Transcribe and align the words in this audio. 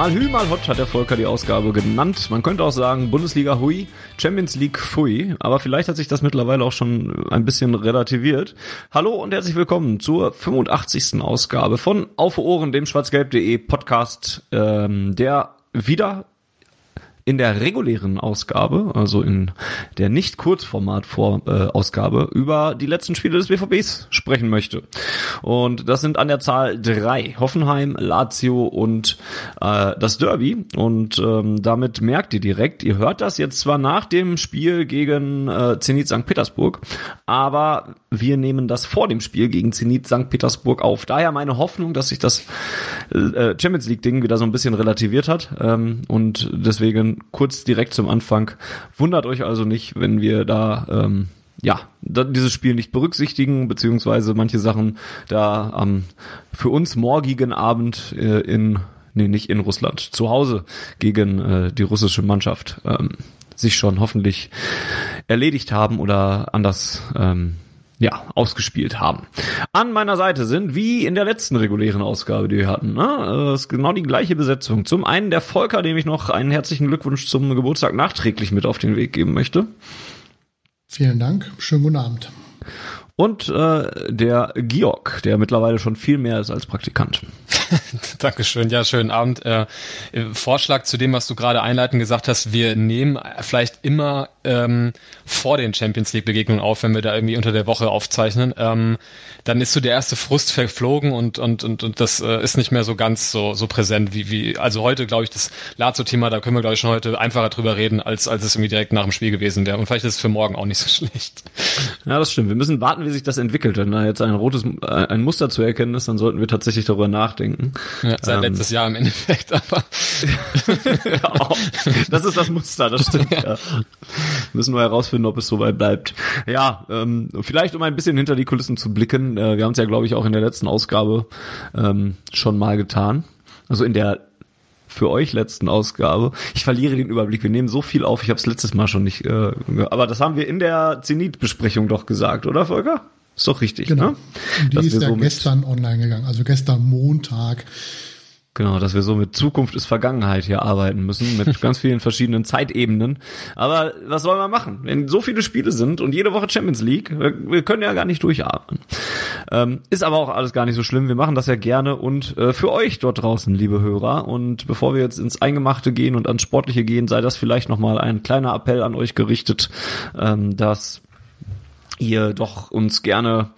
Mal 0.00 0.14
Hü, 0.14 0.30
mal 0.30 0.48
Hot 0.48 0.66
hat 0.66 0.78
der 0.78 0.86
Volker 0.86 1.14
die 1.14 1.26
Ausgabe 1.26 1.74
genannt. 1.74 2.30
Man 2.30 2.42
könnte 2.42 2.64
auch 2.64 2.70
sagen 2.70 3.10
Bundesliga 3.10 3.58
Hui, 3.58 3.86
Champions 4.16 4.56
League 4.56 4.78
Fui, 4.78 5.34
aber 5.40 5.60
vielleicht 5.60 5.90
hat 5.90 5.96
sich 5.96 6.08
das 6.08 6.22
mittlerweile 6.22 6.64
auch 6.64 6.72
schon 6.72 7.28
ein 7.28 7.44
bisschen 7.44 7.74
relativiert. 7.74 8.54
Hallo 8.92 9.10
und 9.10 9.34
herzlich 9.34 9.56
willkommen 9.56 10.00
zur 10.00 10.32
85. 10.32 11.20
Ausgabe 11.20 11.76
von 11.76 12.06
Auf 12.16 12.38
Ohren, 12.38 12.72
dem 12.72 12.86
schwarzgelb.de 12.86 13.58
Podcast, 13.58 14.42
ähm, 14.52 15.16
der 15.16 15.56
wieder 15.74 16.24
in 17.24 17.38
der 17.38 17.60
regulären 17.60 18.18
Ausgabe, 18.18 18.92
also 18.94 19.22
in 19.22 19.50
der 19.98 20.08
nicht 20.08 20.36
Kurzformat 20.36 21.06
vor 21.06 21.42
äh, 21.46 22.28
über 22.32 22.74
die 22.74 22.86
letzten 22.86 23.14
Spiele 23.14 23.38
des 23.38 23.48
BVBs 23.48 24.08
sprechen 24.10 24.48
möchte. 24.48 24.82
Und 25.42 25.88
das 25.88 26.00
sind 26.00 26.18
an 26.18 26.28
der 26.28 26.40
Zahl 26.40 26.80
drei: 26.80 27.34
Hoffenheim, 27.38 27.96
Lazio 27.98 28.64
und 28.64 29.18
äh, 29.60 29.92
das 29.98 30.18
Derby. 30.18 30.64
Und 30.76 31.18
ähm, 31.18 31.62
damit 31.62 32.00
merkt 32.00 32.34
ihr 32.34 32.40
direkt, 32.40 32.82
ihr 32.82 32.96
hört 32.98 33.20
das 33.20 33.38
jetzt 33.38 33.60
zwar 33.60 33.78
nach 33.78 34.04
dem 34.04 34.36
Spiel 34.36 34.86
gegen 34.86 35.48
äh, 35.48 35.78
Zenit 35.80 36.08
St. 36.08 36.26
Petersburg, 36.26 36.80
aber 37.26 37.94
wir 38.10 38.36
nehmen 38.36 38.68
das 38.68 38.86
vor 38.86 39.08
dem 39.08 39.20
Spiel 39.20 39.48
gegen 39.48 39.72
Zenit 39.72 40.06
St. 40.06 40.30
Petersburg 40.30 40.82
auf. 40.82 41.06
Daher 41.06 41.32
meine 41.32 41.58
Hoffnung, 41.58 41.94
dass 41.94 42.08
sich 42.08 42.18
das 42.18 42.44
äh, 43.12 43.54
Champions 43.60 43.88
League 43.88 44.02
Ding 44.02 44.22
wieder 44.22 44.36
so 44.36 44.44
ein 44.44 44.52
bisschen 44.52 44.74
relativiert 44.74 45.28
hat 45.28 45.50
ähm, 45.60 46.02
und 46.08 46.50
deswegen 46.52 47.09
kurz 47.30 47.64
direkt 47.64 47.94
zum 47.94 48.08
Anfang. 48.08 48.52
Wundert 48.96 49.26
euch 49.26 49.44
also 49.44 49.64
nicht, 49.64 49.98
wenn 49.98 50.20
wir 50.20 50.44
da 50.44 50.86
ähm, 50.90 51.28
ja, 51.62 51.80
dieses 52.02 52.52
Spiel 52.52 52.74
nicht 52.74 52.92
berücksichtigen, 52.92 53.68
beziehungsweise 53.68 54.34
manche 54.34 54.58
Sachen 54.58 54.98
da 55.28 55.70
am 55.70 55.88
ähm, 55.88 56.04
für 56.52 56.70
uns 56.70 56.96
morgigen 56.96 57.52
Abend 57.52 58.14
äh, 58.16 58.40
in, 58.40 58.78
nee, 59.14 59.28
nicht 59.28 59.50
in 59.50 59.60
Russland, 59.60 60.00
zu 60.00 60.30
Hause 60.30 60.64
gegen 60.98 61.38
äh, 61.38 61.72
die 61.72 61.82
russische 61.82 62.22
Mannschaft 62.22 62.80
ähm, 62.84 63.10
sich 63.56 63.76
schon 63.76 64.00
hoffentlich 64.00 64.50
erledigt 65.28 65.72
haben 65.72 66.00
oder 66.00 66.54
anders 66.54 67.02
ähm, 67.14 67.56
ja, 68.00 68.24
ausgespielt 68.34 68.98
haben. 68.98 69.26
An 69.72 69.92
meiner 69.92 70.16
Seite 70.16 70.46
sind, 70.46 70.74
wie 70.74 71.04
in 71.06 71.14
der 71.14 71.26
letzten 71.26 71.56
regulären 71.56 72.00
Ausgabe, 72.00 72.48
die 72.48 72.56
wir 72.56 72.66
hatten, 72.66 72.94
ne? 72.94 73.50
das 73.52 73.62
ist 73.62 73.68
genau 73.68 73.92
die 73.92 74.02
gleiche 74.02 74.34
Besetzung. 74.34 74.86
Zum 74.86 75.04
einen 75.04 75.30
der 75.30 75.42
Volker, 75.42 75.82
dem 75.82 75.98
ich 75.98 76.06
noch 76.06 76.30
einen 76.30 76.50
herzlichen 76.50 76.88
Glückwunsch 76.88 77.26
zum 77.26 77.54
Geburtstag 77.54 77.94
nachträglich 77.94 78.52
mit 78.52 78.64
auf 78.64 78.78
den 78.78 78.96
Weg 78.96 79.12
geben 79.12 79.34
möchte. 79.34 79.66
Vielen 80.88 81.20
Dank, 81.20 81.52
schönen 81.58 81.82
guten 81.82 81.96
Abend. 81.96 82.32
Und 83.20 83.50
äh, 83.50 83.82
der 84.08 84.54
Georg, 84.56 85.20
der 85.24 85.36
mittlerweile 85.36 85.78
schon 85.78 85.94
viel 85.94 86.16
mehr 86.16 86.40
ist 86.40 86.50
als 86.50 86.64
Praktikant. 86.64 87.20
Dankeschön, 88.18 88.70
ja, 88.70 88.82
schönen 88.82 89.10
Abend. 89.10 89.44
Äh, 89.44 89.66
Vorschlag 90.32 90.84
zu 90.84 90.96
dem, 90.96 91.12
was 91.12 91.26
du 91.26 91.34
gerade 91.34 91.60
einleitend 91.60 92.00
gesagt 92.00 92.28
hast, 92.28 92.54
wir 92.54 92.76
nehmen 92.76 93.18
vielleicht 93.42 93.80
immer 93.82 94.30
ähm, 94.42 94.94
vor 95.26 95.58
den 95.58 95.74
Champions 95.74 96.14
League 96.14 96.24
Begegnungen 96.24 96.62
auf, 96.62 96.82
wenn 96.82 96.94
wir 96.94 97.02
da 97.02 97.14
irgendwie 97.14 97.36
unter 97.36 97.52
der 97.52 97.66
Woche 97.66 97.90
aufzeichnen. 97.90 98.54
Ähm, 98.56 98.96
dann 99.44 99.60
ist 99.60 99.72
so 99.72 99.80
der 99.80 99.92
erste 99.92 100.16
Frust 100.16 100.52
verflogen 100.52 101.12
und 101.12 101.38
und 101.38 101.64
und, 101.64 101.82
und 101.82 102.00
das 102.00 102.20
äh, 102.20 102.42
ist 102.42 102.56
nicht 102.56 102.72
mehr 102.72 102.84
so 102.84 102.94
ganz 102.94 103.30
so 103.30 103.54
so 103.54 103.66
präsent 103.66 104.14
wie 104.14 104.30
wie 104.30 104.58
also 104.58 104.82
heute 104.82 105.06
glaube 105.06 105.24
ich 105.24 105.30
das 105.30 105.50
Lazio-Thema, 105.76 106.30
da 106.30 106.40
können 106.40 106.56
wir 106.56 106.60
glaube 106.60 106.74
ich 106.74 106.80
schon 106.80 106.90
heute 106.90 107.18
einfacher 107.18 107.48
drüber 107.50 107.76
reden 107.76 108.00
als 108.00 108.28
als 108.28 108.44
es 108.44 108.54
irgendwie 108.54 108.68
direkt 108.68 108.92
nach 108.92 109.02
dem 109.02 109.12
Spiel 109.12 109.30
gewesen 109.30 109.66
wäre 109.66 109.78
und 109.78 109.86
vielleicht 109.86 110.04
ist 110.04 110.14
es 110.16 110.20
für 110.20 110.28
morgen 110.28 110.56
auch 110.56 110.66
nicht 110.66 110.78
so 110.78 110.88
schlecht. 111.06 111.42
Ja, 112.04 112.18
das 112.18 112.32
stimmt. 112.32 112.48
Wir 112.48 112.56
müssen 112.56 112.80
warten, 112.80 113.09
wie 113.10 113.14
sich 113.14 113.22
das 113.22 113.38
entwickelt. 113.38 113.76
Wenn 113.76 113.90
da 113.90 114.04
jetzt 114.04 114.22
ein 114.22 114.34
rotes 114.34 114.64
ein 114.82 115.22
Muster 115.22 115.50
zu 115.50 115.62
erkennen 115.62 115.94
ist, 115.94 116.08
dann 116.08 116.18
sollten 116.18 116.40
wir 116.40 116.48
tatsächlich 116.48 116.84
darüber 116.84 117.08
nachdenken. 117.08 117.72
Ja, 118.02 118.16
seit 118.22 118.36
ähm, 118.36 118.42
letztes 118.42 118.70
Jahr 118.70 118.86
im 118.86 118.94
Endeffekt, 118.94 119.52
aber 119.52 119.84
ja, 121.04 121.48
das 122.10 122.24
ist 122.24 122.36
das 122.36 122.48
Muster, 122.50 122.88
das 122.88 123.06
stimmt. 123.06 123.30
Ja. 123.30 123.40
ja. 123.44 123.58
Müssen 124.52 124.74
wir 124.74 124.80
herausfinden, 124.80 125.26
ob 125.26 125.36
es 125.38 125.46
soweit 125.46 125.76
bleibt. 125.76 126.14
Ja, 126.46 126.86
ähm, 126.88 127.28
vielleicht 127.40 127.74
um 127.74 127.82
ein 127.82 127.96
bisschen 127.96 128.16
hinter 128.16 128.36
die 128.36 128.44
Kulissen 128.44 128.76
zu 128.76 128.94
blicken. 128.94 129.36
Äh, 129.36 129.56
wir 129.56 129.64
haben 129.64 129.72
es 129.72 129.78
ja, 129.78 129.84
glaube 129.84 130.06
ich, 130.06 130.14
auch 130.14 130.24
in 130.24 130.32
der 130.32 130.42
letzten 130.42 130.68
Ausgabe 130.68 131.26
ähm, 131.74 132.16
schon 132.32 132.58
mal 132.58 132.76
getan. 132.76 133.24
Also 133.68 133.84
in 133.84 133.92
der 133.92 134.29
für 134.90 135.08
euch 135.08 135.32
letzten 135.32 135.68
Ausgabe. 135.68 136.32
Ich 136.54 136.64
verliere 136.64 136.96
den 136.96 137.08
Überblick. 137.08 137.42
Wir 137.42 137.50
nehmen 137.50 137.68
so 137.68 137.82
viel 137.82 138.04
auf. 138.04 138.22
Ich 138.22 138.30
habe 138.30 138.38
es 138.38 138.46
letztes 138.46 138.74
Mal 138.74 138.88
schon 138.88 139.04
nicht. 139.04 139.24
Äh, 139.24 139.52
aber 139.90 140.06
das 140.06 140.20
haben 140.20 140.36
wir 140.36 140.46
in 140.46 140.58
der 140.58 141.00
Zenit-Besprechung 141.02 141.88
doch 141.88 142.06
gesagt, 142.06 142.46
oder 142.46 142.66
Volker? 142.66 143.04
Ist 143.36 143.46
doch 143.46 143.60
richtig, 143.60 143.88
genau. 143.88 144.10
ne? 144.10 144.16
Die 144.70 144.76
Dass 144.76 144.84
ist 144.86 145.00
ja 145.00 145.08
so 145.08 145.16
gestern 145.16 145.64
online 145.64 146.02
gegangen, 146.02 146.26
also 146.26 146.44
gestern 146.44 146.84
Montag. 146.84 147.64
Genau, 148.54 148.80
dass 148.80 148.94
wir 148.94 149.02
so 149.02 149.14
mit 149.14 149.36
Zukunft 149.36 149.76
ist 149.76 149.86
Vergangenheit 149.86 150.44
hier 150.44 150.62
arbeiten 150.62 151.06
müssen, 151.06 151.36
mit 151.36 151.60
ganz 151.60 151.78
vielen 151.78 152.00
verschiedenen 152.00 152.44
Zeitebenen. 152.44 153.20
Aber 153.54 153.92
was 154.06 154.22
soll 154.22 154.36
man 154.38 154.50
machen? 154.50 154.80
Wenn 154.82 155.06
so 155.06 155.20
viele 155.20 155.42
Spiele 155.42 155.70
sind 155.70 156.00
und 156.00 156.14
jede 156.14 156.32
Woche 156.32 156.50
Champions 156.50 156.82
League, 156.82 157.16
wir 157.16 157.62
können 157.62 157.82
ja 157.82 157.92
gar 157.92 158.04
nicht 158.04 158.24
durchatmen. 158.24 158.80
Ähm, 159.52 159.80
ist 159.90 160.02
aber 160.02 160.16
auch 160.16 160.30
alles 160.30 160.52
gar 160.52 160.66
nicht 160.66 160.74
so 160.74 160.82
schlimm. 160.82 161.06
Wir 161.06 161.14
machen 161.14 161.36
das 161.36 161.46
ja 161.46 161.54
gerne 161.54 161.94
und 161.94 162.36
äh, 162.38 162.52
für 162.52 162.72
euch 162.72 162.98
dort 162.98 163.22
draußen, 163.22 163.54
liebe 163.54 163.80
Hörer. 163.80 164.26
Und 164.26 164.66
bevor 164.66 164.94
wir 164.94 165.00
jetzt 165.00 165.20
ins 165.20 165.40
Eingemachte 165.40 165.92
gehen 165.92 166.16
und 166.16 166.26
ans 166.26 166.42
Sportliche 166.42 166.82
gehen, 166.82 167.06
sei 167.06 167.20
das 167.20 167.36
vielleicht 167.36 167.68
nochmal 167.68 167.98
ein 167.98 168.24
kleiner 168.24 168.52
Appell 168.52 168.82
an 168.82 168.96
euch 168.96 169.14
gerichtet, 169.14 169.70
ähm, 170.18 170.56
dass 170.56 171.02
ihr 172.00 172.34
doch 172.34 172.72
uns 172.72 173.02
gerne 173.02 173.50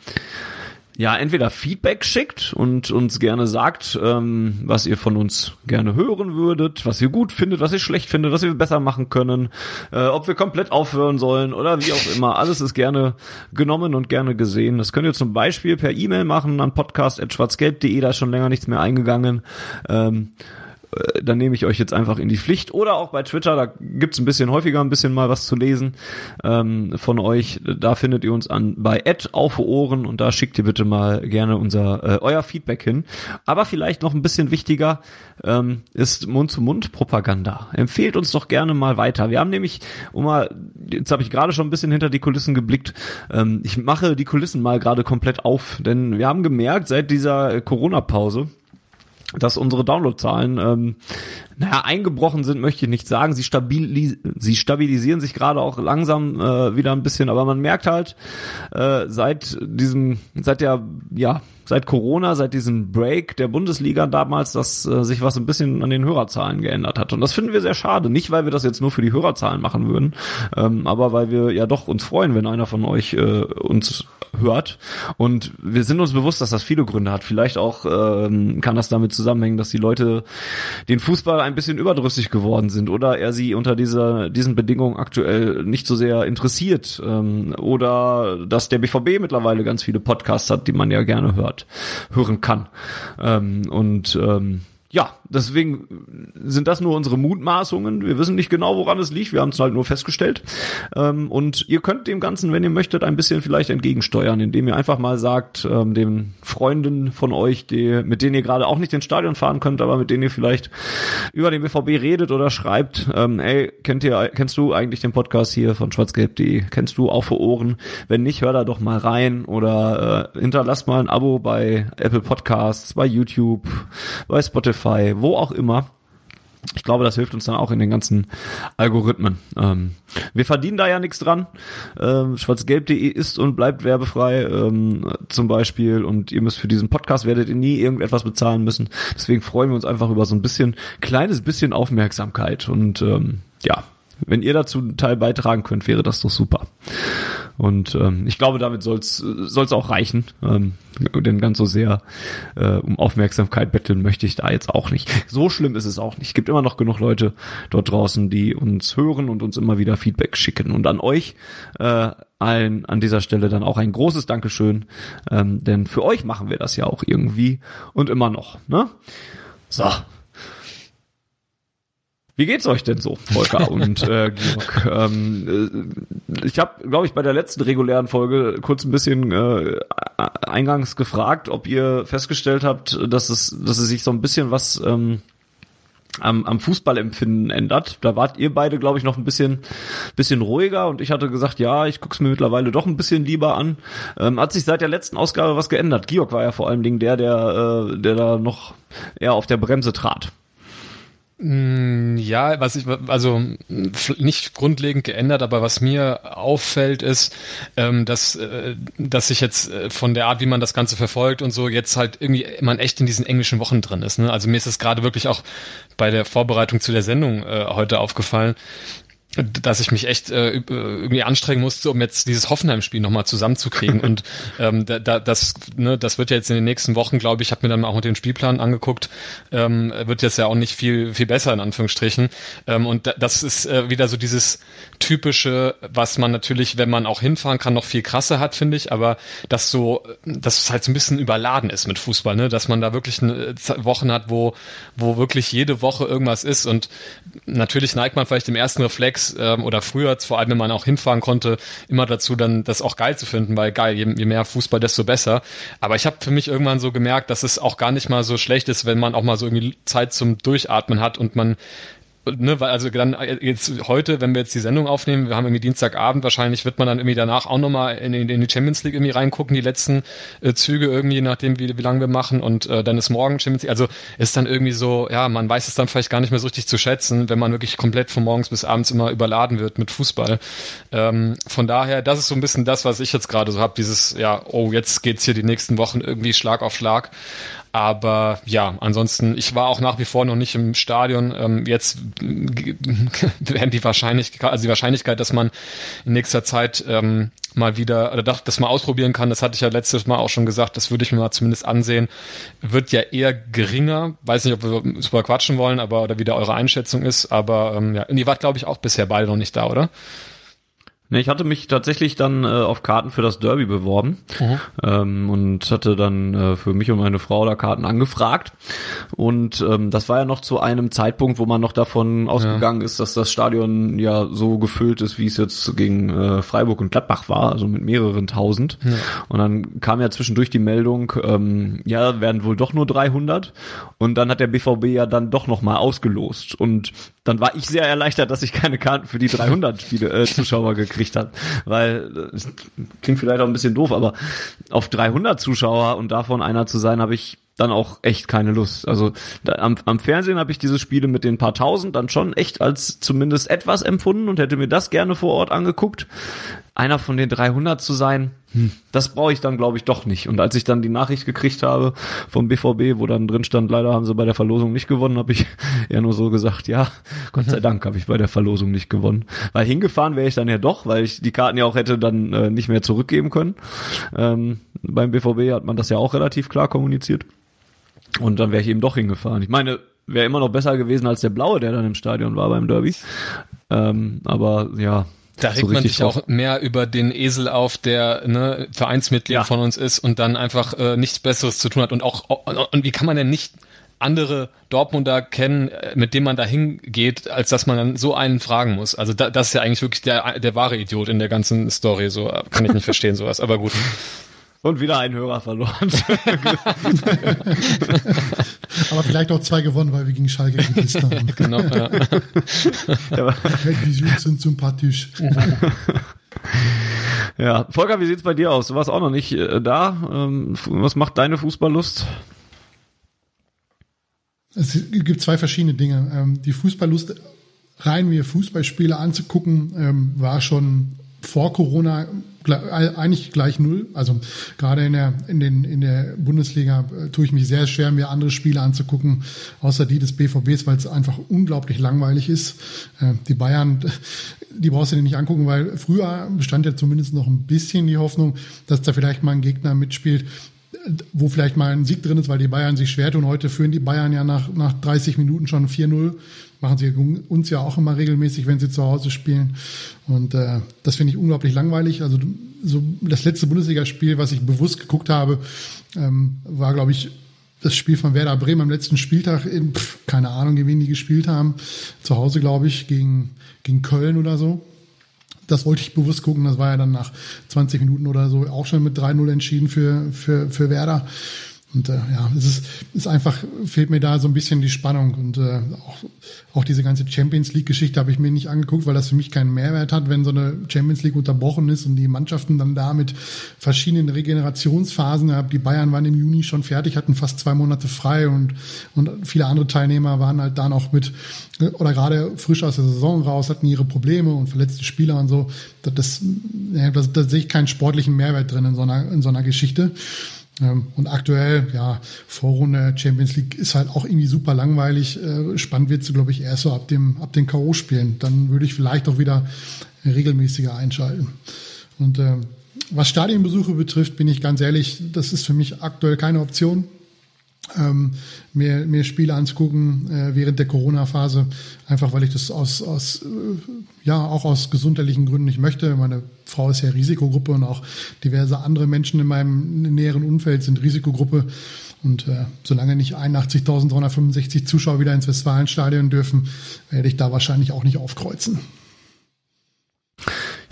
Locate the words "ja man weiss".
275.10-275.68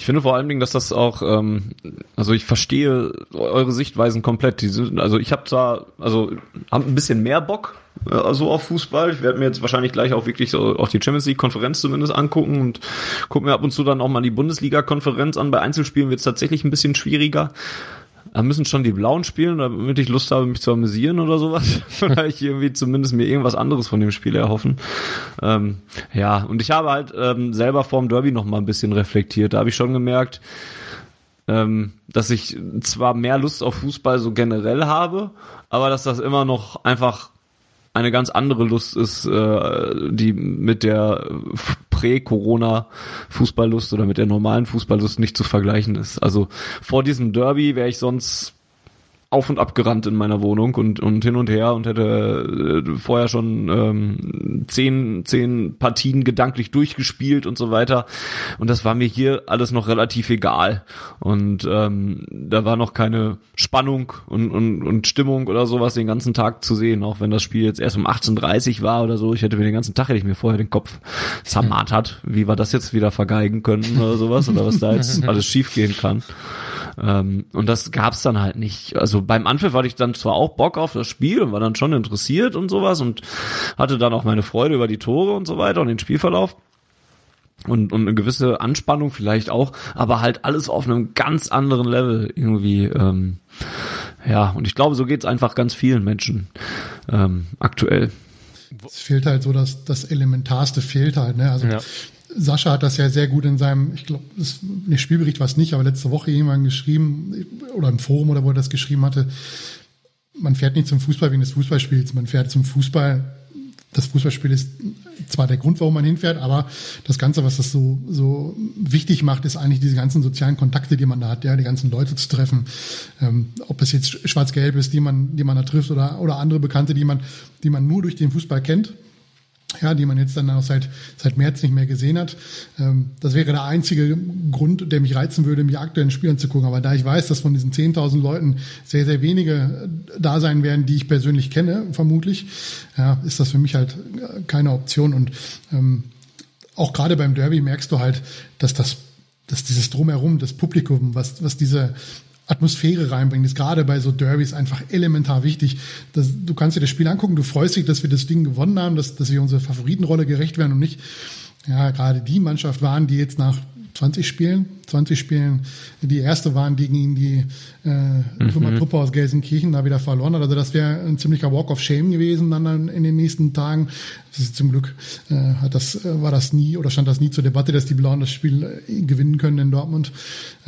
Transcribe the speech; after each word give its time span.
Ich 0.00 0.07
finde 0.07 0.23
vor 0.23 0.35
allen 0.35 0.49
Dingen, 0.49 0.61
dass 0.61 0.71
das 0.71 0.95
auch, 0.95 1.21
ähm, 1.21 1.73
also 2.16 2.33
ich 2.33 2.47
verstehe 2.47 3.12
eure 3.35 3.71
Sichtweisen 3.71 4.23
komplett. 4.23 4.62
Die 4.62 4.69
sind, 4.69 4.99
also 4.99 5.19
ich 5.19 5.30
habe 5.30 5.45
zwar, 5.45 5.88
also 5.99 6.33
hab 6.71 6.87
ein 6.87 6.95
bisschen 6.95 7.23
mehr 7.23 7.42
Bock 7.42 7.75
äh, 8.11 8.14
also 8.14 8.50
auf 8.50 8.62
Fußball. 8.62 9.11
Ich 9.12 9.21
werde 9.21 9.38
mir 9.38 9.45
jetzt 9.45 9.61
wahrscheinlich 9.61 9.92
gleich 9.92 10.14
auch 10.14 10.25
wirklich 10.25 10.49
so 10.49 10.78
auch 10.78 10.88
die 10.88 11.00
Champions 11.02 11.26
League 11.26 11.37
Konferenz 11.37 11.83
zumindest 11.83 12.14
angucken 12.14 12.62
und 12.62 12.80
gucke 13.28 13.45
mir 13.45 13.52
ab 13.52 13.62
und 13.62 13.73
zu 13.73 13.85
dann 13.85 14.00
auch 14.00 14.09
mal 14.09 14.23
die 14.23 14.30
Bundesliga 14.30 14.80
Konferenz 14.80 15.37
an. 15.37 15.50
Bei 15.50 15.61
Einzelspielen 15.61 16.09
wird 16.09 16.21
es 16.21 16.25
tatsächlich 16.25 16.64
ein 16.64 16.71
bisschen 16.71 16.95
schwieriger. 16.95 17.52
Da 18.32 18.42
müssen 18.42 18.64
schon 18.64 18.84
die 18.84 18.92
Blauen 18.92 19.25
spielen, 19.25 19.58
damit 19.58 19.99
ich 19.99 20.08
Lust 20.08 20.30
habe, 20.30 20.46
mich 20.46 20.60
zu 20.60 20.72
amüsieren 20.72 21.18
oder 21.18 21.38
sowas. 21.38 21.82
ich 22.28 22.42
irgendwie 22.42 22.72
zumindest 22.72 23.12
mir 23.14 23.26
irgendwas 23.26 23.56
anderes 23.56 23.88
von 23.88 24.00
dem 24.00 24.12
Spiel 24.12 24.37
erhoffen. 24.37 24.76
Ähm, 25.42 25.78
ja, 26.14 26.44
und 26.44 26.62
ich 26.62 26.70
habe 26.70 26.90
halt 26.90 27.12
ähm, 27.16 27.52
selber 27.52 27.82
vorm 27.82 28.08
Derby 28.08 28.30
noch 28.30 28.44
mal 28.44 28.58
ein 28.58 28.66
bisschen 28.66 28.92
reflektiert. 28.92 29.52
Da 29.52 29.58
habe 29.58 29.70
ich 29.70 29.75
schon 29.75 29.92
gemerkt, 29.92 30.40
ähm, 31.49 31.92
dass 32.08 32.30
ich 32.30 32.56
zwar 32.80 33.14
mehr 33.14 33.38
Lust 33.38 33.62
auf 33.62 33.76
Fußball 33.76 34.20
so 34.20 34.32
generell 34.32 34.84
habe, 34.84 35.30
aber 35.68 35.90
dass 35.90 36.04
das 36.04 36.20
immer 36.20 36.44
noch 36.44 36.84
einfach 36.84 37.30
eine 37.92 38.11
ganz 38.11 38.30
andere 38.30 38.64
Lust 38.64 38.97
ist, 38.97 39.26
äh, 39.26 40.11
die 40.11 40.32
mit 40.32 40.82
der 40.82 41.28
Prä-Corona-Fußballlust 41.90 43.92
oder 43.92 44.06
mit 44.06 44.18
der 44.18 44.26
normalen 44.26 44.66
Fußballlust 44.66 45.18
nicht 45.18 45.37
zu 45.37 45.44
vergleichen 45.44 45.97
ist. 45.97 46.18
Also 46.18 46.49
vor 46.80 47.02
diesem 47.02 47.32
Derby 47.32 47.75
wäre 47.75 47.88
ich 47.88 47.99
sonst 47.99 48.54
auf 49.32 49.49
und 49.49 49.60
ab 49.60 49.76
gerannt 49.76 50.08
in 50.08 50.16
meiner 50.16 50.42
Wohnung 50.42 50.75
und, 50.75 50.99
und 50.99 51.22
hin 51.22 51.37
und 51.37 51.49
her 51.49 51.72
und 51.75 51.87
hätte 51.87 52.82
äh, 52.84 52.99
vorher 52.99 53.28
schon 53.28 53.68
ähm, 53.68 54.64
zehn, 54.66 55.25
zehn 55.25 55.78
Partien 55.78 56.25
gedanklich 56.25 56.72
durchgespielt 56.72 57.46
und 57.46 57.56
so 57.56 57.70
weiter. 57.70 58.06
Und 58.58 58.68
das 58.68 58.84
war 58.84 58.96
mir 58.96 59.06
hier 59.06 59.44
alles 59.46 59.70
noch 59.70 59.87
relativ 59.87 60.30
egal. 60.30 60.84
Und 61.20 61.64
ähm, 61.70 62.26
da 62.28 62.64
war 62.64 62.75
noch 62.75 62.92
keine 62.92 63.38
Spannung 63.54 64.12
und, 64.26 64.50
und, 64.50 64.82
und 64.82 65.06
Stimmung 65.06 65.46
oder 65.46 65.64
sowas 65.64 65.94
den 65.94 66.08
ganzen 66.08 66.34
Tag 66.34 66.64
zu 66.64 66.75
sehen, 66.75 67.04
auch 67.04 67.20
wenn 67.20 67.30
das 67.30 67.44
Spiel 67.44 67.62
jetzt 67.62 67.78
erst 67.78 67.96
um 67.96 68.08
18.30 68.08 68.82
war 68.82 69.04
oder 69.04 69.16
so. 69.16 69.32
Ich 69.32 69.42
hätte 69.42 69.56
mir 69.56 69.64
den 69.64 69.75
ganzen 69.75 69.94
Tag, 69.94 70.08
hätte 70.08 70.18
ich 70.18 70.25
mir 70.25 70.34
vorher 70.34 70.58
den 70.58 70.70
Kopf 70.70 70.99
zermartert, 71.44 72.20
wie 72.25 72.49
wir 72.49 72.56
das 72.56 72.72
jetzt 72.72 72.92
wieder 72.92 73.12
vergeigen 73.12 73.62
können 73.62 73.96
oder 73.96 74.16
sowas 74.16 74.49
oder 74.49 74.66
was 74.66 74.80
da 74.80 74.92
jetzt 74.92 75.22
alles 75.28 75.46
schiefgehen 75.46 75.96
kann. 75.96 76.25
Ähm, 77.00 77.47
und 77.52 77.68
das 77.68 77.90
gab's 77.90 78.23
dann 78.23 78.40
halt 78.40 78.56
nicht. 78.56 78.97
Also 78.97 79.23
beim 79.23 79.47
Anpfiff 79.47 79.73
hatte 79.73 79.87
ich 79.87 79.94
dann 79.94 80.14
zwar 80.14 80.35
auch 80.35 80.56
Bock 80.56 80.78
auf 80.78 80.92
das 80.92 81.06
Spiel 81.06 81.42
und 81.42 81.52
war 81.52 81.61
dann 81.61 81.75
schon 81.75 81.92
interessiert 81.92 82.56
und 82.56 82.68
sowas 82.70 83.00
und 83.00 83.23
hatte 83.76 83.99
dann 83.99 84.12
auch 84.12 84.25
meine 84.25 84.42
Freude 84.42 84.75
über 84.75 84.88
die 84.88 84.99
Tore 84.99 85.32
und 85.32 85.47
so 85.47 85.59
weiter 85.59 85.80
und 85.80 85.88
den 85.88 85.99
Spielverlauf 85.99 86.56
und, 87.66 87.92
und 87.92 88.02
eine 88.02 88.14
gewisse 88.14 88.61
Anspannung 88.61 89.11
vielleicht 89.11 89.50
auch, 89.50 89.73
aber 89.94 90.20
halt 90.20 90.44
alles 90.44 90.68
auf 90.68 90.87
einem 90.87 91.14
ganz 91.14 91.49
anderen 91.49 91.87
Level 91.87 92.32
irgendwie. 92.35 92.85
Ähm, 92.85 93.38
ja, 94.26 94.50
und 94.50 94.66
ich 94.66 94.75
glaube, 94.75 94.94
so 94.94 95.06
geht's 95.06 95.25
einfach 95.25 95.54
ganz 95.54 95.75
vielen 95.75 96.04
Menschen 96.04 96.49
ähm, 97.11 97.47
aktuell. 97.59 98.11
Es 98.87 99.00
fehlt 99.00 99.26
halt 99.26 99.42
so, 99.42 99.52
dass 99.52 99.85
das 99.85 100.04
Elementarste 100.04 100.80
fehlt 100.80 101.16
halt. 101.16 101.37
Ne? 101.37 101.50
Also 101.50 101.66
ja. 101.66 101.78
Sascha 102.37 102.72
hat 102.72 102.82
das 102.82 102.96
ja 102.96 103.08
sehr 103.08 103.28
gut 103.28 103.44
in 103.44 103.58
seinem, 103.58 103.92
ich 103.94 104.06
glaube, 104.06 104.25
der 104.37 104.96
Spielbericht 104.99 105.40
war 105.40 105.46
es 105.46 105.56
nicht, 105.56 105.75
aber 105.75 105.82
letzte 105.82 106.10
Woche 106.10 106.30
jemand 106.30 106.64
geschrieben, 106.64 107.46
oder 107.75 107.88
im 107.88 107.99
Forum 107.99 108.30
oder 108.30 108.44
wo 108.44 108.49
er 108.50 108.54
das 108.54 108.70
geschrieben 108.70 109.04
hatte, 109.04 109.28
man 110.38 110.54
fährt 110.54 110.76
nicht 110.76 110.88
zum 110.88 111.00
Fußball 111.00 111.30
wegen 111.30 111.40
des 111.40 111.52
Fußballspiels, 111.52 112.14
man 112.14 112.26
fährt 112.26 112.50
zum 112.50 112.64
Fußball. 112.64 113.37
Das 113.92 114.06
Fußballspiel 114.06 114.52
ist 114.52 114.68
zwar 115.28 115.49
der 115.49 115.56
Grund, 115.56 115.80
warum 115.80 115.94
man 115.94 116.04
hinfährt, 116.04 116.38
aber 116.38 116.68
das 117.04 117.18
Ganze, 117.18 117.42
was 117.42 117.56
das 117.56 117.72
so, 117.72 118.00
so 118.08 118.56
wichtig 118.76 119.25
macht, 119.25 119.44
ist 119.44 119.56
eigentlich 119.56 119.80
diese 119.80 119.96
ganzen 119.96 120.22
sozialen 120.22 120.56
Kontakte, 120.56 120.96
die 120.96 121.06
man 121.06 121.20
da 121.20 121.30
hat, 121.30 121.42
ja, 121.42 121.56
die 121.56 121.64
ganzen 121.64 121.90
Leute 121.90 122.14
zu 122.14 122.28
treffen. 122.28 122.66
Ähm, 123.20 123.49
ob 123.66 123.82
es 123.82 123.90
jetzt 123.90 124.28
schwarz-gelb 124.28 124.76
ist, 124.76 124.92
die 124.92 125.00
man, 125.00 125.34
die 125.34 125.42
man 125.42 125.56
da 125.56 125.64
trifft 125.64 125.90
oder, 125.90 126.20
oder 126.20 126.37
andere 126.37 126.60
Bekannte, 126.60 126.94
die 126.94 127.04
man, 127.04 127.20
die 127.64 127.70
man 127.70 127.88
nur 127.88 128.02
durch 128.02 128.14
den 128.14 128.30
Fußball 128.30 128.62
kennt 128.62 128.94
ja, 129.81 129.95
die 129.95 130.05
man 130.05 130.19
jetzt 130.19 130.37
dann 130.37 130.50
auch 130.50 130.62
seit, 130.62 130.89
seit 131.17 131.37
März 131.37 131.62
nicht 131.62 131.73
mehr 131.73 131.87
gesehen 131.87 132.19
hat. 132.19 132.37
Ähm, 132.79 133.11
das 133.21 133.35
wäre 133.35 133.53
der 133.53 133.65
einzige 133.65 134.19
Grund, 134.50 134.91
der 134.91 135.00
mich 135.00 135.15
reizen 135.15 135.45
würde, 135.45 135.65
mir 135.65 135.81
aktuellen 135.81 136.11
Spiel 136.11 136.31
anzugucken. 136.31 136.67
Aber 136.67 136.81
da 136.81 136.95
ich 136.95 137.05
weiß, 137.05 137.29
dass 137.29 137.41
von 137.41 137.55
diesen 137.55 137.73
10.000 137.73 138.21
Leuten 138.21 138.57
sehr, 138.85 139.05
sehr 139.05 139.23
wenige 139.23 139.89
da 140.19 140.41
sein 140.41 140.62
werden, 140.62 140.87
die 140.87 140.97
ich 140.97 141.09
persönlich 141.09 141.50
kenne, 141.50 141.87
vermutlich, 141.93 142.47
ja, 142.97 143.21
ist 143.25 143.41
das 143.41 143.50
für 143.50 143.59
mich 143.59 143.75
halt 143.75 143.97
keine 144.47 144.73
Option. 144.73 145.15
Und 145.15 145.31
ähm, 145.73 146.05
auch 146.75 146.93
gerade 146.93 147.17
beim 147.17 147.35
Derby 147.35 147.61
merkst 147.61 147.93
du 147.93 148.00
halt, 148.00 148.23
dass 148.59 148.75
das 148.75 148.97
dass 149.50 149.65
dieses 149.65 149.91
Drumherum, 149.91 150.39
das 150.39 150.53
Publikum, 150.53 151.15
was, 151.17 151.43
was 151.43 151.57
diese 151.57 151.95
Atmosphäre 152.50 153.11
reinbringen, 153.11 153.45
ist 153.45 153.54
gerade 153.54 153.85
bei 153.85 154.00
so 154.00 154.11
Derbys 154.11 154.52
einfach 154.52 154.83
elementar 154.90 155.42
wichtig. 155.42 155.78
Das, 156.12 156.28
du 156.45 156.54
kannst 156.54 156.76
dir 156.76 156.80
das 156.80 156.90
Spiel 156.90 157.07
angucken, 157.07 157.37
du 157.37 157.42
freust 157.42 157.76
dich, 157.76 157.85
dass 157.85 158.02
wir 158.02 158.11
das 158.11 158.26
Ding 158.26 158.45
gewonnen 158.45 158.78
haben, 158.78 158.97
dass, 158.97 159.16
dass 159.16 159.30
wir 159.30 159.40
unserer 159.40 159.61
Favoritenrolle 159.61 160.26
gerecht 160.26 160.59
werden 160.59 160.73
und 160.73 160.78
nicht, 160.78 160.99
ja, 161.69 161.90
gerade 161.90 162.21
die 162.21 162.40
Mannschaft 162.40 162.83
waren, 162.83 163.07
die 163.07 163.16
jetzt 163.16 163.38
nach 163.38 163.57
20 163.95 164.26
Spielen, 164.26 164.66
20 164.90 165.18
Spielen, 165.18 165.61
die 166.02 166.18
erste 166.18 166.54
waren 166.54 166.76
gegen 166.76 167.14
die 167.14 167.44
äh, 167.85 167.88
mhm. 167.88 168.76
Truppe 168.78 168.99
aus 168.99 169.12
Gelsenkirchen 169.12 169.73
da 169.73 169.85
wieder 169.85 169.99
verloren 169.99 170.35
hat. 170.35 170.42
Also 170.42 170.54
das 170.54 170.75
wäre 170.75 171.00
ein 171.00 171.18
ziemlicher 171.18 171.52
Walk 171.52 171.70
of 171.70 171.80
Shame 171.80 172.11
gewesen 172.11 172.50
dann 172.50 172.88
in 172.88 173.02
den 173.02 173.16
nächsten 173.16 173.52
Tagen. 173.52 173.88
Zum 174.30 174.70
Glück 174.70 174.94
äh, 175.28 175.35
hat 175.54 175.75
das, 175.75 176.04
äh, 176.04 176.23
war 176.23 176.30
das 176.30 176.52
nie 176.52 176.76
oder 176.76 176.88
stand 176.90 177.09
das 177.09 177.20
nie 177.20 177.30
zur 177.30 177.42
Debatte, 177.42 177.73
dass 177.73 177.87
die 177.87 177.94
Blauen 177.94 178.20
das 178.20 178.30
Spiel 178.30 178.80
äh, 178.87 179.02
gewinnen 179.02 179.38
können 179.38 179.59
in 179.59 179.70
Dortmund. 179.73 180.12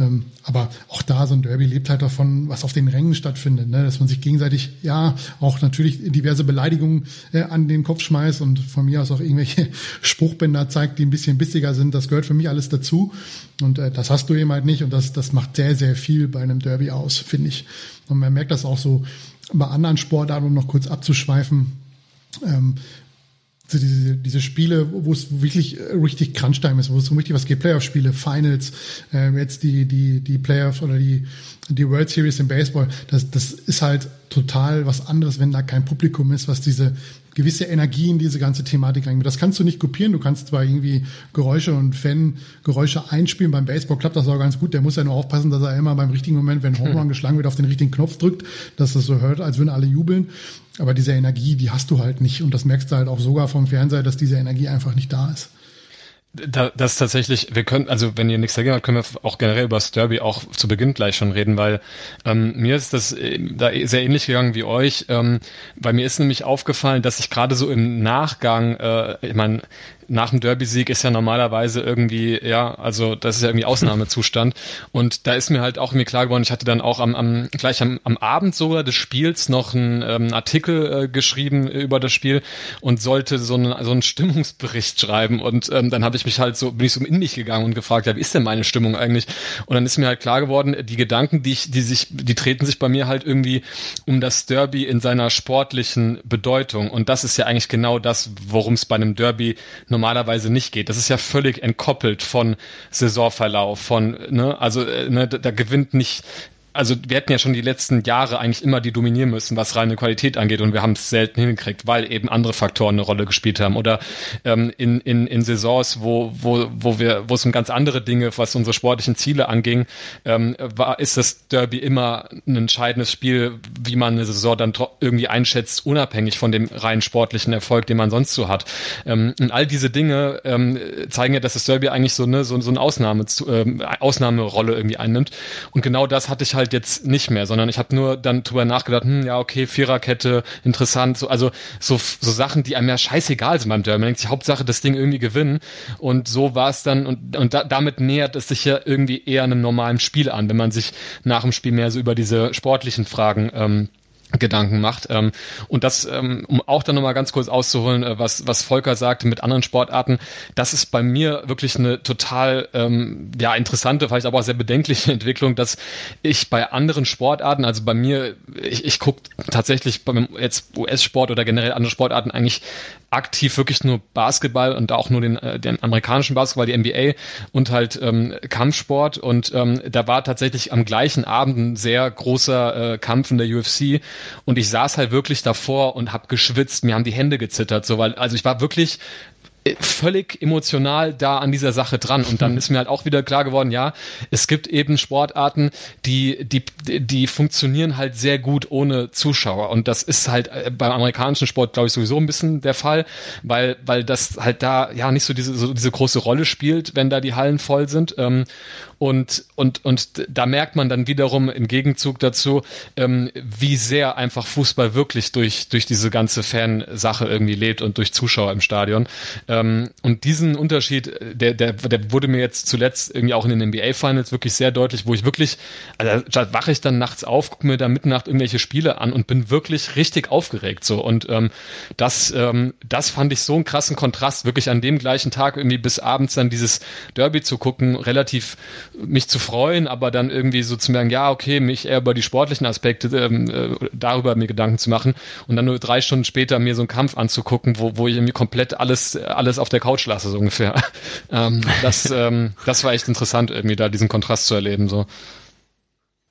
Ähm, 0.00 0.24
aber 0.42 0.68
auch 0.88 1.02
da 1.02 1.26
so 1.26 1.34
ein 1.34 1.42
Derby 1.42 1.66
lebt 1.66 1.88
halt 1.88 2.02
davon, 2.02 2.48
was 2.48 2.64
auf 2.64 2.72
den 2.72 2.88
Rängen 2.88 3.14
stattfindet, 3.14 3.68
ne? 3.68 3.84
dass 3.84 4.00
man 4.00 4.08
sich 4.08 4.20
gegenseitig, 4.20 4.72
ja, 4.82 5.14
auch 5.40 5.62
natürlich 5.62 6.00
diverse 6.10 6.42
Beleidigungen 6.42 7.04
äh, 7.32 7.42
an 7.42 7.68
den 7.68 7.84
Kopf 7.84 8.00
schmeißt 8.00 8.40
und 8.40 8.58
von 8.58 8.84
mir 8.84 9.00
aus 9.00 9.10
auch 9.12 9.20
irgendwelche 9.20 9.68
Spruchbänder 10.02 10.68
zeigt, 10.68 10.98
die 10.98 11.06
ein 11.06 11.10
bisschen 11.10 11.38
bissiger 11.38 11.74
sind. 11.74 11.94
Das 11.94 12.08
gehört 12.08 12.26
für 12.26 12.34
mich 12.34 12.48
alles 12.48 12.68
dazu. 12.68 13.12
Und 13.60 13.78
äh, 13.78 13.90
das 13.90 14.10
hast 14.10 14.28
du 14.28 14.34
eben 14.34 14.52
halt 14.52 14.64
nicht 14.64 14.82
und 14.82 14.92
das, 14.92 15.12
das 15.12 15.32
macht 15.32 15.56
sehr, 15.56 15.74
sehr 15.74 15.94
viel 15.94 16.28
bei 16.28 16.40
einem 16.40 16.58
Derby 16.58 16.90
aus, 16.90 17.18
finde 17.18 17.48
ich. 17.48 17.64
Und 18.08 18.18
man 18.18 18.32
merkt 18.32 18.50
das 18.50 18.64
auch 18.64 18.78
so 18.78 19.04
bei 19.52 19.66
anderen 19.66 19.96
Sportarten, 19.96 20.46
um 20.46 20.54
noch 20.54 20.68
kurz 20.68 20.86
abzuschweifen. 20.86 21.72
Ähm, 22.44 22.76
diese, 23.72 24.16
diese 24.16 24.40
Spiele, 24.40 24.88
wo 24.92 25.12
es 25.12 25.40
wirklich 25.40 25.78
äh, 25.78 25.94
richtig 25.94 26.34
Crunchtime 26.34 26.80
ist, 26.80 26.90
wo 26.90 26.98
es 26.98 27.06
so 27.06 27.14
richtig 27.14 27.34
was 27.34 27.46
geht, 27.46 27.60
Playoff-Spiele, 27.60 28.12
Finals, 28.12 28.72
äh, 29.12 29.30
jetzt 29.30 29.62
die, 29.62 29.86
die, 29.86 30.20
die 30.20 30.38
Playoffs 30.38 30.82
oder 30.82 30.98
die, 30.98 31.26
die 31.68 31.88
World 31.88 32.10
Series 32.10 32.40
im 32.40 32.48
Baseball, 32.48 32.88
das, 33.08 33.30
das 33.30 33.52
ist 33.52 33.82
halt 33.82 34.08
total 34.32 34.86
was 34.86 35.06
anderes, 35.06 35.38
wenn 35.38 35.52
da 35.52 35.62
kein 35.62 35.84
Publikum 35.84 36.32
ist, 36.32 36.48
was 36.48 36.60
diese 36.60 36.94
gewisse 37.34 37.64
Energie 37.64 38.10
in 38.10 38.18
diese 38.18 38.38
ganze 38.38 38.64
Thematik 38.64 39.06
reingeht. 39.06 39.26
Das 39.26 39.38
kannst 39.38 39.58
du 39.58 39.64
nicht 39.64 39.78
kopieren. 39.78 40.12
Du 40.12 40.18
kannst 40.18 40.48
zwar 40.48 40.64
irgendwie 40.64 41.04
Geräusche 41.32 41.74
und 41.74 41.94
Fan-Geräusche 41.94 43.10
einspielen. 43.10 43.52
Beim 43.52 43.64
Baseball 43.64 43.98
klappt 43.98 44.16
das 44.16 44.28
auch 44.28 44.38
ganz 44.38 44.58
gut. 44.58 44.74
Der 44.74 44.80
muss 44.80 44.96
ja 44.96 45.04
nur 45.04 45.14
aufpassen, 45.14 45.50
dass 45.50 45.62
er 45.62 45.76
immer 45.76 45.94
beim 45.94 46.10
richtigen 46.10 46.36
Moment, 46.36 46.62
wenn 46.62 46.78
Home 46.78 46.94
Run 46.94 47.08
geschlagen 47.10 47.36
wird, 47.36 47.46
auf 47.46 47.56
den 47.56 47.64
richtigen 47.66 47.90
Knopf 47.90 48.16
drückt, 48.16 48.44
dass 48.76 48.94
das 48.94 49.06
so 49.06 49.20
hört, 49.20 49.40
als 49.40 49.58
würden 49.58 49.70
alle 49.70 49.86
jubeln. 49.86 50.28
Aber 50.78 50.94
diese 50.94 51.12
Energie, 51.12 51.56
die 51.56 51.70
hast 51.70 51.90
du 51.90 51.98
halt 51.98 52.20
nicht. 52.20 52.42
Und 52.42 52.54
das 52.54 52.64
merkst 52.64 52.90
du 52.90 52.96
halt 52.96 53.08
auch 53.08 53.20
sogar 53.20 53.48
vom 53.48 53.66
Fernseher, 53.66 54.02
dass 54.02 54.16
diese 54.16 54.36
Energie 54.36 54.68
einfach 54.68 54.94
nicht 54.94 55.12
da 55.12 55.30
ist. 55.30 55.50
Da, 56.34 56.72
das 56.74 56.96
tatsächlich, 56.96 57.54
wir 57.54 57.62
können, 57.62 57.90
also 57.90 58.16
wenn 58.16 58.30
ihr 58.30 58.38
nichts 58.38 58.54
dagegen 58.54 58.74
habt, 58.74 58.84
können 58.84 58.96
wir 58.96 59.24
auch 59.24 59.36
generell 59.36 59.64
über 59.64 59.76
das 59.76 59.90
Derby 59.90 60.20
auch 60.20 60.42
zu 60.46 60.66
Beginn 60.66 60.94
gleich 60.94 61.14
schon 61.14 61.32
reden, 61.32 61.58
weil 61.58 61.82
ähm, 62.24 62.54
mir 62.56 62.74
ist 62.74 62.94
das 62.94 63.12
äh, 63.12 63.38
da 63.38 63.70
sehr 63.84 64.02
ähnlich 64.02 64.24
gegangen 64.26 64.54
wie 64.54 64.64
euch. 64.64 65.04
Ähm, 65.10 65.40
bei 65.76 65.92
mir 65.92 66.06
ist 66.06 66.18
nämlich 66.18 66.44
aufgefallen, 66.44 67.02
dass 67.02 67.20
ich 67.20 67.28
gerade 67.28 67.54
so 67.54 67.70
im 67.70 68.02
Nachgang, 68.02 68.76
äh, 68.76 69.18
ich 69.20 69.34
meine, 69.34 69.60
nach 70.12 70.30
dem 70.30 70.40
Derby-Sieg 70.40 70.90
ist 70.90 71.02
ja 71.02 71.10
normalerweise 71.10 71.80
irgendwie, 71.80 72.38
ja, 72.42 72.74
also 72.74 73.14
das 73.14 73.36
ist 73.36 73.42
ja 73.42 73.48
irgendwie 73.48 73.64
Ausnahmezustand. 73.64 74.54
Und 74.92 75.26
da 75.26 75.32
ist 75.32 75.48
mir 75.48 75.62
halt 75.62 75.78
auch 75.78 75.92
mir 75.92 76.04
klar 76.04 76.26
geworden, 76.26 76.42
ich 76.42 76.50
hatte 76.50 76.66
dann 76.66 76.82
auch 76.82 77.00
am, 77.00 77.14
am 77.14 77.48
gleich 77.50 77.80
am, 77.80 77.98
am 78.04 78.18
Abend 78.18 78.54
sogar 78.54 78.84
des 78.84 78.94
Spiels 78.94 79.48
noch 79.48 79.74
einen 79.74 80.02
ähm, 80.02 80.34
Artikel 80.34 81.04
äh, 81.04 81.08
geschrieben 81.08 81.66
über 81.66 81.98
das 81.98 82.12
Spiel 82.12 82.42
und 82.82 83.00
sollte 83.00 83.38
so 83.38 83.54
einen, 83.54 83.74
so 83.84 83.90
einen 83.90 84.02
Stimmungsbericht 84.02 85.00
schreiben. 85.00 85.40
Und 85.40 85.70
ähm, 85.72 85.88
dann 85.88 86.04
habe 86.04 86.16
ich 86.16 86.26
mich 86.26 86.38
halt 86.38 86.58
so, 86.58 86.72
bin 86.72 86.86
ich 86.86 86.92
so 86.92 87.02
in 87.02 87.18
mich 87.18 87.34
gegangen 87.34 87.64
und 87.64 87.74
gefragt, 87.74 88.06
ja, 88.06 88.14
wie 88.14 88.20
ist 88.20 88.34
denn 88.34 88.42
meine 88.42 88.64
Stimmung 88.64 88.94
eigentlich? 88.94 89.26
Und 89.64 89.74
dann 89.74 89.86
ist 89.86 89.96
mir 89.96 90.08
halt 90.08 90.20
klar 90.20 90.42
geworden, 90.42 90.76
die 90.84 90.96
Gedanken, 90.96 91.42
die 91.42 91.52
ich, 91.52 91.70
die 91.70 91.80
sich, 91.80 92.08
die 92.10 92.34
treten 92.34 92.66
sich 92.66 92.78
bei 92.78 92.90
mir 92.90 93.06
halt 93.06 93.24
irgendwie 93.24 93.62
um 94.04 94.20
das 94.20 94.44
Derby 94.44 94.84
in 94.84 95.00
seiner 95.00 95.30
sportlichen 95.30 96.20
Bedeutung. 96.24 96.90
Und 96.90 97.08
das 97.08 97.24
ist 97.24 97.38
ja 97.38 97.46
eigentlich 97.46 97.68
genau 97.68 97.98
das, 97.98 98.30
worum 98.46 98.74
es 98.74 98.84
bei 98.84 98.96
einem 98.96 99.14
Derby 99.14 99.56
normalerweise 100.02 100.52
nicht 100.52 100.72
geht. 100.72 100.88
Das 100.88 100.96
ist 100.96 101.08
ja 101.08 101.16
völlig 101.16 101.62
entkoppelt 101.62 102.24
von 102.24 102.56
Saisonverlauf, 102.90 103.80
von, 103.80 104.18
ne, 104.30 104.60
also 104.60 104.82
äh, 104.84 105.08
ne, 105.08 105.28
da 105.28 105.50
gewinnt 105.52 105.94
nicht 105.94 106.24
also 106.72 106.94
wir 107.06 107.16
hätten 107.16 107.32
ja 107.32 107.38
schon 107.38 107.52
die 107.52 107.60
letzten 107.60 108.02
Jahre 108.04 108.38
eigentlich 108.38 108.62
immer 108.62 108.80
die 108.80 108.92
dominieren 108.92 109.30
müssen, 109.30 109.56
was 109.56 109.76
reine 109.76 109.96
Qualität 109.96 110.36
angeht. 110.36 110.60
Und 110.60 110.72
wir 110.72 110.82
haben 110.82 110.92
es 110.92 111.10
selten 111.10 111.40
hingekriegt, 111.40 111.86
weil 111.86 112.10
eben 112.10 112.28
andere 112.28 112.52
Faktoren 112.52 112.94
eine 112.94 113.02
Rolle 113.02 113.26
gespielt 113.26 113.60
haben. 113.60 113.76
Oder 113.76 113.98
ähm, 114.44 114.72
in, 114.78 115.00
in, 115.00 115.26
in 115.26 115.42
Saisons, 115.42 116.00
wo, 116.00 116.32
wo, 116.34 116.68
wo 116.72 116.98
wir, 116.98 117.24
wo 117.28 117.34
es 117.34 117.44
um 117.44 117.52
ganz 117.52 117.70
andere 117.70 118.00
Dinge, 118.00 118.30
was 118.36 118.54
unsere 118.54 118.72
sportlichen 118.72 119.16
Ziele 119.16 119.48
anging, 119.48 119.86
ähm, 120.24 120.56
war, 120.58 120.98
ist 120.98 121.16
das 121.16 121.48
Derby 121.48 121.78
immer 121.78 122.28
ein 122.46 122.56
entscheidendes 122.56 123.10
Spiel, 123.10 123.58
wie 123.80 123.96
man 123.96 124.14
eine 124.14 124.24
Saison 124.24 124.56
dann 124.56 124.72
irgendwie 125.00 125.28
einschätzt, 125.28 125.84
unabhängig 125.84 126.38
von 126.38 126.52
dem 126.52 126.68
rein 126.72 127.02
sportlichen 127.02 127.52
Erfolg, 127.52 127.86
den 127.86 127.96
man 127.96 128.10
sonst 128.10 128.34
so 128.34 128.48
hat. 128.48 128.64
Ähm, 129.04 129.34
und 129.40 129.50
all 129.50 129.66
diese 129.66 129.90
Dinge 129.90 130.40
ähm, 130.44 130.78
zeigen 131.10 131.34
ja, 131.34 131.40
dass 131.40 131.52
das 131.54 131.64
Derby 131.64 131.88
eigentlich 131.88 132.14
so 132.14 132.24
eine, 132.24 132.44
so, 132.44 132.60
so 132.60 132.70
eine 132.70 132.80
Ausnahme, 132.80 133.26
ähm, 133.48 133.82
Ausnahmerolle 134.00 134.74
irgendwie 134.74 134.96
einnimmt. 134.96 135.30
Und 135.72 135.82
genau 135.82 136.06
das 136.06 136.28
hatte 136.28 136.44
ich 136.44 136.54
halt 136.54 136.61
halt 136.62 136.72
jetzt 136.72 137.04
nicht 137.06 137.30
mehr, 137.30 137.46
sondern 137.46 137.68
ich 137.68 137.78
habe 137.78 137.94
nur 137.94 138.16
dann 138.16 138.42
drüber 138.42 138.64
nachgedacht, 138.64 139.04
hm, 139.04 139.26
ja, 139.26 139.38
okay, 139.38 139.66
Viererkette, 139.66 140.42
interessant, 140.64 141.18
so, 141.18 141.28
also 141.28 141.50
so, 141.80 141.98
so 141.98 142.30
Sachen, 142.30 142.62
die 142.62 142.76
einem 142.76 142.88
ja 142.88 142.98
scheißegal 142.98 143.60
sind 143.60 143.68
beim 143.68 143.82
Derby. 143.82 144.04
Man 144.04 144.14
Hauptsache 144.14 144.64
das 144.64 144.80
Ding 144.80 144.94
irgendwie 144.94 145.18
gewinnen 145.18 145.58
und 145.98 146.28
so 146.28 146.54
war 146.54 146.70
es 146.70 146.82
dann 146.82 147.06
und, 147.06 147.36
und 147.36 147.54
da, 147.54 147.64
damit 147.64 148.00
nähert 148.00 148.36
es 148.36 148.48
sich 148.48 148.64
ja 148.64 148.80
irgendwie 148.84 149.22
eher 149.24 149.42
einem 149.42 149.60
normalen 149.60 149.98
Spiel 149.98 150.30
an, 150.30 150.48
wenn 150.48 150.56
man 150.56 150.70
sich 150.70 150.92
nach 151.24 151.42
dem 151.42 151.52
Spiel 151.52 151.72
mehr 151.72 151.90
so 151.90 151.98
über 151.98 152.14
diese 152.14 152.54
sportlichen 152.54 153.04
Fragen 153.04 153.50
ähm, 153.54 153.88
Gedanken 154.38 154.80
macht. 154.80 155.08
Ähm, 155.10 155.32
und 155.68 155.84
das, 155.84 156.04
ähm, 156.04 156.44
um 156.48 156.60
auch 156.66 156.82
dann 156.82 156.94
nochmal 156.94 157.14
ganz 157.14 157.32
kurz 157.32 157.48
auszuholen, 157.48 158.02
äh, 158.02 158.18
was, 158.18 158.46
was 158.46 158.62
Volker 158.62 158.96
sagte 158.96 159.26
mit 159.26 159.42
anderen 159.42 159.62
Sportarten, 159.62 160.18
das 160.54 160.72
ist 160.72 160.86
bei 160.86 161.02
mir 161.02 161.42
wirklich 161.46 161.76
eine 161.76 162.02
total 162.02 162.68
ähm, 162.72 163.30
ja, 163.38 163.54
interessante, 163.54 164.08
vielleicht 164.08 164.26
aber 164.26 164.38
auch 164.38 164.42
sehr 164.42 164.54
bedenkliche 164.54 165.12
Entwicklung, 165.12 165.54
dass 165.54 165.76
ich 166.22 166.50
bei 166.50 166.70
anderen 166.70 167.04
Sportarten, 167.04 167.64
also 167.64 167.82
bei 167.84 167.94
mir, 167.94 168.36
ich, 168.60 168.84
ich 168.84 168.98
gucke 168.98 169.22
tatsächlich 169.50 170.04
beim 170.04 170.28
jetzt 170.38 170.76
US-Sport 170.76 171.30
oder 171.30 171.44
generell 171.44 171.72
andere 171.72 171.90
Sportarten 171.90 172.30
eigentlich 172.30 172.62
aktiv 173.12 173.56
wirklich 173.58 173.84
nur 173.84 174.00
Basketball 174.14 174.74
und 174.74 174.90
auch 174.90 175.10
nur 175.10 175.20
den, 175.20 175.36
äh, 175.36 175.60
den 175.60 175.82
amerikanischen 175.82 176.34
Basketball, 176.34 176.66
die 176.66 176.76
NBA 176.76 177.18
und 177.52 177.70
halt 177.70 177.98
ähm, 178.02 178.34
Kampfsport. 178.48 179.18
Und 179.18 179.52
ähm, 179.54 179.80
da 179.88 180.06
war 180.06 180.24
tatsächlich 180.24 180.72
am 180.72 180.84
gleichen 180.84 181.24
Abend 181.24 181.58
ein 181.58 181.76
sehr 181.76 182.10
großer 182.10 182.94
äh, 182.94 182.98
Kampf 182.98 183.30
in 183.30 183.38
der 183.38 183.46
UFC 183.46 184.00
und 184.44 184.58
ich 184.58 184.68
saß 184.68 184.98
halt 184.98 185.10
wirklich 185.10 185.42
davor 185.42 185.96
und 185.96 186.12
habe 186.12 186.28
geschwitzt, 186.28 186.84
mir 186.84 186.94
haben 186.94 187.04
die 187.04 187.12
Hände 187.12 187.38
gezittert, 187.38 187.86
so 187.86 187.98
weil 187.98 188.14
also 188.14 188.36
ich 188.36 188.44
war 188.44 188.60
wirklich 188.60 188.98
völlig 189.80 190.42
emotional 190.42 191.14
da 191.14 191.38
an 191.38 191.52
dieser 191.52 191.72
Sache 191.72 191.98
dran. 191.98 192.24
Und 192.24 192.42
dann 192.42 192.56
ist 192.56 192.70
mir 192.70 192.78
halt 192.78 192.88
auch 192.88 193.04
wieder 193.04 193.22
klar 193.22 193.44
geworden, 193.44 193.70
ja, 193.70 193.92
es 194.30 194.46
gibt 194.46 194.66
eben 194.66 194.98
Sportarten, 194.98 195.70
die, 196.04 196.44
die, 196.44 196.64
die 197.00 197.26
funktionieren 197.26 197.96
halt 197.96 198.16
sehr 198.16 198.38
gut 198.38 198.70
ohne 198.70 199.10
Zuschauer. 199.10 199.70
Und 199.70 199.86
das 199.88 200.02
ist 200.02 200.28
halt 200.28 200.48
äh, 200.48 200.70
beim 200.70 200.90
amerikanischen 200.90 201.46
Sport, 201.46 201.74
glaube 201.74 201.86
ich, 201.86 201.92
sowieso 201.92 202.16
ein 202.16 202.26
bisschen 202.26 202.60
der 202.60 202.74
Fall, 202.74 203.06
weil, 203.42 203.76
weil 203.86 204.02
das 204.02 204.36
halt 204.38 204.62
da 204.62 204.90
ja 204.92 205.12
nicht 205.12 205.24
so 205.24 205.32
diese, 205.32 205.54
so 205.54 205.72
diese 205.72 205.90
große 205.90 206.18
Rolle 206.18 206.44
spielt, 206.44 206.96
wenn 206.96 207.10
da 207.10 207.20
die 207.20 207.34
Hallen 207.34 207.58
voll 207.58 207.88
sind. 207.88 208.14
Und, 209.02 209.46
und, 209.56 209.84
und 209.84 210.22
da 210.28 210.46
merkt 210.46 210.76
man 210.76 210.88
dann 210.88 211.08
wiederum 211.08 211.50
im 211.50 211.66
Gegenzug 211.66 212.20
dazu, 212.20 212.62
ähm, 212.94 213.32
wie 213.34 213.74
sehr 213.74 214.16
einfach 214.16 214.46
Fußball 214.46 214.94
wirklich 214.94 215.32
durch, 215.32 215.68
durch 215.70 215.86
diese 215.86 216.08
ganze 216.08 216.44
Fansache 216.44 217.24
irgendwie 217.24 217.56
lebt 217.56 217.82
und 217.82 217.98
durch 217.98 218.12
Zuschauer 218.12 218.52
im 218.52 218.60
Stadion. 218.60 219.08
Ähm, 219.48 219.90
und 220.02 220.22
diesen 220.22 220.54
Unterschied, 220.54 221.18
der, 221.20 221.54
der, 221.54 221.72
der 221.72 222.12
wurde 222.12 222.28
mir 222.28 222.38
jetzt 222.38 222.68
zuletzt 222.68 223.12
irgendwie 223.12 223.34
auch 223.34 223.44
in 223.44 223.58
den 223.58 223.70
NBA 223.70 223.92
Finals 223.92 224.30
wirklich 224.30 224.54
sehr 224.54 224.70
deutlich, 224.70 225.04
wo 225.04 225.14
ich 225.14 225.24
wirklich, 225.24 225.58
also 225.98 226.24
da 226.30 226.52
wache 226.52 226.70
ich 226.70 226.80
dann 226.80 226.98
nachts 226.98 227.24
auf, 227.24 227.50
gucke 227.50 227.66
mir 227.66 227.78
da 227.78 227.88
Mitternacht 227.88 228.28
irgendwelche 228.28 228.60
Spiele 228.60 229.00
an 229.00 229.12
und 229.12 229.26
bin 229.26 229.50
wirklich 229.50 229.96
richtig 229.96 230.30
aufgeregt 230.30 230.84
so. 230.84 231.02
Und 231.02 231.26
ähm, 231.28 231.50
das, 231.96 232.32
ähm, 232.36 232.72
das 232.88 233.10
fand 233.10 233.32
ich 233.32 233.40
so 233.40 233.56
einen 233.56 233.64
krassen 233.64 233.96
Kontrast, 233.96 234.44
wirklich 234.44 234.70
an 234.70 234.80
dem 234.80 234.98
gleichen 234.98 235.32
Tag 235.32 235.56
irgendwie 235.56 235.78
bis 235.78 235.98
abends 235.98 236.34
dann 236.34 236.50
dieses 236.50 236.78
Derby 237.16 237.40
zu 237.42 237.58
gucken, 237.58 237.96
relativ 237.96 238.56
mich 238.94 239.28
zu 239.28 239.38
freuen, 239.38 239.88
aber 239.88 240.10
dann 240.10 240.30
irgendwie 240.30 240.62
so 240.62 240.76
zu 240.76 240.92
merken, 240.92 241.10
ja, 241.10 241.30
okay, 241.30 241.60
mich 241.60 241.86
eher 241.86 241.98
über 241.98 242.14
die 242.14 242.22
sportlichen 242.22 242.66
Aspekte 242.66 243.08
ähm, 243.16 243.50
äh, 243.50 243.88
darüber 243.92 244.34
mir 244.36 244.46
Gedanken 244.46 244.78
zu 244.78 244.90
machen 244.90 245.14
und 245.48 245.56
dann 245.56 245.64
nur 245.64 245.78
drei 245.78 246.00
Stunden 246.00 246.24
später 246.24 246.58
mir 246.58 246.74
so 246.74 246.82
einen 246.82 246.88
Kampf 246.88 247.16
anzugucken, 247.16 247.78
wo, 247.78 247.96
wo 247.96 248.08
ich 248.08 248.16
irgendwie 248.16 248.32
komplett 248.32 248.78
alles, 248.78 249.16
alles 249.16 249.58
auf 249.58 249.68
der 249.68 249.80
Couch 249.80 250.06
lasse, 250.06 250.30
so 250.30 250.38
ungefähr. 250.38 250.74
ähm, 251.30 251.62
das, 251.82 252.10
ähm, 252.14 252.52
das 252.66 252.84
war 252.84 252.92
echt 252.92 253.08
interessant, 253.08 253.50
irgendwie 253.50 253.76
da 253.76 253.88
diesen 253.88 254.08
Kontrast 254.08 254.46
zu 254.46 254.54
erleben. 254.54 254.88
so. 254.88 255.06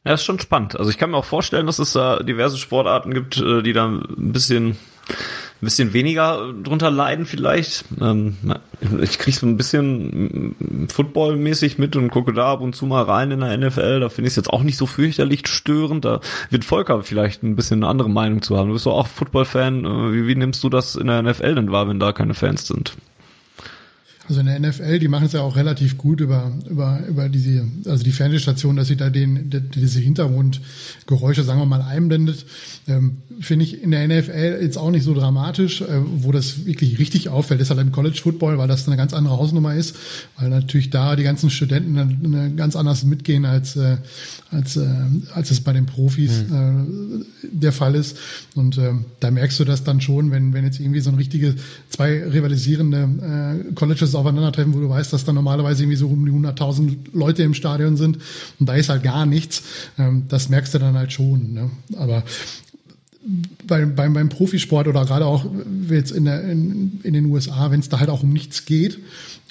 Ja, 0.04 0.14
ist 0.14 0.24
schon 0.24 0.40
spannend. 0.40 0.80
Also 0.80 0.90
ich 0.90 0.98
kann 0.98 1.12
mir 1.12 1.18
auch 1.18 1.26
vorstellen, 1.26 1.68
dass 1.68 1.78
es 1.78 1.94
da 1.94 2.24
diverse 2.24 2.58
Sportarten 2.58 3.14
gibt, 3.14 3.38
äh, 3.38 3.62
die 3.62 3.74
da 3.74 3.88
ein 3.88 4.32
bisschen 4.32 4.78
ein 5.12 5.66
bisschen 5.66 5.94
weniger 5.94 6.54
drunter 6.64 6.90
leiden 6.90 7.26
vielleicht. 7.26 7.86
Ähm, 8.02 8.36
ich 9.02 9.20
kriege 9.20 9.38
so 9.38 9.46
ein 9.46 9.58
bisschen 9.58 10.56
Football-mäßig 10.92 11.78
mit 11.78 11.96
und 11.96 12.10
gucke 12.10 12.34
da 12.34 12.54
ab 12.54 12.62
und 12.62 12.76
zu 12.76 12.88
mal 12.88 13.04
rein 13.04 13.30
in 13.30 13.42
der 13.42 13.56
NFL. 13.56 14.00
Da 14.00 14.10
finde 14.10 14.28
ich 14.28 14.32
es 14.32 14.38
jetzt 14.38 14.50
auch 14.50 14.64
nicht 14.64 14.78
so 14.78 14.88
fürchterlich 14.88 15.48
störend. 15.48 16.04
Da 16.04 16.20
wird 16.50 16.66
Volker 16.66 17.04
vielleicht 17.04 17.44
ein 17.44 17.56
bisschen 17.56 17.84
eine 17.84 17.90
andere 17.90 18.10
Meinung 18.10 18.42
zu 18.42 18.58
haben. 18.58 18.70
Du 18.70 18.74
bist 18.74 18.88
doch 18.88 18.98
auch 18.98 19.08
Football-Fan. 19.08 19.86
Äh, 19.86 20.14
wie, 20.14 20.28
wie 20.28 20.36
nimmst 20.36 20.64
du 20.64 20.70
das 20.70 20.96
in 20.96 21.08
der 21.08 21.22
NFL 21.22 21.56
denn 21.56 21.72
wahr, 21.72 21.88
wenn 21.88 22.00
da 22.00 22.12
keine 22.12 22.34
Fans 22.34 22.68
sind? 22.68 22.94
Also 24.32 24.40
in 24.40 24.46
der 24.46 24.62
NFL, 24.62 25.00
die 25.00 25.10
machen 25.10 25.26
es 25.26 25.34
ja 25.34 25.42
auch 25.42 25.58
relativ 25.58 25.98
gut 25.98 26.22
über, 26.22 26.54
über, 26.70 27.02
über 27.06 27.28
diese, 27.28 27.68
also 27.86 28.02
die 28.02 28.14
Fernsehstation, 28.14 28.78
dass 28.78 28.88
sie 28.88 28.96
da 28.96 29.10
den, 29.10 29.50
die, 29.50 29.60
diese 29.60 30.00
Hintergrundgeräusche, 30.00 31.44
sagen 31.44 31.60
wir 31.60 31.66
mal, 31.66 31.82
einblendet. 31.82 32.46
Ähm, 32.88 33.18
Finde 33.42 33.66
ich 33.66 33.84
in 33.84 33.92
der 33.92 34.08
NFL 34.08 34.60
jetzt 34.62 34.78
auch 34.78 34.90
nicht 34.90 35.04
so 35.04 35.14
dramatisch. 35.14 35.82
Äh, 35.82 36.00
wo 36.06 36.32
das 36.32 36.66
wirklich 36.66 36.98
richtig 36.98 37.28
auffällt, 37.28 37.60
ist 37.60 37.72
halt 37.72 37.82
im 37.82 37.92
College 37.92 38.22
Football, 38.24 38.58
weil 38.58 38.70
das 38.70 38.88
eine 38.88 38.96
ganz 38.96 39.14
andere 39.14 39.38
Hausnummer 39.38 39.76
ist, 39.76 39.98
weil 40.38 40.50
natürlich 40.50 40.90
da 40.90 41.18
die 41.18 41.24
ganzen 41.24 41.50
Studenten 41.50 41.98
eine, 41.98 42.56
ganz 42.56 42.78
anders 42.78 43.04
mitgehen 43.04 43.44
als, 43.44 43.76
äh, 43.76 43.98
als, 44.50 44.78
äh, 44.78 44.88
als 45.34 45.52
es 45.52 45.60
bei 45.60 45.74
den 45.74 45.88
Profis 45.88 46.46
mhm. 46.48 47.26
äh, 47.44 47.50
der 47.52 47.74
Fall 47.74 47.96
ist. 47.96 48.18
Und 48.56 48.78
äh, 48.78 48.94
da 49.20 49.30
merkst 49.30 49.60
du 49.60 49.66
das 49.66 49.84
dann 49.84 50.00
schon, 50.00 50.32
wenn, 50.32 50.54
wenn 50.54 50.64
jetzt 50.64 50.80
irgendwie 50.80 51.02
so 51.02 51.10
ein 51.10 51.18
richtige 51.18 51.56
zwei 51.90 52.24
rivalisierende 52.24 53.10
äh, 53.70 53.74
Colleges 53.74 54.16
aufeinandertreffen, 54.22 54.74
wo 54.74 54.80
du 54.80 54.90
weißt, 54.90 55.12
dass 55.14 55.26
da 55.26 55.34
normalerweise 55.34 55.84
irgendwie 55.84 55.98
so 55.98 56.08
um 56.08 56.26
die 56.26 56.32
100.000 56.32 56.98
Leute 57.14 57.44
im 57.44 57.54
Stadion 57.54 57.98
sind 57.98 58.20
und 58.60 58.68
da 58.68 58.76
ist 58.76 58.90
halt 58.90 59.04
gar 59.04 59.26
nichts. 59.26 59.64
Ähm, 59.98 60.26
das 60.30 60.50
merkst 60.50 60.74
du 60.74 60.80
dann 60.80 60.98
halt 60.98 61.12
schon. 61.12 61.54
Ne? 61.54 61.70
Aber 61.98 62.24
beim, 63.68 63.96
beim, 63.96 64.14
beim 64.14 64.30
Profisport 64.30 64.88
oder 64.88 65.06
gerade 65.06 65.26
auch 65.26 65.46
jetzt 65.90 66.12
in, 66.12 66.26
der, 66.26 66.44
in, 66.44 67.00
in 67.04 67.14
den 67.14 67.26
USA, 67.26 67.70
wenn 67.70 67.80
es 67.80 67.90
da 67.90 68.00
halt 68.00 68.10
auch 68.10 68.24
um 68.24 68.34
nichts 68.34 68.66
geht, 68.66 69.00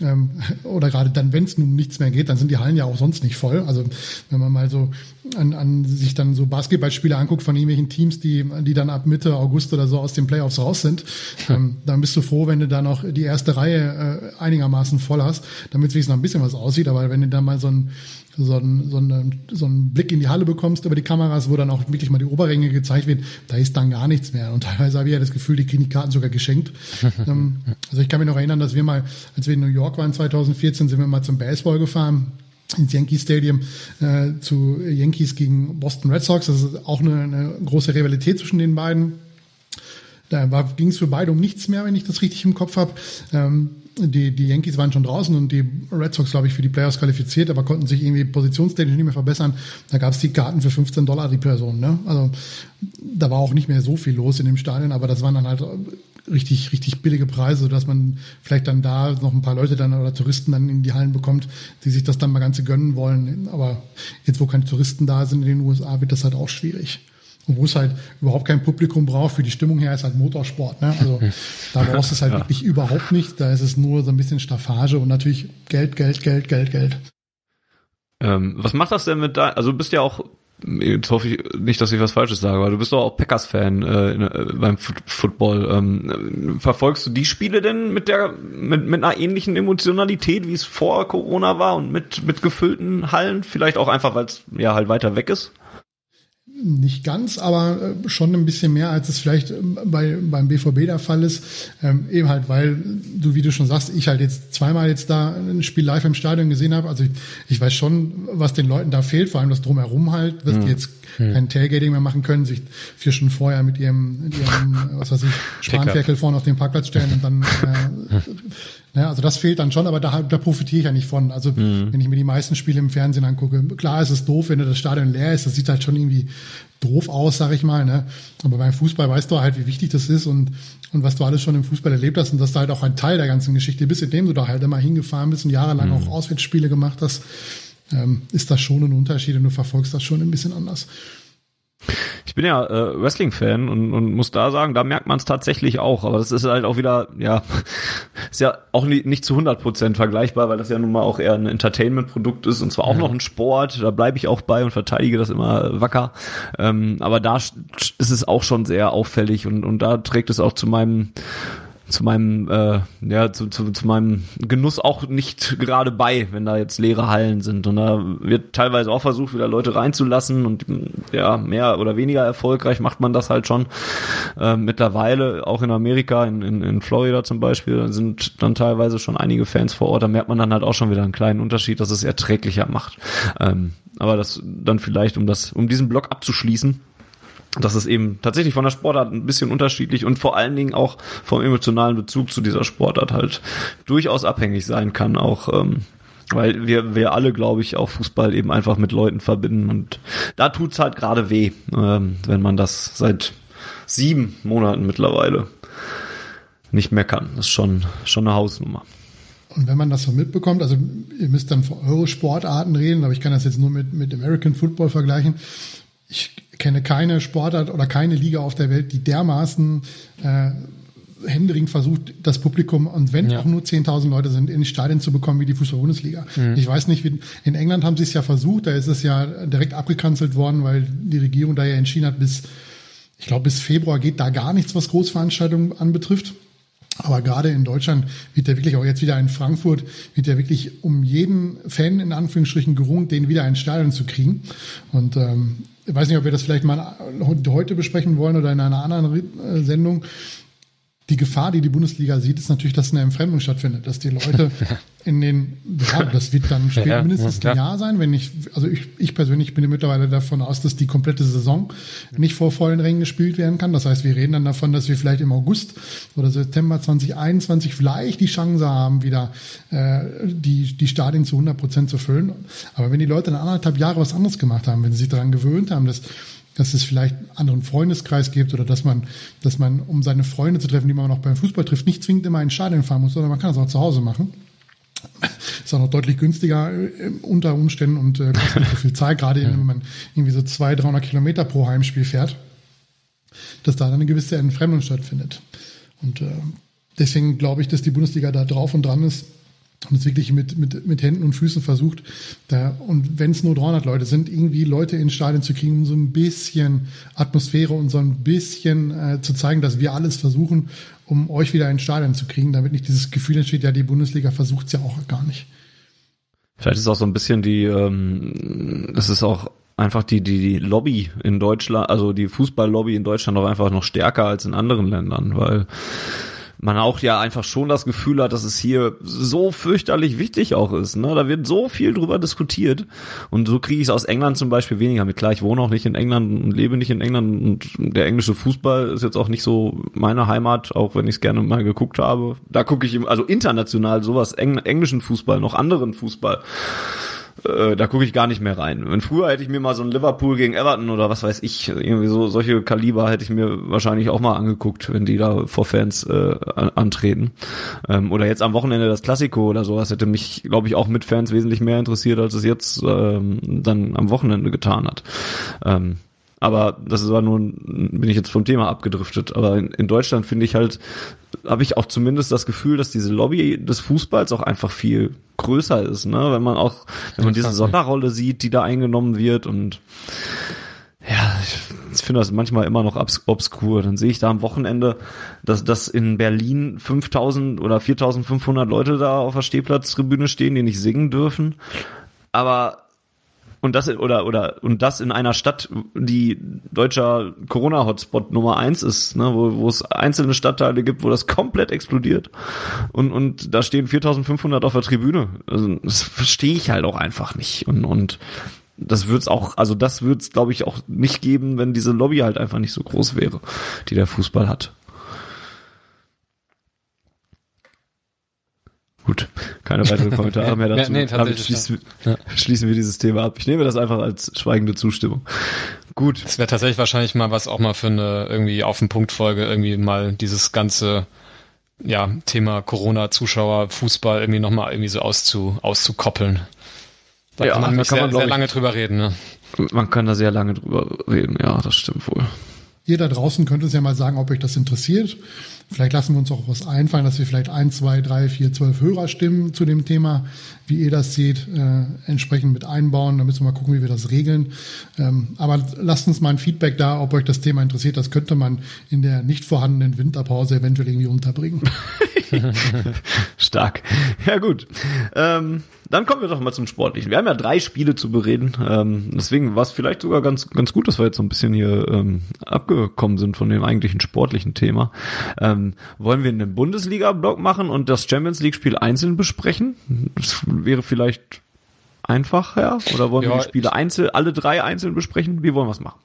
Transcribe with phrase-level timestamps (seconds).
[0.01, 0.31] ähm,
[0.65, 2.97] oder gerade dann, wenn es um nichts mehr geht, dann sind die Hallen ja auch
[2.97, 3.61] sonst nicht voll.
[3.61, 3.85] Also
[4.31, 4.91] wenn man mal so
[5.37, 9.37] an, an sich dann so Basketballspiele anguckt von irgendwelchen Teams, die, die dann ab Mitte
[9.37, 11.05] August oder so aus den Playoffs raus sind,
[11.49, 15.23] ähm, dann bist du froh, wenn du da noch die erste Reihe äh, einigermaßen voll
[15.23, 16.89] hast, damit es noch ein bisschen was aussieht.
[16.89, 17.91] Aber wenn du da mal so ein
[18.37, 21.57] so einen, so, einen, so einen Blick in die Halle bekommst über die Kameras, wo
[21.57, 24.53] dann auch wirklich mal die Oberränge gezeigt wird, da ist dann gar nichts mehr.
[24.53, 26.73] Und teilweise habe ich ja das Gefühl, die kriegen die Karten sogar geschenkt.
[27.27, 27.57] ähm,
[27.91, 29.05] also ich kann mich noch erinnern, dass wir mal,
[29.37, 32.33] als wir in New York waren 2014, sind wir mal zum Baseball gefahren
[32.79, 33.61] ins Yankee Stadium
[34.01, 36.47] äh, zu Yankees gegen Boston Red Sox.
[36.47, 39.15] Das ist auch eine, eine große Rivalität zwischen den beiden.
[40.29, 42.93] Da ging es für beide um nichts mehr, wenn ich das richtig im Kopf habe.
[43.33, 46.69] Ähm, die, die Yankees waren schon draußen und die Red Sox, glaube ich, für die
[46.69, 49.55] Playoffs qualifiziert, aber konnten sich irgendwie positionstechnisch nicht mehr verbessern.
[49.91, 51.81] Da gab es die Karten für 15 Dollar die Person.
[51.81, 51.99] Ne?
[52.07, 52.31] Also
[53.03, 55.47] da war auch nicht mehr so viel los in dem Stadion, aber das waren dann
[55.47, 55.63] halt
[56.31, 60.15] richtig, richtig billige Preise, sodass man vielleicht dann da noch ein paar Leute dann oder
[60.15, 61.49] Touristen dann in die Hallen bekommt,
[61.85, 63.49] die sich das dann mal ganze gönnen wollen.
[63.51, 63.83] Aber
[64.25, 67.01] jetzt, wo keine Touristen da sind in den USA, wird das halt auch schwierig.
[67.57, 70.81] Wo es halt überhaupt kein Publikum braucht, für die Stimmung her ist halt Motorsport.
[70.81, 70.95] Ne?
[70.99, 71.21] Also
[71.75, 72.39] da brauchst du es halt ja.
[72.39, 73.41] wirklich überhaupt nicht.
[73.41, 76.99] Da ist es nur so ein bisschen Staffage und natürlich Geld, Geld, Geld, Geld, Geld.
[78.23, 79.51] Ähm, was macht das denn mit da?
[79.51, 80.25] Also du bist ja auch,
[80.63, 83.83] jetzt hoffe ich nicht, dass ich was Falsches sage, aber du bist doch auch Packers-Fan
[83.83, 85.69] äh, äh, beim F Football.
[85.73, 90.65] Ähm, verfolgst du die Spiele denn mit der mit, mit einer ähnlichen Emotionalität, wie es
[90.65, 93.43] vor Corona war und mit mit gefüllten Hallen?
[93.43, 95.53] Vielleicht auch einfach, weil es ja halt weiter weg ist?
[96.63, 100.87] Nicht ganz, aber äh, schon ein bisschen mehr, als es vielleicht ähm, bei, beim BVB
[100.87, 101.43] der Fall ist.
[101.83, 102.77] Ähm, eben halt, weil
[103.17, 106.15] du, wie du schon sagst, ich halt jetzt zweimal jetzt da ein Spiel live im
[106.15, 106.89] Stadion gesehen habe.
[106.89, 107.11] Also ich,
[107.49, 110.61] ich weiß schon, was den Leuten da fehlt, vor allem das Drumherum halt, dass mhm.
[110.63, 111.33] die jetzt mhm.
[111.33, 112.63] kein Tailgating mehr machen können, sich
[112.97, 116.89] vier Stunden vorher mit ihrem, mit ihrem was weiß ich, Spanferkel vorne auf den Parkplatz
[116.89, 118.21] stellen und dann äh,
[118.95, 121.31] Ja, also das fehlt dann schon, aber da, da profitiere ich ja nicht von.
[121.31, 121.93] Also mhm.
[121.93, 124.79] wenn ich mir die meisten Spiele im Fernsehen angucke, klar ist es doof, wenn das
[124.79, 126.27] Stadion leer ist, das sieht halt schon irgendwie
[126.81, 127.85] doof aus, sag ich mal.
[127.85, 128.05] Ne?
[128.43, 130.51] Aber beim Fußball weißt du halt, wie wichtig das ist und,
[130.93, 132.97] und was du alles schon im Fußball erlebt hast und dass du halt auch ein
[132.97, 135.95] Teil der ganzen Geschichte bist, indem du da halt immer hingefahren bist und jahrelang mhm.
[135.95, 137.23] auch Auswärtsspiele gemacht hast,
[137.93, 140.87] ähm, ist das schon ein Unterschied und du verfolgst das schon ein bisschen anders.
[142.27, 145.79] Ich bin ja äh, Wrestling-Fan und, und muss da sagen, da merkt man es tatsächlich
[145.79, 146.05] auch.
[146.05, 147.43] Aber das ist halt auch wieder, ja,
[148.31, 151.19] ist ja auch nicht, nicht zu 100 Prozent vergleichbar, weil das ja nun mal auch
[151.19, 153.01] eher ein Entertainment-Produkt ist und zwar auch ja.
[153.01, 153.83] noch ein Sport.
[153.83, 156.13] Da bleibe ich auch bei und verteidige das immer wacker.
[156.59, 160.53] Ähm, aber da ist es auch schon sehr auffällig und, und da trägt es auch
[160.53, 161.13] zu meinem
[161.91, 166.57] zu meinem äh, ja zu, zu, zu meinem Genuss auch nicht gerade bei, wenn da
[166.57, 167.67] jetzt leere Hallen sind.
[167.67, 170.67] Und da wird teilweise auch versucht wieder Leute reinzulassen und
[171.13, 173.67] ja mehr oder weniger erfolgreich macht man das halt schon.
[174.39, 179.17] Äh, mittlerweile auch in Amerika in, in, in Florida zum Beispiel sind dann teilweise schon
[179.17, 180.03] einige Fans vor Ort.
[180.03, 182.99] Da merkt man dann halt auch schon wieder einen kleinen Unterschied dass es erträglicher macht.
[183.41, 186.81] Ähm, aber das dann vielleicht um das um diesen Block abzuschließen
[187.59, 190.99] das ist eben tatsächlich von der Sportart ein bisschen unterschiedlich und vor allen Dingen auch
[191.25, 193.41] vom emotionalen Bezug zu dieser Sportart halt
[193.87, 195.79] durchaus abhängig sein kann, auch ähm,
[196.33, 199.99] weil wir, wir alle, glaube ich, auch Fußball eben einfach mit Leuten verbinden und
[200.37, 203.33] da tut's halt gerade weh, ähm, wenn man das seit
[203.87, 205.49] sieben Monaten mittlerweile
[206.71, 207.31] nicht mehr kann.
[207.35, 208.85] Das ist schon, schon eine Hausnummer.
[209.57, 210.77] Und wenn man das so mitbekommt, also
[211.19, 214.15] ihr müsst dann für eure Sportarten reden, aber ich kann das jetzt nur mit, mit
[214.15, 215.35] American Football vergleichen.
[216.09, 219.83] Ich kenne keine Sportart oder keine Liga auf der Welt, die dermaßen
[220.23, 220.51] äh,
[221.27, 223.41] händeringend versucht, das Publikum, und wenn ja.
[223.41, 226.27] auch nur 10.000 Leute sind, in die Stadien zu bekommen wie die Fußball-Bundesliga.
[226.37, 226.55] Mhm.
[226.57, 229.27] Ich weiß nicht, wie, in England haben sie es ja versucht, da ist es ja
[229.47, 232.43] direkt abgekanzelt worden, weil die Regierung da ja entschieden hat, bis,
[233.19, 236.35] ich glaube, bis Februar geht da gar nichts, was Großveranstaltungen anbetrifft.
[236.99, 240.85] Aber gerade in Deutschland wird ja wirklich auch jetzt wieder in Frankfurt, wird ja wirklich
[240.85, 244.43] um jeden Fan in Anführungsstrichen gerungen, den wieder ins Stadion zu kriegen.
[244.93, 245.59] Und ähm,
[245.91, 246.95] ich weiß nicht, ob wir das vielleicht mal
[247.49, 250.05] heute besprechen wollen oder in einer anderen äh, Sendung
[251.11, 254.51] die Gefahr, die die Bundesliga sieht, ist natürlich, dass eine Entfremdung stattfindet, dass die Leute
[255.05, 255.59] in den,
[255.93, 258.89] ja, das wird dann später ja, mindestens ja, ein Jahr sein, wenn ich, also ich,
[258.99, 261.73] ich persönlich bin mittlerweile davon aus, dass die komplette Saison
[262.17, 263.73] nicht vor vollen Rängen gespielt werden kann.
[263.73, 265.75] Das heißt, wir reden dann davon, dass wir vielleicht im August
[266.17, 269.33] oder September 2021 vielleicht die Chance haben, wieder
[269.71, 272.33] äh, die, die Stadien zu 100 Prozent zu füllen.
[272.75, 275.33] Aber wenn die Leute dann anderthalb Jahre was anderes gemacht haben, wenn sie sich daran
[275.33, 276.03] gewöhnt haben, dass
[276.55, 279.05] dass es vielleicht einen anderen Freundeskreis gibt oder dass man,
[279.43, 282.27] dass man, um seine Freunde zu treffen, die man noch beim Fußball trifft, nicht zwingend
[282.27, 284.33] immer in Stadion fahren muss, sondern man kann es auch zu Hause machen.
[285.65, 289.19] Ist auch noch deutlich günstiger äh, unter Umständen und äh, kostet nicht so viel Zeit,
[289.19, 289.83] gerade wenn man
[290.15, 292.37] irgendwie so 200, 300 Kilometer pro Heimspiel fährt,
[293.63, 295.41] dass da dann eine gewisse Entfremdung stattfindet.
[296.03, 296.31] Und äh,
[296.99, 299.27] deswegen glaube ich, dass die Bundesliga da drauf und dran ist,
[299.89, 302.03] und es wirklich mit, mit, mit Händen und Füßen versucht,
[302.49, 305.87] da, und wenn es nur 300 Leute sind, irgendwie Leute ins Stadion zu kriegen, um
[305.87, 310.69] so ein bisschen Atmosphäre und so ein bisschen äh, zu zeigen, dass wir alles versuchen,
[311.07, 314.31] um euch wieder ins Stadion zu kriegen, damit nicht dieses Gefühl entsteht, ja, die Bundesliga
[314.31, 315.47] versucht es ja auch gar nicht.
[316.59, 320.59] Vielleicht ist auch so ein bisschen die, ähm, es ist auch einfach die, die, die
[320.59, 324.89] Lobby in Deutschland, also die Fußballlobby in Deutschland auch einfach noch stärker als in anderen
[324.89, 325.67] Ländern, weil
[326.61, 330.73] man auch ja einfach schon das Gefühl hat, dass es hier so fürchterlich wichtig auch
[330.73, 330.97] ist.
[330.97, 331.15] Ne?
[331.15, 332.87] Da wird so viel drüber diskutiert.
[333.31, 335.17] Und so kriege ich es aus England zum Beispiel weniger mit.
[335.17, 338.35] Klar, ich wohne auch nicht in England und lebe nicht in England und der englische
[338.35, 341.99] Fußball ist jetzt auch nicht so meine Heimat, auch wenn ich es gerne mal geguckt
[341.99, 342.37] habe.
[342.49, 346.43] Da gucke ich, also international sowas, englischen Fußball, noch anderen Fußball
[347.45, 348.85] äh, da gucke ich gar nicht mehr rein.
[348.85, 351.69] Und früher hätte ich mir mal so ein Liverpool gegen Everton oder was weiß ich,
[351.69, 355.65] irgendwie so solche Kaliber hätte ich mir wahrscheinlich auch mal angeguckt, wenn die da vor
[355.65, 356.35] Fans äh,
[356.75, 357.33] antreten.
[357.89, 361.05] Ähm, oder jetzt am Wochenende das Klassiko oder sowas hätte mich, glaube ich, auch mit
[361.05, 365.03] Fans wesentlich mehr interessiert, als es jetzt ähm, dann am Wochenende getan hat.
[365.65, 365.97] Ähm,
[366.41, 369.37] aber das war nun, bin ich jetzt vom Thema abgedriftet.
[369.37, 370.79] Aber in, in Deutschland finde ich halt,
[371.47, 375.83] habe ich auch zumindest das Gefühl, dass diese Lobby des Fußballs auch einfach viel größer
[375.83, 376.33] ist, ne?
[376.33, 379.81] Wenn man auch, wenn man diese Sonderrolle sieht, die da eingenommen wird und
[381.09, 381.39] ja,
[381.93, 383.83] ich, finde das manchmal immer noch obs obskur.
[383.83, 384.97] Dann sehe ich da am Wochenende,
[385.43, 390.81] dass, dass in Berlin 5000 oder 4500 Leute da auf der Stehplatztribüne stehen, die nicht
[390.81, 391.55] singen dürfen.
[392.33, 392.90] Aber
[393.61, 396.39] und das oder oder und das in einer Stadt, die
[396.73, 401.71] deutscher Corona-Hotspot Nummer eins ist, ne, wo, wo es einzelne Stadtteile gibt, wo das komplett
[401.71, 402.31] explodiert
[402.93, 405.29] und und da stehen 4.500 auf der Tribüne.
[405.47, 408.19] Also, das verstehe ich halt auch einfach nicht und und
[408.83, 412.39] das wird's auch, also das wird's glaube ich auch nicht geben, wenn diese Lobby halt
[412.39, 413.41] einfach nicht so groß wäre,
[413.89, 414.73] die der Fußball hat.
[419.05, 419.29] Gut,
[419.65, 420.93] keine weiteren Kommentare mehr dazu.
[420.93, 422.17] nee, nee, schließen, ja.
[422.37, 423.37] schließen wir dieses Thema ab.
[423.39, 425.23] Ich nehme das einfach als schweigende Zustimmung.
[425.95, 426.23] Gut.
[426.25, 429.45] Es wäre tatsächlich wahrscheinlich mal was auch mal für eine irgendwie auf den Punkt Folge
[429.45, 431.07] irgendwie mal dieses ganze
[431.83, 436.41] ja, Thema Corona, Zuschauer, Fußball irgendwie nochmal irgendwie so auszu, auszukoppeln.
[437.37, 438.99] Da ja, kann man, da kann sehr, man sehr lange drüber reden.
[438.99, 439.15] Ne?
[439.73, 442.27] Man kann da sehr lange drüber reden, ja, das stimmt wohl.
[442.91, 445.17] Ihr da draußen könnt uns ja mal sagen, ob euch das interessiert.
[445.71, 448.81] Vielleicht lassen wir uns auch was einfallen, dass wir vielleicht ein, zwei, drei, vier, zwölf
[448.81, 450.27] Hörerstimmen zu dem Thema,
[450.67, 453.19] wie ihr das seht, äh, entsprechend mit einbauen.
[453.19, 454.49] Da müssen wir mal gucken, wie wir das regeln.
[454.99, 457.97] Ähm, aber lasst uns mal ein Feedback da, ob euch das Thema interessiert.
[457.97, 458.59] Das könnte man
[458.91, 461.63] in der nicht vorhandenen Winterpause eventuell irgendwie unterbringen.
[463.37, 463.83] Stark.
[464.27, 464.67] Ja gut.
[465.15, 467.11] Ähm dann kommen wir doch mal zum Sportlichen.
[467.11, 468.53] Wir haben ja drei Spiele zu bereden.
[468.67, 471.53] Ähm, deswegen war es vielleicht sogar ganz, ganz gut, dass wir jetzt so ein bisschen
[471.53, 474.93] hier ähm, abgekommen sind von dem eigentlichen sportlichen Thema.
[475.41, 479.75] Ähm, wollen wir einen Bundesliga-Block machen und das Champions League-Spiel einzeln besprechen?
[480.15, 481.43] Das wäre vielleicht
[482.05, 482.79] einfach, ja?
[482.95, 485.43] Oder wollen ja, wir die Spiele einzeln, alle drei einzeln besprechen?
[485.43, 485.99] Wie wollen wir es machen?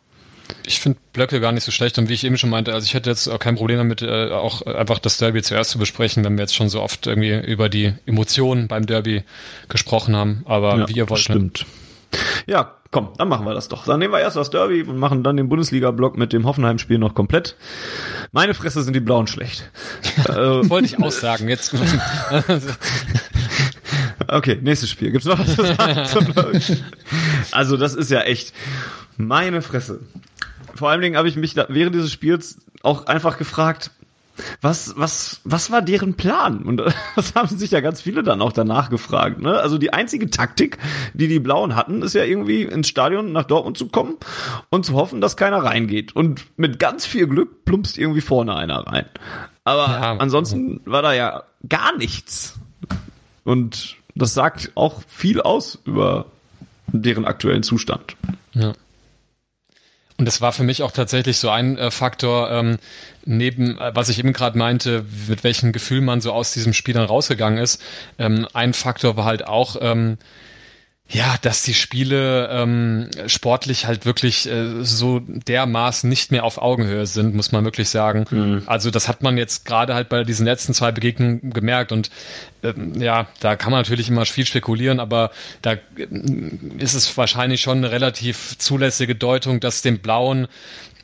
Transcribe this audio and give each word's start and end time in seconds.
Ich 0.66 0.80
finde 0.80 1.00
Blöcke 1.14 1.40
gar 1.40 1.52
nicht 1.52 1.64
so 1.64 1.72
schlecht 1.72 1.98
und 1.98 2.10
wie 2.10 2.14
ich 2.14 2.24
eben 2.24 2.38
schon 2.38 2.50
meinte, 2.50 2.74
also 2.74 2.86
ich 2.86 2.94
hätte 2.94 3.10
jetzt 3.10 3.28
auch 3.28 3.40
kein 3.40 3.56
Problem 3.56 3.78
damit, 3.78 4.02
äh, 4.02 4.32
auch 4.32 4.62
einfach 4.64 5.00
das 5.00 5.18
Derby 5.18 5.42
zuerst 5.42 5.72
zu 5.72 5.80
besprechen, 5.80 6.24
wenn 6.24 6.38
wir 6.38 6.44
jetzt 6.44 6.56
schon 6.56 6.70
so 6.70 6.82
oft 6.82 7.08
irgendwie 7.08 7.36
über 7.36 7.70
die 7.70 7.94
Emotionen 8.06 8.68
beim 8.68 8.86
Derby 8.86 9.24
gesprochen 9.70 10.16
haben. 10.16 10.44
Aber 10.46 10.78
ja, 10.78 10.88
wie 10.88 10.94
ihr 10.94 11.10
wollt. 11.10 11.22
Stimmt. 11.22 11.66
Ja, 12.48 12.76
komm, 12.92 13.10
dann 13.18 13.28
machen 13.28 13.46
wir 13.46 13.54
das 13.54 13.68
doch. 13.68 13.86
Dann 13.86 14.00
nehmen 14.00 14.14
wir 14.14 14.20
erst 14.20 14.38
das 14.38 14.50
Derby 14.50 14.84
und 14.84 14.98
machen 14.98 15.24
dann 15.24 15.38
den 15.38 15.50
Bundesliga-Block 15.50 16.18
mit 16.18 16.34
dem 16.34 16.46
Hoffenheim-Spiel 16.46 16.98
noch 16.98 17.14
komplett. 17.14 17.56
Meine 18.32 18.54
Fresse 18.54 18.84
sind 18.84 18.94
die 18.94 19.02
Blauen 19.02 19.28
schlecht. 19.28 19.70
äh, 20.30 20.34
Wollte 20.34 20.86
ich 20.86 21.02
aussagen. 21.02 21.50
Jetzt. 21.50 21.76
okay, 24.28 24.60
nächstes 24.62 24.90
Spiel. 24.90 25.12
Gibt's 25.12 25.28
noch 25.28 25.40
was 25.40 25.56
zu 25.56 25.66
sagen? 25.66 26.84
also 27.52 27.78
das 27.78 27.96
ist 27.96 28.12
ja 28.12 28.22
echt 28.22 28.54
meine 29.18 29.62
Fresse. 29.62 30.00
Vor 30.76 30.90
allen 30.90 31.02
Dingen 31.02 31.18
habe 31.18 31.28
ich 31.28 31.36
mich 31.36 31.54
da, 31.54 31.66
während 31.70 31.96
dieses 31.96 32.12
Spiels 32.12 32.60
auch 32.84 33.08
einfach 33.08 33.38
gefragt, 33.38 33.92
was, 34.62 34.94
was, 34.98 35.40
was 35.44 35.72
war 35.72 35.82
deren 35.82 36.16
Plan? 36.16 36.64
Und 36.64 36.82
das 37.16 37.36
haben 37.36 37.48
sich 37.48 37.72
ja 37.72 37.80
ganz 37.80 38.02
viele 38.02 38.24
dann 38.24 38.42
auch 38.42 38.52
danach 38.52 38.90
gefragt. 38.90 39.42
Ne? 39.42 39.58
Also 39.58 39.78
die 39.78 39.94
einzige 39.94 40.30
Taktik, 40.30 40.78
die 41.14 41.28
die 41.28 41.40
Blauen 41.40 41.76
hatten, 41.76 42.02
ist 42.02 42.14
ja 42.14 42.24
irgendwie 42.24 42.64
ins 42.64 42.88
Stadion 42.88 43.32
nach 43.32 43.46
Dortmund 43.46 43.78
zu 43.78 43.88
kommen 43.88 44.18
und 44.70 44.86
zu 44.86 44.94
hoffen, 44.94 45.22
dass 45.22 45.38
keiner 45.38 45.64
reingeht. 45.64 46.16
Und 46.16 46.46
mit 46.58 46.80
ganz 46.80 47.06
viel 47.06 47.28
Glück 47.28 47.66
plumpst 47.66 47.98
irgendwie 47.98 48.22
vorne 48.22 48.56
einer 48.56 48.80
rein. 48.86 49.06
Aber 49.64 49.88
ja. 49.88 50.18
ansonsten 50.18 50.82
war 50.86 51.02
da 51.02 51.14
ja 51.14 51.44
gar 51.68 51.96
nichts. 51.98 52.60
Und 53.44 53.96
das 54.16 54.34
sagt 54.34 54.72
auch 54.76 55.02
viel 55.08 55.42
aus 55.42 55.80
über 55.86 56.26
deren 56.88 57.26
aktuellen 57.26 57.64
Zustand. 57.64 58.16
Ja. 58.54 58.74
Und 60.18 60.26
das 60.26 60.40
war 60.40 60.54
für 60.54 60.64
mich 60.64 60.82
auch 60.82 60.92
tatsächlich 60.92 61.38
so 61.38 61.50
ein 61.50 61.78
äh, 61.78 61.92
Faktor, 61.92 62.50
ähm, 62.50 62.78
neben, 63.26 63.78
äh, 63.78 63.92
was 63.94 64.10
ich 64.10 64.18
eben 64.20 64.32
gerade 64.32 64.58
meinte, 64.58 65.06
mit 65.28 65.44
welchem 65.44 65.74
Gefühl 65.74 66.02
man 66.02 66.22
so 66.22 66.32
aus 66.32 66.54
diesem 66.54 66.74
Spiel 66.74 66.94
dann 66.94 67.06
rausgegangen 67.06 67.62
ist. 67.62 67.82
Ähm, 68.18 68.48
ein 68.54 68.74
Faktor 68.74 69.18
war 69.18 69.26
halt 69.26 69.46
auch, 69.46 69.76
ähm, 69.82 70.18
ja, 71.08 71.36
dass 71.44 71.62
die 71.62 71.76
Spiele 71.76 72.50
ähm, 72.50 73.10
sportlich 73.28 73.86
halt 73.86 74.06
wirklich 74.06 74.50
äh, 74.50 74.84
so 74.84 75.20
dermaßen 75.20 76.10
nicht 76.10 76.32
mehr 76.32 76.44
auf 76.44 76.58
Augenhöhe 76.58 77.06
sind, 77.06 77.36
muss 77.36 77.52
man 77.52 77.64
wirklich 77.64 77.90
sagen. 77.90 78.26
Mhm. 78.32 78.64
Also 78.66 78.90
das 78.90 79.08
hat 79.08 79.22
man 79.22 79.38
jetzt 79.38 79.66
gerade 79.66 79.94
halt 79.94 80.10
bei 80.10 80.24
diesen 80.24 80.48
letzten 80.48 80.74
zwei 80.74 80.92
Begegnungen 80.92 81.52
gemerkt 81.52 81.92
und 81.92 82.10
ähm, 82.64 83.00
ja, 83.00 83.28
da 83.40 83.56
kann 83.56 83.72
man 83.72 83.82
natürlich 83.82 84.10
immer 84.10 84.26
viel 84.26 84.48
spekulieren, 84.48 85.00
aber 85.00 85.30
da 85.62 85.74
äh, 85.74 85.78
ist 86.80 86.96
es 86.96 87.16
wahrscheinlich 87.16 87.62
schon 87.62 87.78
eine 87.78 87.92
relativ 87.92 88.58
zulässige 88.58 89.14
Deutung, 89.14 89.60
dass 89.60 89.84
dem 89.84 90.00
Blauen 90.00 90.48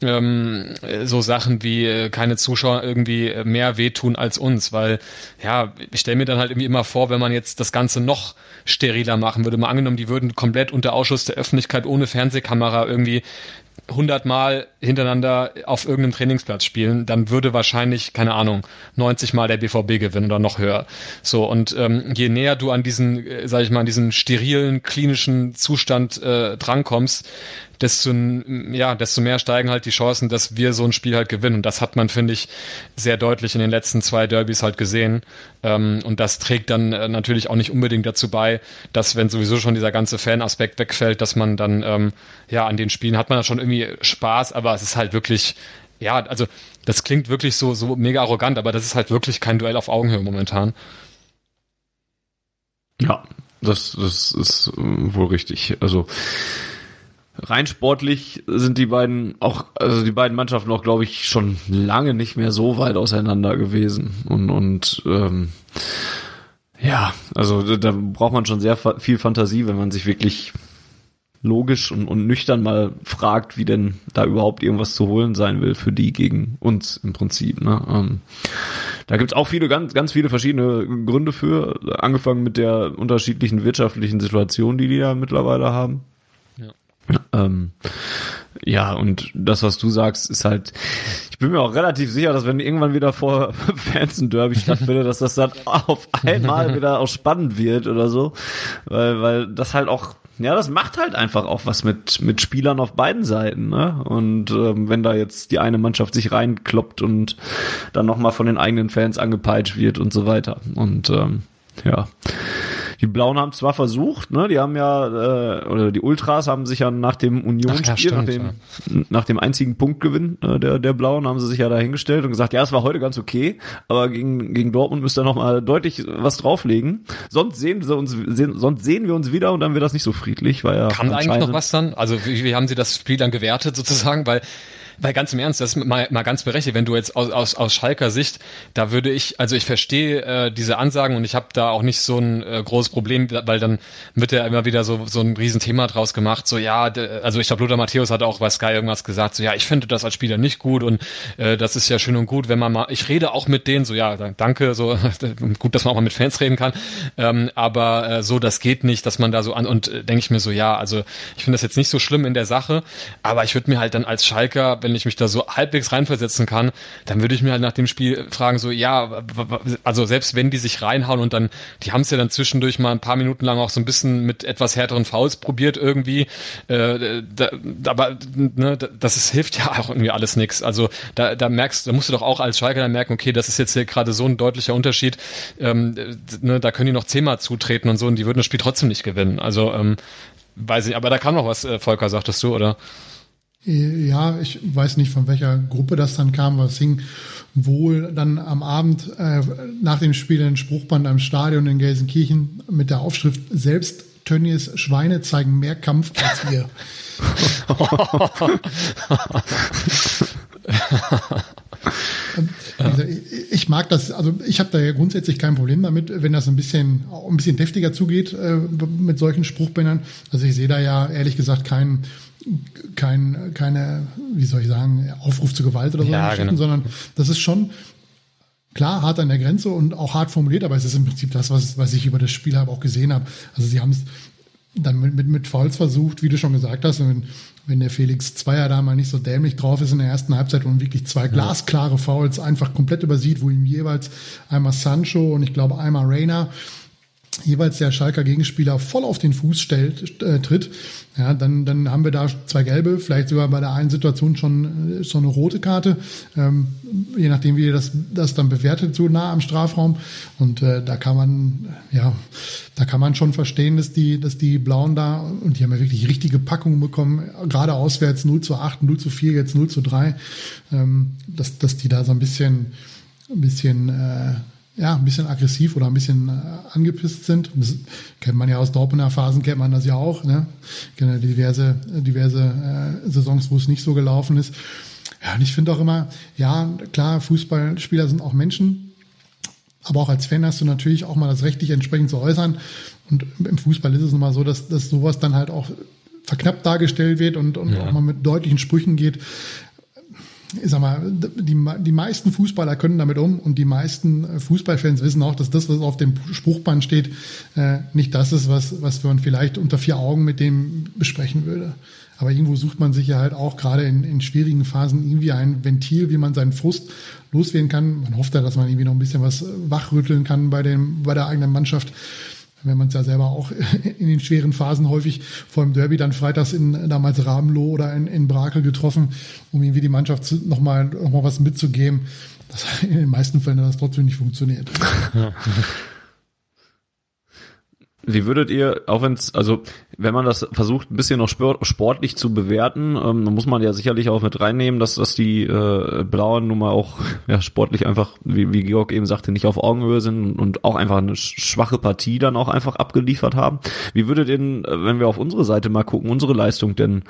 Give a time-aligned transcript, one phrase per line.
[0.02, 5.00] ähm, so Sachen wie äh, keine Zuschauer irgendwie äh, mehr wehtun als uns, weil
[5.44, 8.36] ja, ich stelle mir dann halt irgendwie immer vor, wenn man jetzt das Ganze noch
[8.66, 13.24] steriler machen würde, mal angenommen, die würden komplett unter Ausschuss der Öffentlichkeit ohne Fernsehkamera irgendwie
[13.90, 18.66] hundertmal hintereinander auf irgendeinem Trainingsplatz spielen, dann würde wahrscheinlich, keine Ahnung,
[18.96, 20.88] 90 Mal der BVB gewinnen oder noch höher.
[21.22, 24.82] So, und ähm, je näher du an diesen, äh, sag ich mal, an diesen sterilen,
[24.82, 27.28] klinischen Zustand äh, drankommst,
[27.82, 28.12] desto,
[28.72, 31.58] ja, desto mehr steigen halt die Chancen, dass wir so ein Spiel halt gewinnen.
[31.58, 32.48] Und das hat man, finde ich,
[32.96, 35.22] sehr deutlich in den letzten zwei Derbys halt gesehen.
[35.64, 38.62] Ähm, und das trägt dann äh, natürlich auch nicht unbedingt dazu bei,
[38.94, 42.14] dass, wenn sowieso schon dieser ganze Fan-Aspekt wegfällt, dass man dann, ähm,
[42.50, 45.56] ja, an den Spielen hat man da schon irgendwie Spaß, aber es ist halt wirklich,
[46.00, 46.48] ja, also
[46.86, 49.90] das klingt wirklich so, so mega arrogant, aber das ist halt wirklich kein Duell auf
[49.90, 50.74] Augenhöhe momentan.
[53.00, 53.24] Ja,
[53.62, 54.82] das, das ist äh,
[55.14, 55.78] wohl richtig.
[55.80, 56.08] Also
[57.38, 62.14] rein sportlich sind die beiden auch, also die beiden Mannschaften auch, glaube ich, schon lange
[62.14, 64.24] nicht mehr so weit auseinander gewesen.
[64.28, 65.52] Und, und ähm,
[66.82, 70.54] ja, also da braucht man schon sehr viel Fantasie, wenn man sich wirklich
[71.44, 75.74] logisch und, und nüchtern mal fragt, wie denn da überhaupt irgendwas zu holen sein will
[75.74, 77.62] für die gegen uns im Prinzip.
[77.62, 77.82] Ne?
[77.90, 78.22] Ähm,
[79.08, 84.20] da gibt's auch viele, ganz, ganz viele verschiedene Gründe für, angefangen mit der unterschiedlichen wirtschaftlichen
[84.20, 86.02] Situation, die die da mittlerweile haben.
[87.34, 87.72] Ähm,
[88.64, 90.72] ja, und das, was du sagst, ist halt,
[91.30, 95.06] ich bin mir auch relativ sicher, dass wenn irgendwann wieder vor Fans ein Derby stattfindet,
[95.06, 98.34] dass das dann auf einmal wieder auch spannend wird oder so,
[98.86, 102.80] weil, weil das halt auch ja, das macht halt einfach auch was mit, mit Spielern
[102.80, 103.70] auf beiden Seiten.
[103.70, 104.02] Ne?
[104.04, 107.38] Und ähm, wenn da jetzt die eine Mannschaft sich reinkloppt und
[107.94, 110.60] dann nochmal von den eigenen Fans angepeitscht wird und so weiter.
[110.76, 111.44] Und ähm,
[111.84, 112.08] ja.
[113.02, 116.80] Die Blauen haben zwar versucht, ne, die haben ja, äh, oder die Ultras haben sich
[116.80, 119.02] ja nach dem Unionsspiel, nach, dem, ja.
[119.10, 122.54] nach dem einzigen Punktgewinn äh, der, der Blauen, haben sie sich ja dahingestellt und gesagt,
[122.54, 126.06] ja, es war heute ganz okay, aber gegen, gegen Dortmund müsst ihr noch mal deutlich
[126.08, 127.06] was drauflegen.
[127.30, 130.04] Sonst sehen sie uns, sehen, sonst sehen wir uns wieder und dann wird das nicht
[130.04, 130.88] so friedlich, weil ja.
[130.90, 131.96] Kam eigentlich noch was dann?
[131.96, 134.28] Also wie, wie haben sie das Spiel dann gewertet sozusagen?
[134.28, 134.42] Weil
[135.02, 137.56] weil ganz im Ernst, das ist mal, mal ganz berechtigt, wenn du jetzt aus, aus,
[137.56, 138.40] aus Schalker Sicht,
[138.74, 142.00] da würde ich, also ich verstehe äh, diese Ansagen und ich habe da auch nicht
[142.00, 143.80] so ein äh, großes Problem, weil dann
[144.14, 147.64] wird ja immer wieder so, so ein Riesenthema draus gemacht, so ja, also ich glaube,
[147.64, 150.38] Lothar Matthäus hat auch bei Sky irgendwas gesagt, so ja, ich finde das als Spieler
[150.38, 151.02] nicht gut und
[151.38, 153.86] äh, das ist ja schön und gut, wenn man mal, ich rede auch mit denen,
[153.86, 154.98] so ja, danke, so
[155.60, 156.74] gut, dass man auch mal mit Fans reden kann,
[157.18, 160.20] ähm, aber äh, so, das geht nicht, dass man da so an und äh, denke
[160.20, 161.04] ich mir so, ja, also
[161.38, 162.84] ich finde das jetzt nicht so schlimm in der Sache,
[163.24, 165.92] aber ich würde mir halt dann als Schalker, wenn wenn ich mich da so halbwegs
[165.92, 166.72] reinversetzen kann,
[167.06, 169.24] dann würde ich mir halt nach dem Spiel fragen, so, ja,
[169.84, 171.50] also selbst wenn die sich reinhauen und dann,
[171.84, 174.26] die haben es ja dann zwischendurch mal ein paar Minuten lang auch so ein bisschen
[174.26, 176.28] mit etwas härteren Fouls probiert irgendwie,
[176.68, 177.52] äh, da,
[177.86, 180.62] aber ne, das ist, hilft ja auch irgendwie alles nichts.
[180.62, 183.48] Also da, da merkst, da musst du doch auch als Schalke dann merken, okay, das
[183.48, 185.18] ist jetzt hier gerade so ein deutlicher Unterschied,
[185.60, 185.96] ähm,
[186.42, 188.90] ne, da können die noch zehnmal zutreten und so und die würden das Spiel trotzdem
[188.90, 189.40] nicht gewinnen.
[189.40, 189.96] Also ähm,
[190.56, 192.78] weiß ich, aber da kam noch was, äh, Volker, sagtest du, oder?
[193.64, 197.02] Ja, ich weiß nicht, von welcher Gruppe das dann kam, was hing
[197.54, 199.42] wohl dann am Abend äh,
[199.82, 205.22] nach dem Spiel ein Spruchband am Stadion in Gelsenkirchen mit der Aufschrift selbst Tönnies Schweine
[205.22, 206.68] zeigen mehr Kampf als wir.
[213.52, 216.56] ich mag das, also ich habe da ja grundsätzlich kein Problem damit, wenn das ein
[216.56, 220.02] bisschen, ein bisschen deftiger zugeht äh, mit solchen Spruchbändern.
[220.32, 222.04] Also ich sehe da ja ehrlich gesagt keinen
[222.96, 226.56] kein, keine, wie soll ich sagen, Aufruf zur Gewalt oder so, ja, genau.
[226.56, 226.84] sondern
[227.16, 227.72] das ist schon
[228.74, 231.50] klar hart an der Grenze und auch hart formuliert, aber es ist im Prinzip das,
[231.50, 233.26] was, was ich über das Spiel habe auch gesehen habe.
[233.56, 234.04] Also sie haben es
[234.76, 237.24] dann mit, mit, mit Fouls versucht, wie du schon gesagt hast, wenn,
[237.68, 240.64] wenn der Felix Zweier da mal nicht so dämlich drauf ist in der ersten Halbzeit
[240.64, 244.10] und wirklich zwei glasklare Fouls einfach komplett übersieht, wo ihm jeweils
[244.50, 246.50] einmal Sancho und ich glaube einmal Reina
[247.46, 250.70] jeweils der Schalker Gegenspieler voll auf den Fuß stellt, äh, tritt,
[251.18, 255.02] ja, dann, dann haben wir da zwei gelbe, vielleicht sogar bei der einen Situation schon,
[255.02, 255.98] äh, schon eine rote Karte,
[256.38, 256.68] ähm,
[257.18, 259.98] je nachdem, wie ihr das, das dann bewertet, so nah am Strafraum.
[260.40, 262.14] Und äh, da kann man, ja,
[262.76, 265.80] da kann man schon verstehen, dass die, dass die Blauen da, und die haben ja
[265.80, 269.82] wirklich richtige Packungen bekommen, gerade auswärts 0 zu 8, 0 zu 4, jetzt 0 zu
[269.82, 270.16] 3,
[270.72, 272.68] ähm, dass, dass die da so ein bisschen,
[273.30, 274.36] ein bisschen äh,
[274.78, 276.32] ja, ein bisschen aggressiv oder ein bisschen äh,
[276.74, 277.52] angepisst sind.
[277.56, 277.76] Das
[278.20, 280.24] kennt man ja aus Dortmunder Phasen, kennt man das ja auch.
[280.24, 280.48] Ne?
[281.00, 284.54] Ja diverse, diverse äh, Saisons, wo es nicht so gelaufen ist.
[285.24, 286.08] Ja, und ich finde auch immer,
[286.38, 288.94] ja, klar, Fußballspieler sind auch Menschen,
[289.84, 292.58] aber auch als Fan hast du natürlich auch mal das Recht, dich entsprechend zu äußern.
[293.10, 295.70] Und im Fußball ist es nun mal so, dass, dass sowas dann halt auch
[296.24, 297.82] verknappt dargestellt wird und, und ja.
[297.82, 299.20] auch mal mit deutlichen Sprüchen geht
[300.62, 305.02] ich sag mal, die, die meisten Fußballer können damit um und die meisten äh, Fußballfans
[305.02, 307.10] wissen auch, dass das, was auf dem Spruchband steht,
[307.56, 311.74] äh, nicht das ist, was, was man vielleicht unter vier Augen mit dem besprechen würde.
[312.18, 315.66] Aber irgendwo sucht man sich ja halt auch gerade in, in schwierigen Phasen irgendwie ein
[315.66, 316.92] Ventil, wie man seinen Frust
[317.32, 318.02] loswerden kann.
[318.02, 321.16] Man hofft ja, dass man irgendwie noch ein bisschen was wachrütteln kann bei, dem, bei
[321.16, 321.92] der eigenen Mannschaft
[322.64, 323.52] wenn man es ja selber auch
[323.98, 328.08] in den schweren Phasen häufig vor dem Derby dann freitags in damals Rabenloh oder in,
[328.08, 329.10] in Brakel getroffen,
[329.52, 332.02] um irgendwie die Mannschaft nochmal noch mal was mitzugeben.
[332.50, 334.70] Das in den meisten Fällen das trotzdem nicht funktioniert.
[335.14, 335.34] Ja.
[338.04, 339.62] Wie würdet ihr, auch wenn es, also
[339.98, 343.74] wenn man das versucht, ein bisschen noch sportlich zu bewerten, ähm, dann muss man ja
[343.74, 348.18] sicherlich auch mit reinnehmen, dass, dass die äh, Blauen nun mal auch ja, sportlich einfach,
[348.24, 352.18] wie, wie Georg eben sagte, nicht auf Augenhöhe sind und auch einfach eine schwache Partie
[352.18, 353.60] dann auch einfach abgeliefert haben.
[353.94, 357.04] Wie würdet ihr, denn, wenn wir auf unsere Seite mal gucken, unsere Leistung denn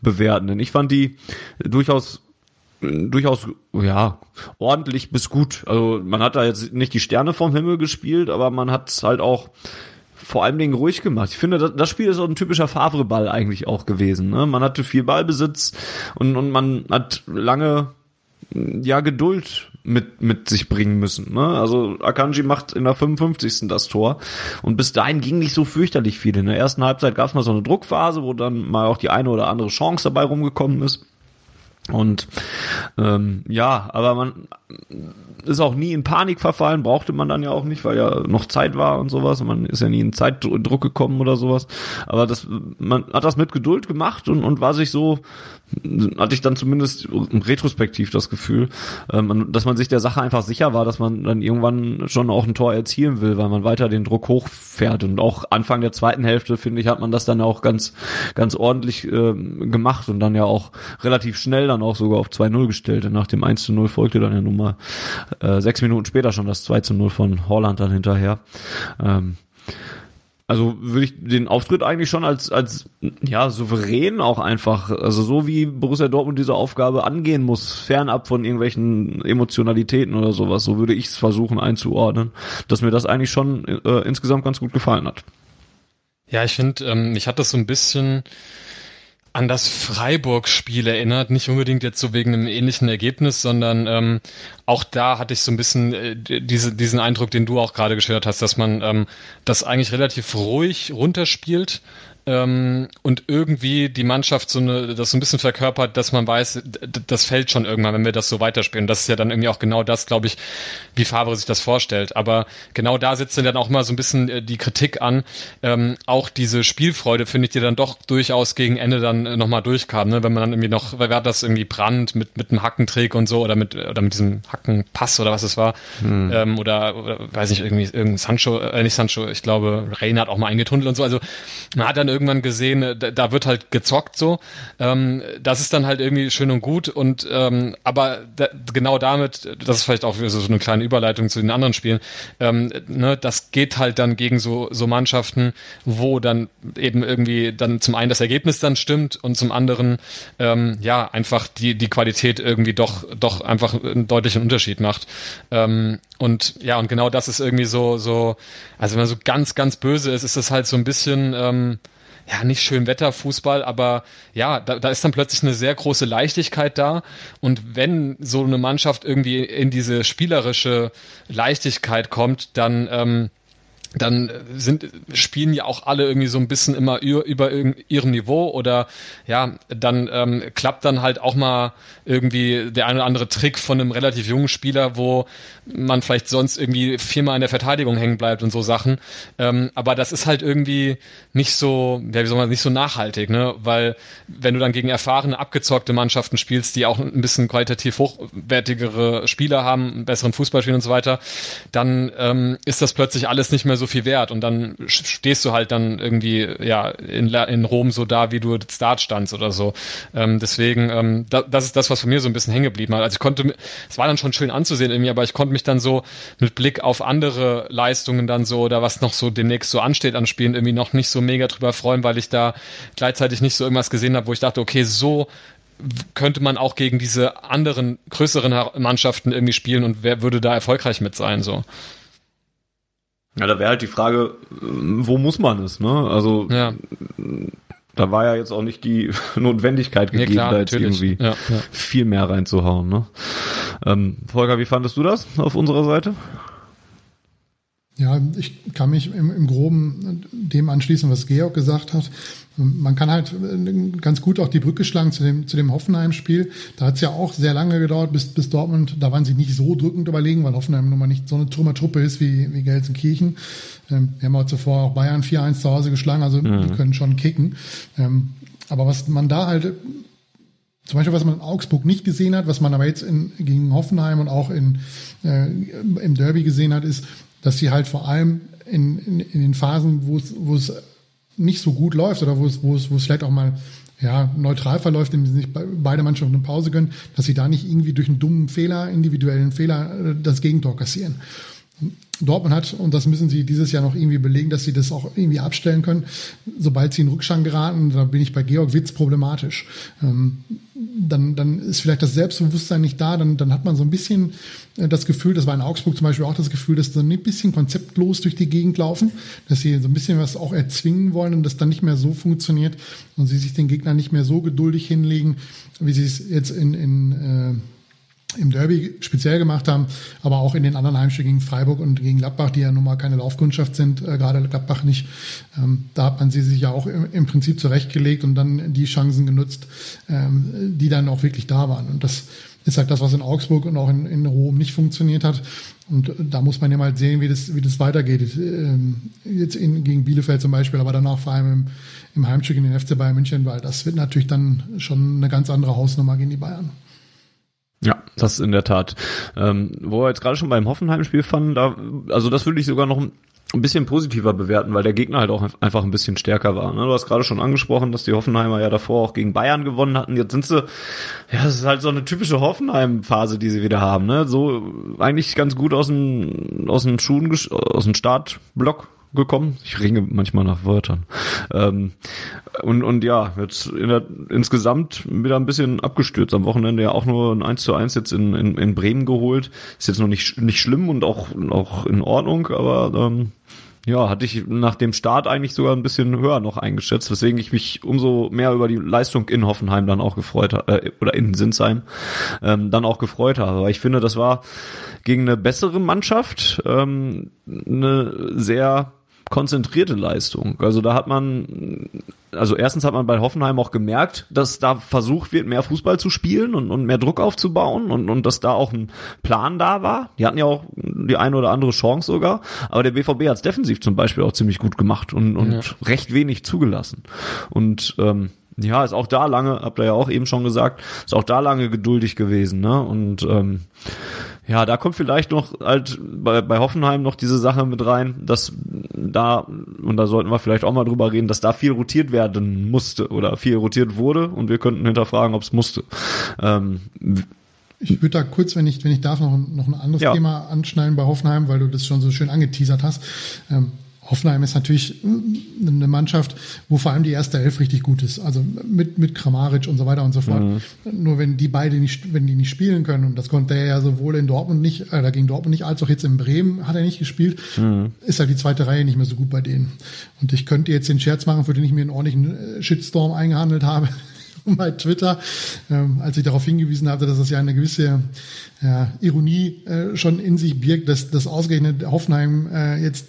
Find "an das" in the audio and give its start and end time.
89.36-89.68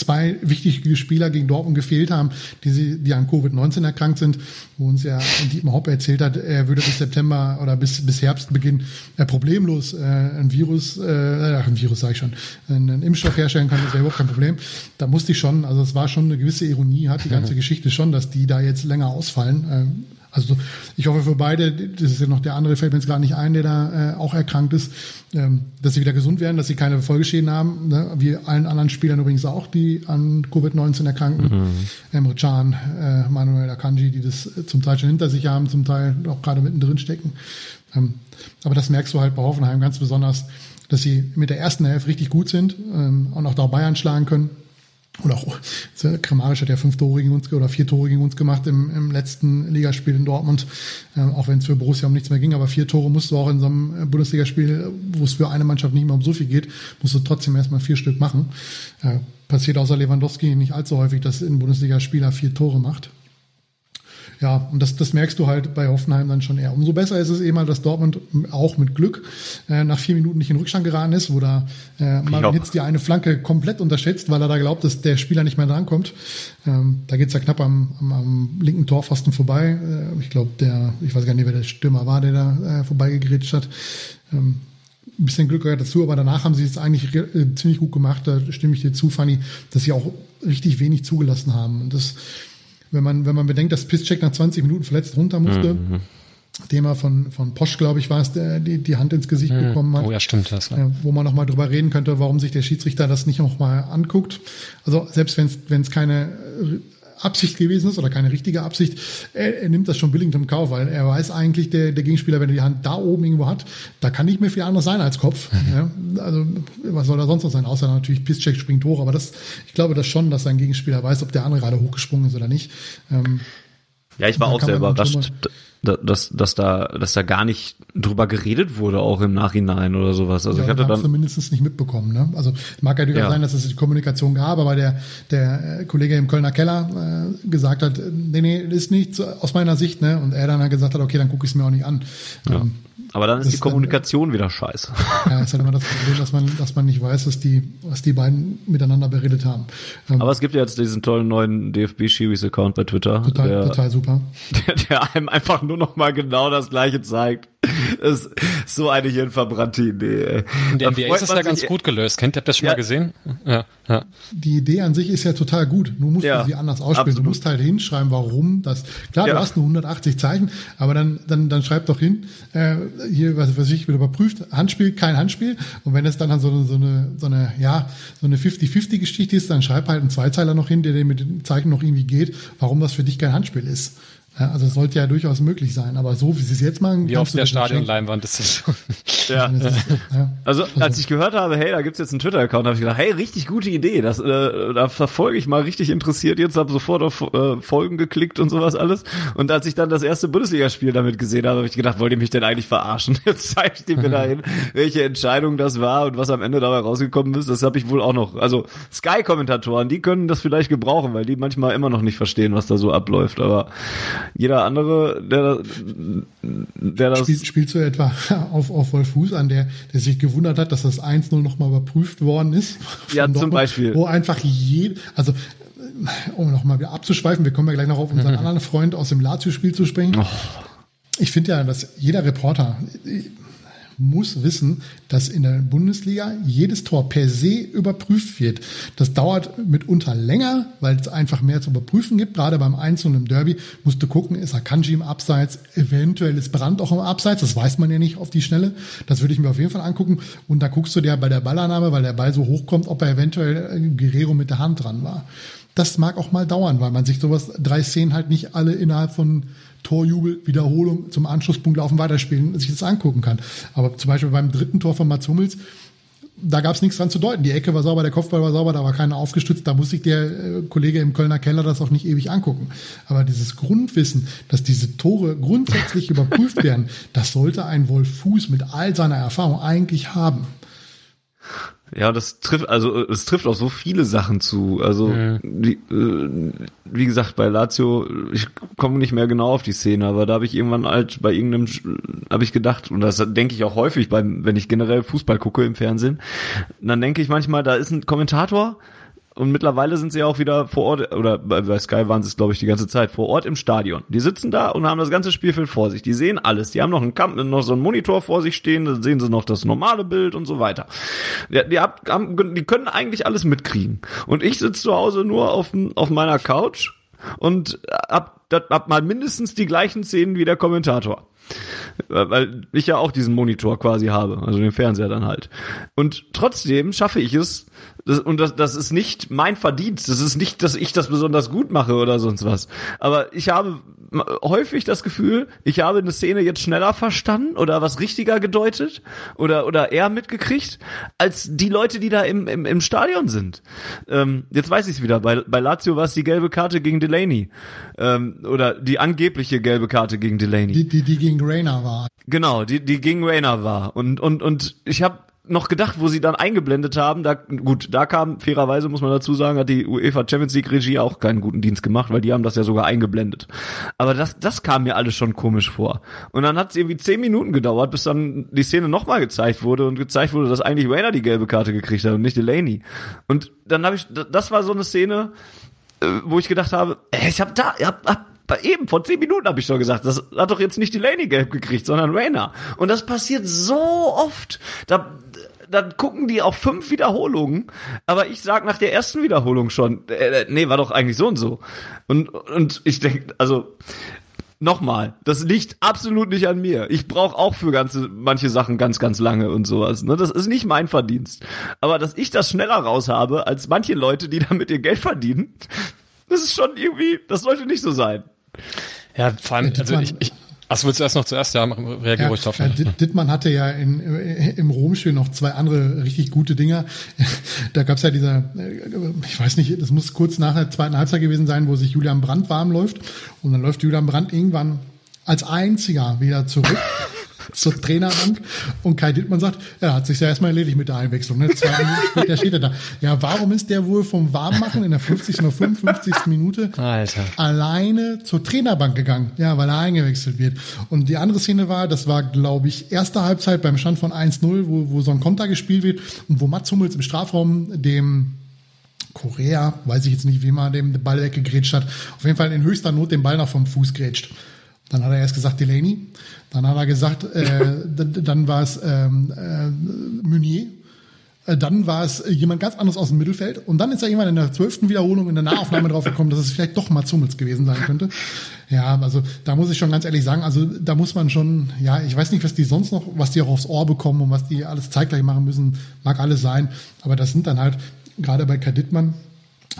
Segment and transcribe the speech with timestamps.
[0.00, 2.30] zwei wichtige Spieler gegen Dortmund gefehlt haben,
[2.64, 4.38] die, sie, die an Covid-19 erkrankt sind,
[4.78, 5.18] wo uns ja
[5.52, 8.82] Dietmar Hopp erzählt hat, er würde bis September oder bis, bis Herbstbeginn
[9.16, 12.32] äh, problemlos äh, ein Virus, äh, ein Virus sage ich schon,
[12.68, 14.56] einen Impfstoff herstellen kann, das wäre überhaupt kein Problem.
[14.98, 17.90] Da musste ich schon, also es war schon eine gewisse Ironie, hat die ganze Geschichte
[17.90, 19.64] schon, dass die da jetzt länger ausfallen.
[19.70, 20.56] Ähm, also
[20.96, 23.34] ich hoffe für beide, das ist ja noch der andere, fällt mir jetzt gerade nicht
[23.34, 24.92] ein, der da äh, auch erkrankt ist,
[25.34, 28.12] ähm, dass sie wieder gesund werden, dass sie keine Folgeschäden haben, ne?
[28.18, 31.62] wie allen anderen Spielern übrigens auch, die an Covid-19 erkranken.
[31.62, 31.70] Mhm.
[32.12, 36.14] Emre Can, äh, Manuel Akanji, die das zum Teil schon hinter sich haben, zum Teil
[36.28, 37.32] auch gerade mittendrin stecken.
[37.96, 38.14] Ähm,
[38.62, 40.44] aber das merkst du halt bei Hoffenheim ganz besonders,
[40.88, 44.50] dass sie mit der ersten Hälfte richtig gut sind ähm, und auch dabei anschlagen können
[45.24, 45.58] oder auch
[46.22, 49.10] Kramaric hat ja fünf Tore gegen uns oder vier Tore gegen uns gemacht im, im
[49.10, 50.66] letzten Ligaspiel in Dortmund,
[51.16, 53.36] äh, auch wenn es für Borussia um nichts mehr ging, aber vier Tore musst du
[53.36, 56.32] auch in so einem äh, Bundesligaspiel, wo es für eine Mannschaft nicht mehr um so
[56.32, 56.68] viel geht,
[57.02, 58.50] musst du trotzdem erstmal vier Stück machen.
[59.02, 63.10] Äh, passiert außer Lewandowski nicht allzu häufig, dass ein Bundesligaspieler vier Tore macht.
[64.40, 66.72] Ja, und das, das merkst du halt bei Hoffenheim dann schon eher.
[66.72, 68.18] Umso besser ist es eben halt, dass Dortmund
[68.50, 69.22] auch mit Glück
[69.68, 71.66] äh, nach vier Minuten nicht in Rückstand geraten ist, wo da
[71.98, 75.44] äh, Marvin Hitz die eine Flanke komplett unterschätzt, weil er da glaubt, dass der Spieler
[75.44, 76.14] nicht mehr drankommt.
[76.66, 79.78] Ähm, da geht's ja knapp am, am, am linken Torpfosten vorbei.
[79.78, 82.84] Äh, ich glaube, der, ich weiß gar nicht, wer der Stürmer war, der da äh,
[82.84, 83.68] vorbeigegrätscht hat.
[84.32, 84.56] Ähm,
[85.18, 88.22] ein bisschen Glück gehört dazu, aber danach haben sie es eigentlich äh, ziemlich gut gemacht.
[88.26, 89.38] Da stimme ich dir zu, Fanny,
[89.70, 90.10] dass sie auch
[90.46, 91.82] richtig wenig zugelassen haben.
[91.82, 92.14] Und das
[92.90, 96.00] wenn man, wenn man bedenkt, dass Piszczek nach 20 Minuten verletzt runter musste, mhm.
[96.68, 99.68] Thema von, von Posch, glaube ich, war es, der die, die Hand ins Gesicht mhm.
[99.68, 100.04] bekommen hat.
[100.04, 100.70] Oh ja, stimmt das.
[100.70, 100.90] Ja.
[101.02, 104.40] Wo man nochmal drüber reden könnte, warum sich der Schiedsrichter das nicht nochmal anguckt.
[104.84, 106.32] Also selbst wenn es keine
[107.20, 108.98] Absicht gewesen ist oder keine richtige Absicht,
[109.34, 112.40] er, er nimmt das schon billigend im Kauf, weil er weiß eigentlich, der, der Gegenspieler,
[112.40, 113.64] wenn er die Hand da oben irgendwo hat,
[114.00, 115.50] da kann nicht mehr viel anderes sein als Kopf.
[115.52, 115.72] Mhm.
[116.16, 116.46] Ja, also
[116.84, 119.32] was soll da sonst noch sein, außer natürlich Pisscheck springt hoch, aber das,
[119.66, 122.48] ich glaube das schon, dass sein Gegenspieler weiß, ob der andere gerade hochgesprungen ist oder
[122.48, 122.70] nicht.
[123.10, 123.40] Ähm,
[124.18, 125.30] ja, ich war auch sehr überrascht,
[125.82, 130.46] dass, dass da, dass da gar nicht drüber geredet wurde, auch im Nachhinein oder sowas.
[130.46, 132.12] Also ja, ich hatte dann zumindest nicht mitbekommen.
[132.12, 132.28] Ne?
[132.36, 132.52] Also
[132.82, 133.30] mag ja durchaus ja.
[133.30, 135.00] sein, dass es die Kommunikation gab, aber der
[135.30, 139.76] der äh, Kollege im Kölner Keller äh, gesagt hat, nee, nee, ist nichts aus meiner
[139.76, 140.18] Sicht, ne?
[140.18, 142.04] Und er dann halt gesagt hat, okay, dann gucke ich es mir auch nicht an.
[142.48, 142.56] Ja.
[142.56, 142.72] Ähm,
[143.12, 144.92] aber dann ist die Kommunikation dann, wieder scheiße.
[145.28, 148.02] Ja, ist halt immer das Problem, dass man, dass man nicht weiß, was die, was
[148.02, 149.66] die beiden miteinander beredet haben.
[150.08, 153.22] Ähm, Aber es gibt ja jetzt diesen tollen neuen DFB-Schiris-Account bei Twitter.
[153.22, 154.20] Total, der, total super.
[154.66, 157.48] Der, der einem einfach nur noch mal genau das Gleiche zeigt.
[158.00, 158.30] Das ist
[158.66, 160.44] so eine hirnverbrannte Idee.
[160.72, 162.18] In der NBA ist das ja ganz gut gelöst.
[162.18, 162.72] Kennt ihr das schon ja.
[162.72, 163.12] mal gesehen?
[163.44, 164.04] Ja, ja.
[164.32, 165.92] Die Idee an sich ist ja total gut.
[165.98, 167.08] Nur musst ja, du sie anders ausspielen.
[167.08, 167.18] Absolut.
[167.18, 168.84] Du musst halt hinschreiben, warum das.
[169.12, 169.34] Klar, ja.
[169.34, 172.76] du hast nur 180 Zeichen, aber dann, dann, dann schreib doch hin, äh,
[173.12, 175.56] hier, was, was ich will überprüft, Handspiel, kein Handspiel.
[175.84, 177.90] Und wenn es dann so eine, so eine, so eine, ja,
[178.20, 181.44] so eine 50-50-Geschichte ist, dann schreib halt einen Zweizeiler noch hin, der dir mit den
[181.44, 183.98] Zeichen noch irgendwie geht, warum das für dich kein Handspiel ist.
[184.38, 187.08] Ja, also es sollte ja durchaus möglich sein, aber so wie sie es jetzt machen.
[187.08, 188.74] Wie auf der Stadionleinwand ist das schon.
[189.28, 189.50] ja.
[189.50, 190.30] ja.
[190.44, 192.96] Also, also als ich gehört habe, hey, da gibt's jetzt einen Twitter-Account, habe ich gedacht,
[192.96, 194.00] hey, richtig gute Idee.
[194.00, 198.38] Das, äh, da verfolge ich mal richtig interessiert jetzt, habe sofort auf äh, Folgen geklickt
[198.38, 199.04] und sowas alles.
[199.34, 202.18] Und als ich dann das erste Bundesligaspiel damit gesehen habe, habe ich gedacht, wollt ihr
[202.18, 203.18] mich denn eigentlich verarschen?
[203.26, 207.34] Jetzt zeigt ihr mir dahin, welche Entscheidung das war und was am Ende dabei rausgekommen
[207.34, 207.48] ist.
[207.48, 208.36] Das habe ich wohl auch noch.
[208.36, 212.66] Also Sky-Kommentatoren, die können das vielleicht gebrauchen, weil die manchmal immer noch nicht verstehen, was
[212.66, 213.40] da so abläuft.
[213.40, 213.66] Aber
[214.36, 215.58] jeder andere, der,
[216.42, 217.20] der das.
[217.20, 218.12] Spiel, spielst du etwa
[218.52, 222.22] auf, auf Wolf Fuß an, der, der sich gewundert hat, dass das 1-0 nochmal überprüft
[222.22, 222.78] worden ist?
[223.12, 223.94] Ja, zum Dortmund, Beispiel.
[223.94, 225.34] Wo einfach je, also,
[226.36, 229.20] um nochmal wieder abzuschweifen, wir kommen ja gleich noch auf unseren anderen Freund aus dem
[229.20, 230.16] Lazio-Spiel zu sprechen.
[230.18, 230.26] Oh.
[231.18, 232.78] Ich finde ja, dass jeder Reporter,
[234.00, 238.60] muss wissen, dass in der Bundesliga jedes Tor per se überprüft wird.
[238.96, 242.34] Das dauert mitunter länger, weil es einfach mehr zu überprüfen gibt.
[242.34, 246.80] Gerade beim Einzelnen im Derby musst du gucken, ist Akanji im Abseits, eventuell ist Brand
[246.80, 248.72] auch im Abseits, das weiß man ja nicht auf die Schnelle.
[249.06, 250.18] Das würde ich mir auf jeden Fall angucken.
[250.48, 253.02] Und da guckst du dir bei der Ballannahme, weil der Ball so hoch kommt, ob
[253.02, 255.26] er eventuell äh, Guerrero mit der Hand dran war.
[255.74, 259.12] Das mag auch mal dauern, weil man sich sowas, drei Szenen halt nicht alle innerhalb
[259.12, 259.44] von
[259.82, 263.40] Torjubel, Wiederholung zum Anschlusspunkt laufen, weiterspielen, sich das angucken kann.
[263.74, 265.56] Aber zum Beispiel beim dritten Tor von Mats Hummels,
[266.42, 267.42] da gab es nichts dran zu deuten.
[267.42, 269.66] Die Ecke war sauber, der Kopfball war sauber, da war keiner aufgestützt.
[269.66, 272.68] Da muss sich der äh, Kollege im Kölner Keller das auch nicht ewig angucken.
[273.06, 278.72] Aber dieses Grundwissen, dass diese Tore grundsätzlich überprüft werden, das sollte ein Wolf Fuß mit
[278.72, 280.46] all seiner Erfahrung eigentlich haben.
[281.94, 284.80] Ja, das trifft, also es trifft auch so viele Sachen zu.
[284.82, 285.40] Also Mhm.
[285.42, 286.52] wie, äh,
[286.84, 290.44] wie gesagt, bei Lazio, ich komme nicht mehr genau auf die Szene, aber da habe
[290.44, 291.66] ich irgendwann halt bei irgendeinem,
[292.30, 295.64] habe ich gedacht, und das denke ich auch häufig, beim, wenn ich generell Fußball gucke
[295.64, 296.20] im Fernsehen,
[296.80, 298.76] dann denke ich manchmal, da ist ein Kommentator,
[299.40, 302.52] und mittlerweile sind sie auch wieder vor Ort, oder bei, Sky waren sie es, glaube
[302.52, 304.04] ich, die ganze Zeit, vor Ort im Stadion.
[304.08, 306.02] Die sitzen da und haben das ganze Spielfeld vor sich.
[306.02, 306.70] Die sehen alles.
[306.70, 309.28] Die haben noch einen Kamp noch so einen Monitor vor sich stehen, da sehen sie
[309.28, 310.86] noch das normale Bild und so weiter.
[311.48, 314.00] Die, die, hab- haben, die können eigentlich alles mitkriegen.
[314.26, 316.92] Und ich sitze zu Hause nur auf, auf meiner Couch
[317.38, 317.80] und
[318.48, 321.26] dat- hab mal mindestens die gleichen Szenen wie der Kommentator.
[322.08, 325.50] Weil ich ja auch diesen Monitor quasi habe, also den Fernseher dann halt.
[325.96, 327.66] Und trotzdem schaffe ich es,
[328.04, 331.50] das, und das, das ist nicht mein Verdienst, das ist nicht, dass ich das besonders
[331.50, 332.68] gut mache oder sonst was.
[333.00, 333.80] Aber ich habe
[334.42, 339.02] häufig das Gefühl, ich habe eine Szene jetzt schneller verstanden oder was richtiger gedeutet
[339.36, 340.78] oder, oder eher mitgekriegt,
[341.18, 343.62] als die Leute, die da im, im, im Stadion sind.
[344.08, 347.00] Ähm, jetzt weiß ich es wieder, bei, bei Lazio war es die gelbe Karte gegen
[347.00, 347.50] Delaney.
[347.98, 350.72] Ähm, oder die angebliche gelbe Karte gegen Delaney.
[350.72, 352.08] Die, die, die gegen Rainer war.
[352.26, 353.96] Genau, die, die gegen Rainer war.
[353.96, 358.06] Und, und, und ich habe noch gedacht, wo sie dann eingeblendet haben, da gut, da
[358.06, 361.60] kam fairerweise muss man dazu sagen, hat die UEFA Champions League Regie auch keinen guten
[361.60, 363.48] Dienst gemacht, weil die haben das ja sogar eingeblendet.
[363.96, 366.02] Aber das das kam mir alles schon komisch vor.
[366.30, 369.86] Und dann hat es irgendwie zehn Minuten gedauert, bis dann die Szene nochmal gezeigt wurde
[369.86, 372.82] und gezeigt wurde, dass eigentlich Rainer die gelbe Karte gekriegt hat und nicht Delaney.
[373.26, 375.32] Und dann habe ich das war so eine Szene,
[376.00, 378.26] äh, wo ich gedacht habe, ich habe da, ich hab, hab
[378.56, 381.50] eben, vor zehn Minuten habe ich doch gesagt, das hat doch jetzt nicht Delaney gelb
[381.50, 382.52] gekriegt, sondern Rainer.
[382.76, 384.60] Und das passiert so oft.
[384.86, 385.18] Da,
[385.68, 387.70] dann gucken die auf fünf Wiederholungen,
[388.06, 391.36] aber ich sag nach der ersten Wiederholung schon, äh, nee, war doch eigentlich so und
[391.36, 391.60] so.
[392.08, 393.76] Und, und ich denke, also,
[394.60, 396.90] nochmal, das liegt absolut nicht an mir.
[396.90, 400.02] Ich brauche auch für ganze, manche Sachen ganz, ganz lange und sowas.
[400.02, 400.16] Ne?
[400.16, 401.44] Das ist nicht mein Verdienst.
[401.80, 405.54] Aber dass ich das schneller raus habe als manche Leute, die damit ihr Geld verdienen,
[406.28, 408.24] das ist schon irgendwie, das sollte nicht so sein.
[409.16, 410.32] Ja, vor allem, Ja, also ich, ich
[410.68, 411.52] Achso, willst du erst noch zuerst?
[411.54, 412.60] Ja, reagiere Ja, ruhig drauf.
[412.60, 416.84] äh, Ditt- Dittmann hatte ja in, äh, im Romspiel noch zwei andere richtig gute Dinger.
[417.72, 418.80] Da gab's ja dieser, äh,
[419.26, 422.20] ich weiß nicht, das muss kurz nach der zweiten Halbzeit gewesen sein, wo sich Julian
[422.20, 422.98] Brandt warm läuft.
[423.42, 424.78] Und dann läuft Julian Brandt irgendwann
[425.24, 426.78] als einziger wieder zurück
[427.52, 428.40] zur Trainerbank.
[428.82, 431.38] Und Kai Dittmann sagt, er hat sich ja erstmal erledigt mit der Einwechslung.
[431.38, 431.48] Ne?
[431.50, 432.72] Zwei Minuten später steht er da.
[433.00, 435.40] Ja, warum ist der wohl vom Warmmachen in der 50.
[435.40, 436.26] oder 55.
[436.26, 437.24] Minute Alter.
[437.36, 440.58] alleine zur Trainerbank gegangen, ja, weil er eingewechselt wird.
[440.88, 444.66] Und die andere Szene war, das war, glaube ich, erste Halbzeit beim Stand von 1-0,
[444.66, 448.34] wo, wo so ein Konter gespielt wird und wo Mats Hummels im Strafraum dem
[449.12, 452.62] Korea, weiß ich jetzt nicht, wie man dem Ball weggegrätscht hat, auf jeden Fall in
[452.62, 454.30] höchster Not den Ball noch vom Fuß grätscht.
[454.90, 455.98] Dann hat er erst gesagt Delaney,
[456.50, 459.70] dann hat er gesagt, äh, dann war es ähm, äh,
[460.26, 460.66] Meunier,
[461.46, 463.66] äh, dann war es jemand ganz anderes aus dem Mittelfeld.
[463.66, 466.40] Und dann ist er irgendwann in der zwölften Wiederholung in der Nahaufnahme drauf gekommen, dass
[466.40, 468.08] es vielleicht doch Mats Hummels gewesen sein könnte.
[468.68, 472.02] Ja, also da muss ich schon ganz ehrlich sagen, also da muss man schon, ja,
[472.02, 474.48] ich weiß nicht, was die sonst noch, was die auch aufs Ohr bekommen und was
[474.48, 476.68] die alles zeitgleich machen müssen, mag alles sein,
[477.02, 477.78] aber das sind dann halt
[478.18, 479.14] gerade bei Kadittmann,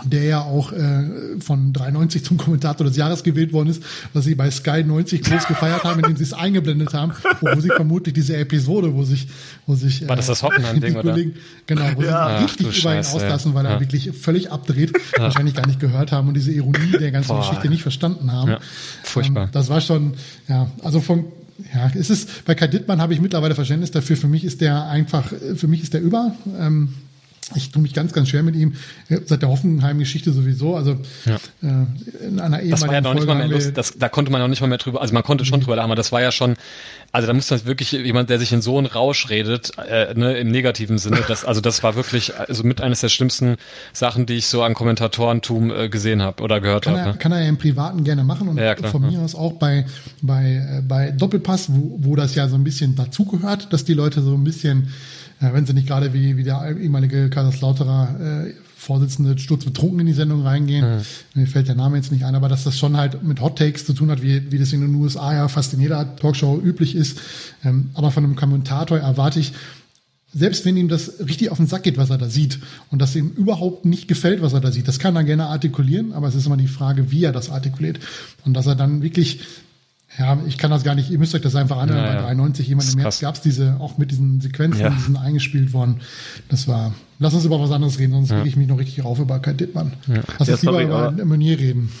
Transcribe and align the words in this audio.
der 0.05 0.23
ja 0.23 0.41
auch 0.41 0.71
äh, 0.71 1.03
von 1.39 1.73
93 1.73 2.23
zum 2.23 2.37
Kommentator 2.37 2.85
des 2.87 2.95
Jahres 2.95 3.23
gewählt 3.23 3.53
worden 3.53 3.69
ist, 3.69 3.83
was 4.13 4.23
sie 4.25 4.35
bei 4.35 4.49
Sky 4.49 4.83
90 4.83 5.21
groß 5.21 5.47
gefeiert 5.47 5.83
haben, 5.83 5.99
indem 5.99 6.15
sie 6.15 6.23
es 6.23 6.33
eingeblendet 6.33 6.93
haben, 6.93 7.11
wo, 7.41 7.59
sie 7.59 7.67
vermutlich 7.67 8.13
diese 8.13 8.37
Episode, 8.37 8.93
wo 8.93 9.03
sich, 9.03 9.27
wo 9.67 9.75
sich 9.75 10.07
War 10.07 10.15
das 10.15 10.27
das 10.27 10.43
Hockenheim-Ding, 10.43 10.93
die 10.93 10.99
oder? 10.99 11.11
Kollegen, 11.11 11.33
genau, 11.67 11.83
wo 11.95 12.01
Ja. 12.03 12.07
sie 12.07 12.13
Ach, 12.13 12.43
richtig 12.43 12.67
über 12.67 12.69
ihn 12.69 12.81
Scheiße, 12.81 13.15
auslassen, 13.15 13.53
weil 13.53 13.65
er 13.65 13.73
ja. 13.73 13.79
wirklich 13.79 14.11
völlig 14.13 14.51
abdreht, 14.51 14.93
wahrscheinlich 15.17 15.55
gar 15.55 15.67
nicht 15.67 15.79
gehört 15.79 16.11
haben 16.11 16.29
und 16.29 16.35
diese 16.35 16.51
Ironie 16.51 16.97
der 16.99 17.11
ganzen 17.11 17.29
Boah. 17.29 17.41
Geschichte 17.41 17.69
nicht 17.69 17.83
verstanden 17.83 18.31
haben. 18.31 18.51
Ja, 18.51 18.59
furchtbar. 19.03 19.43
Ähm, 19.45 19.49
das 19.51 19.69
war 19.69 19.81
schon, 19.81 20.13
ja, 20.47 20.71
also 20.83 21.01
von 21.01 21.25
ja, 21.75 21.91
es 21.93 22.09
ist, 22.09 22.45
bei 22.45 22.55
Kai 22.55 22.67
Dittmann 22.67 22.99
habe 23.01 23.13
ich 23.13 23.21
mittlerweile 23.21 23.53
Verständnis 23.53 23.91
dafür. 23.91 24.17
Für 24.17 24.27
mich 24.27 24.43
ist 24.43 24.61
der 24.61 24.87
einfach, 24.87 25.31
für 25.55 25.67
mich 25.67 25.83
ist 25.83 25.93
der 25.93 26.01
über. 26.01 26.33
Ähm, 26.59 26.89
ich 27.55 27.71
tue 27.71 27.81
mich 27.81 27.93
ganz, 27.93 28.13
ganz 28.13 28.29
schwer 28.29 28.43
mit 28.43 28.55
ihm. 28.55 28.75
Seit 29.25 29.41
der 29.41 29.49
Hoffenheim-Geschichte 29.49 30.31
sowieso. 30.31 30.75
Also 30.75 30.97
ja. 31.25 31.35
äh, 31.61 32.27
in 32.27 32.39
einer 32.39 32.61
ehemaligen 32.61 32.71
Das 32.71 32.81
war 32.81 32.93
ja 32.93 33.01
noch 33.01 33.13
nicht 33.13 33.27
mal 33.27 33.35
mehr 33.35 33.47
Lust, 33.47 33.77
das, 33.77 33.97
da 33.97 34.09
konnte 34.09 34.31
man 34.31 34.41
noch 34.41 34.47
nicht 34.47 34.61
mal 34.61 34.67
mehr 34.67 34.77
drüber, 34.77 35.01
also 35.01 35.13
man 35.13 35.23
konnte 35.23 35.45
schon 35.45 35.59
mhm. 35.59 35.63
drüber 35.63 35.75
lachen, 35.75 35.91
aber 35.91 35.95
das 35.95 36.11
war 36.11 36.21
ja 36.21 36.31
schon, 36.31 36.55
also 37.11 37.27
da 37.27 37.33
muss 37.33 37.49
man 37.49 37.65
wirklich 37.65 37.91
jemand, 37.91 38.29
der 38.29 38.39
sich 38.39 38.53
in 38.53 38.61
so 38.61 38.77
einen 38.77 38.87
Rausch 38.87 39.29
redet, 39.29 39.71
äh, 39.77 40.13
ne, 40.13 40.37
im 40.37 40.49
negativen 40.49 40.97
Sinne. 40.97 41.19
Das, 41.31 41.45
also 41.45 41.61
das 41.61 41.81
war 41.81 41.95
wirklich 41.95 42.35
also 42.35 42.63
mit 42.63 42.81
eines 42.81 43.01
der 43.01 43.07
schlimmsten 43.07 43.55
Sachen, 43.93 44.25
die 44.25 44.33
ich 44.33 44.47
so 44.47 44.63
an 44.63 44.73
Kommentatorentum 44.73 45.71
äh, 45.71 45.87
gesehen 45.87 46.21
habe 46.21 46.43
oder 46.43 46.59
gehört 46.59 46.87
habe. 46.87 46.97
Ne? 46.97 47.15
Kann 47.17 47.31
er 47.31 47.41
ja 47.41 47.47
im 47.47 47.57
Privaten 47.57 48.03
gerne 48.03 48.23
machen 48.23 48.49
und 48.49 48.57
ja, 48.57 48.75
von 48.75 49.03
mir 49.03 49.19
aus 49.19 49.33
auch 49.35 49.53
bei, 49.53 49.85
bei, 50.21 50.55
äh, 50.55 50.81
bei 50.81 51.11
Doppelpass, 51.11 51.67
wo, 51.69 51.99
wo 51.99 52.15
das 52.15 52.35
ja 52.35 52.49
so 52.49 52.55
ein 52.55 52.63
bisschen 52.63 52.95
dazugehört, 52.95 53.71
dass 53.71 53.85
die 53.85 53.93
Leute 53.93 54.21
so 54.21 54.33
ein 54.33 54.43
bisschen 54.43 54.89
ja, 55.41 55.53
wenn 55.53 55.65
sie 55.65 55.73
nicht 55.73 55.87
gerade 55.87 56.13
wie, 56.13 56.37
wie 56.37 56.43
der 56.43 56.77
ehemalige 56.79 57.29
Kaiserslauterer 57.29 58.45
äh, 58.47 58.53
Vorsitzende 58.75 59.37
sturzbetrunken 59.37 59.99
in 59.99 60.05
die 60.07 60.13
Sendung 60.13 60.41
reingehen. 60.41 60.97
Mhm. 60.97 61.01
Mir 61.41 61.47
fällt 61.47 61.67
der 61.67 61.75
Name 61.75 61.97
jetzt 61.97 62.11
nicht 62.11 62.25
ein, 62.25 62.33
aber 62.33 62.49
dass 62.49 62.63
das 62.63 62.79
schon 62.79 62.97
halt 62.97 63.23
mit 63.23 63.39
Hot 63.41 63.57
Takes 63.57 63.85
zu 63.85 63.93
tun 63.93 64.09
hat, 64.09 64.23
wie, 64.23 64.51
wie 64.51 64.57
das 64.57 64.73
in 64.73 64.81
den 64.81 64.95
USA 64.95 65.33
ja 65.33 65.47
fast 65.47 65.73
in 65.73 65.81
jeder 65.81 66.15
Talkshow 66.15 66.59
üblich 66.59 66.95
ist. 66.95 67.19
Ähm, 67.63 67.91
aber 67.93 68.11
von 68.11 68.23
einem 68.23 68.35
Kommentator 68.35 68.97
erwarte 68.97 69.39
ich, 69.39 69.53
selbst 70.33 70.65
wenn 70.65 70.77
ihm 70.77 70.87
das 70.87 71.19
richtig 71.19 71.51
auf 71.51 71.57
den 71.57 71.67
Sack 71.67 71.83
geht, 71.83 71.97
was 71.97 72.09
er 72.09 72.17
da 72.17 72.29
sieht, 72.29 72.59
und 72.89 73.01
dass 73.01 73.15
ihm 73.15 73.29
überhaupt 73.29 73.85
nicht 73.85 74.07
gefällt, 74.07 74.41
was 74.41 74.53
er 74.53 74.61
da 74.61 74.71
sieht, 74.71 74.87
das 74.87 74.99
kann 74.99 75.15
er 75.15 75.23
gerne 75.23 75.47
artikulieren, 75.47 76.13
aber 76.13 76.27
es 76.27 76.35
ist 76.35 76.45
immer 76.45 76.57
die 76.57 76.67
Frage, 76.67 77.11
wie 77.11 77.23
er 77.23 77.33
das 77.33 77.49
artikuliert. 77.49 77.99
Und 78.45 78.53
dass 78.53 78.65
er 78.65 78.75
dann 78.75 79.01
wirklich 79.03 79.41
ja, 80.19 80.37
ich 80.45 80.57
kann 80.57 80.71
das 80.71 80.83
gar 80.83 80.95
nicht, 80.95 81.09
ihr 81.09 81.19
müsst 81.19 81.33
euch 81.35 81.41
das 81.41 81.55
einfach 81.55 81.77
anhören. 81.77 82.03
Ja, 82.03 82.13
bei 82.15 82.21
93 82.21 82.67
jemand 82.67 82.91
im 82.91 82.99
März 82.99 83.19
gab 83.21 83.35
es 83.35 83.41
diese, 83.41 83.77
auch 83.79 83.97
mit 83.97 84.11
diesen 84.11 84.41
Sequenzen, 84.41 84.81
ja. 84.81 84.89
die 84.89 84.99
sind 84.99 85.15
eingespielt 85.15 85.73
worden. 85.73 86.01
Das 86.49 86.67
war, 86.67 86.93
lass 87.19 87.33
uns 87.33 87.45
über 87.45 87.59
was 87.61 87.71
anderes 87.71 87.97
reden, 87.97 88.13
sonst 88.13 88.31
ja. 88.31 88.37
rede 88.37 88.49
ich 88.49 88.57
mich 88.57 88.67
noch 88.67 88.77
richtig 88.77 89.03
auf 89.03 89.19
über 89.19 89.39
Kai 89.39 89.53
Dittmann. 89.53 89.93
Ja. 90.07 90.21
Lass 90.37 90.49
uns 90.49 90.61
lieber 90.63 90.83
über 90.83 91.11
Meunier 91.23 91.57
reden. 91.57 91.91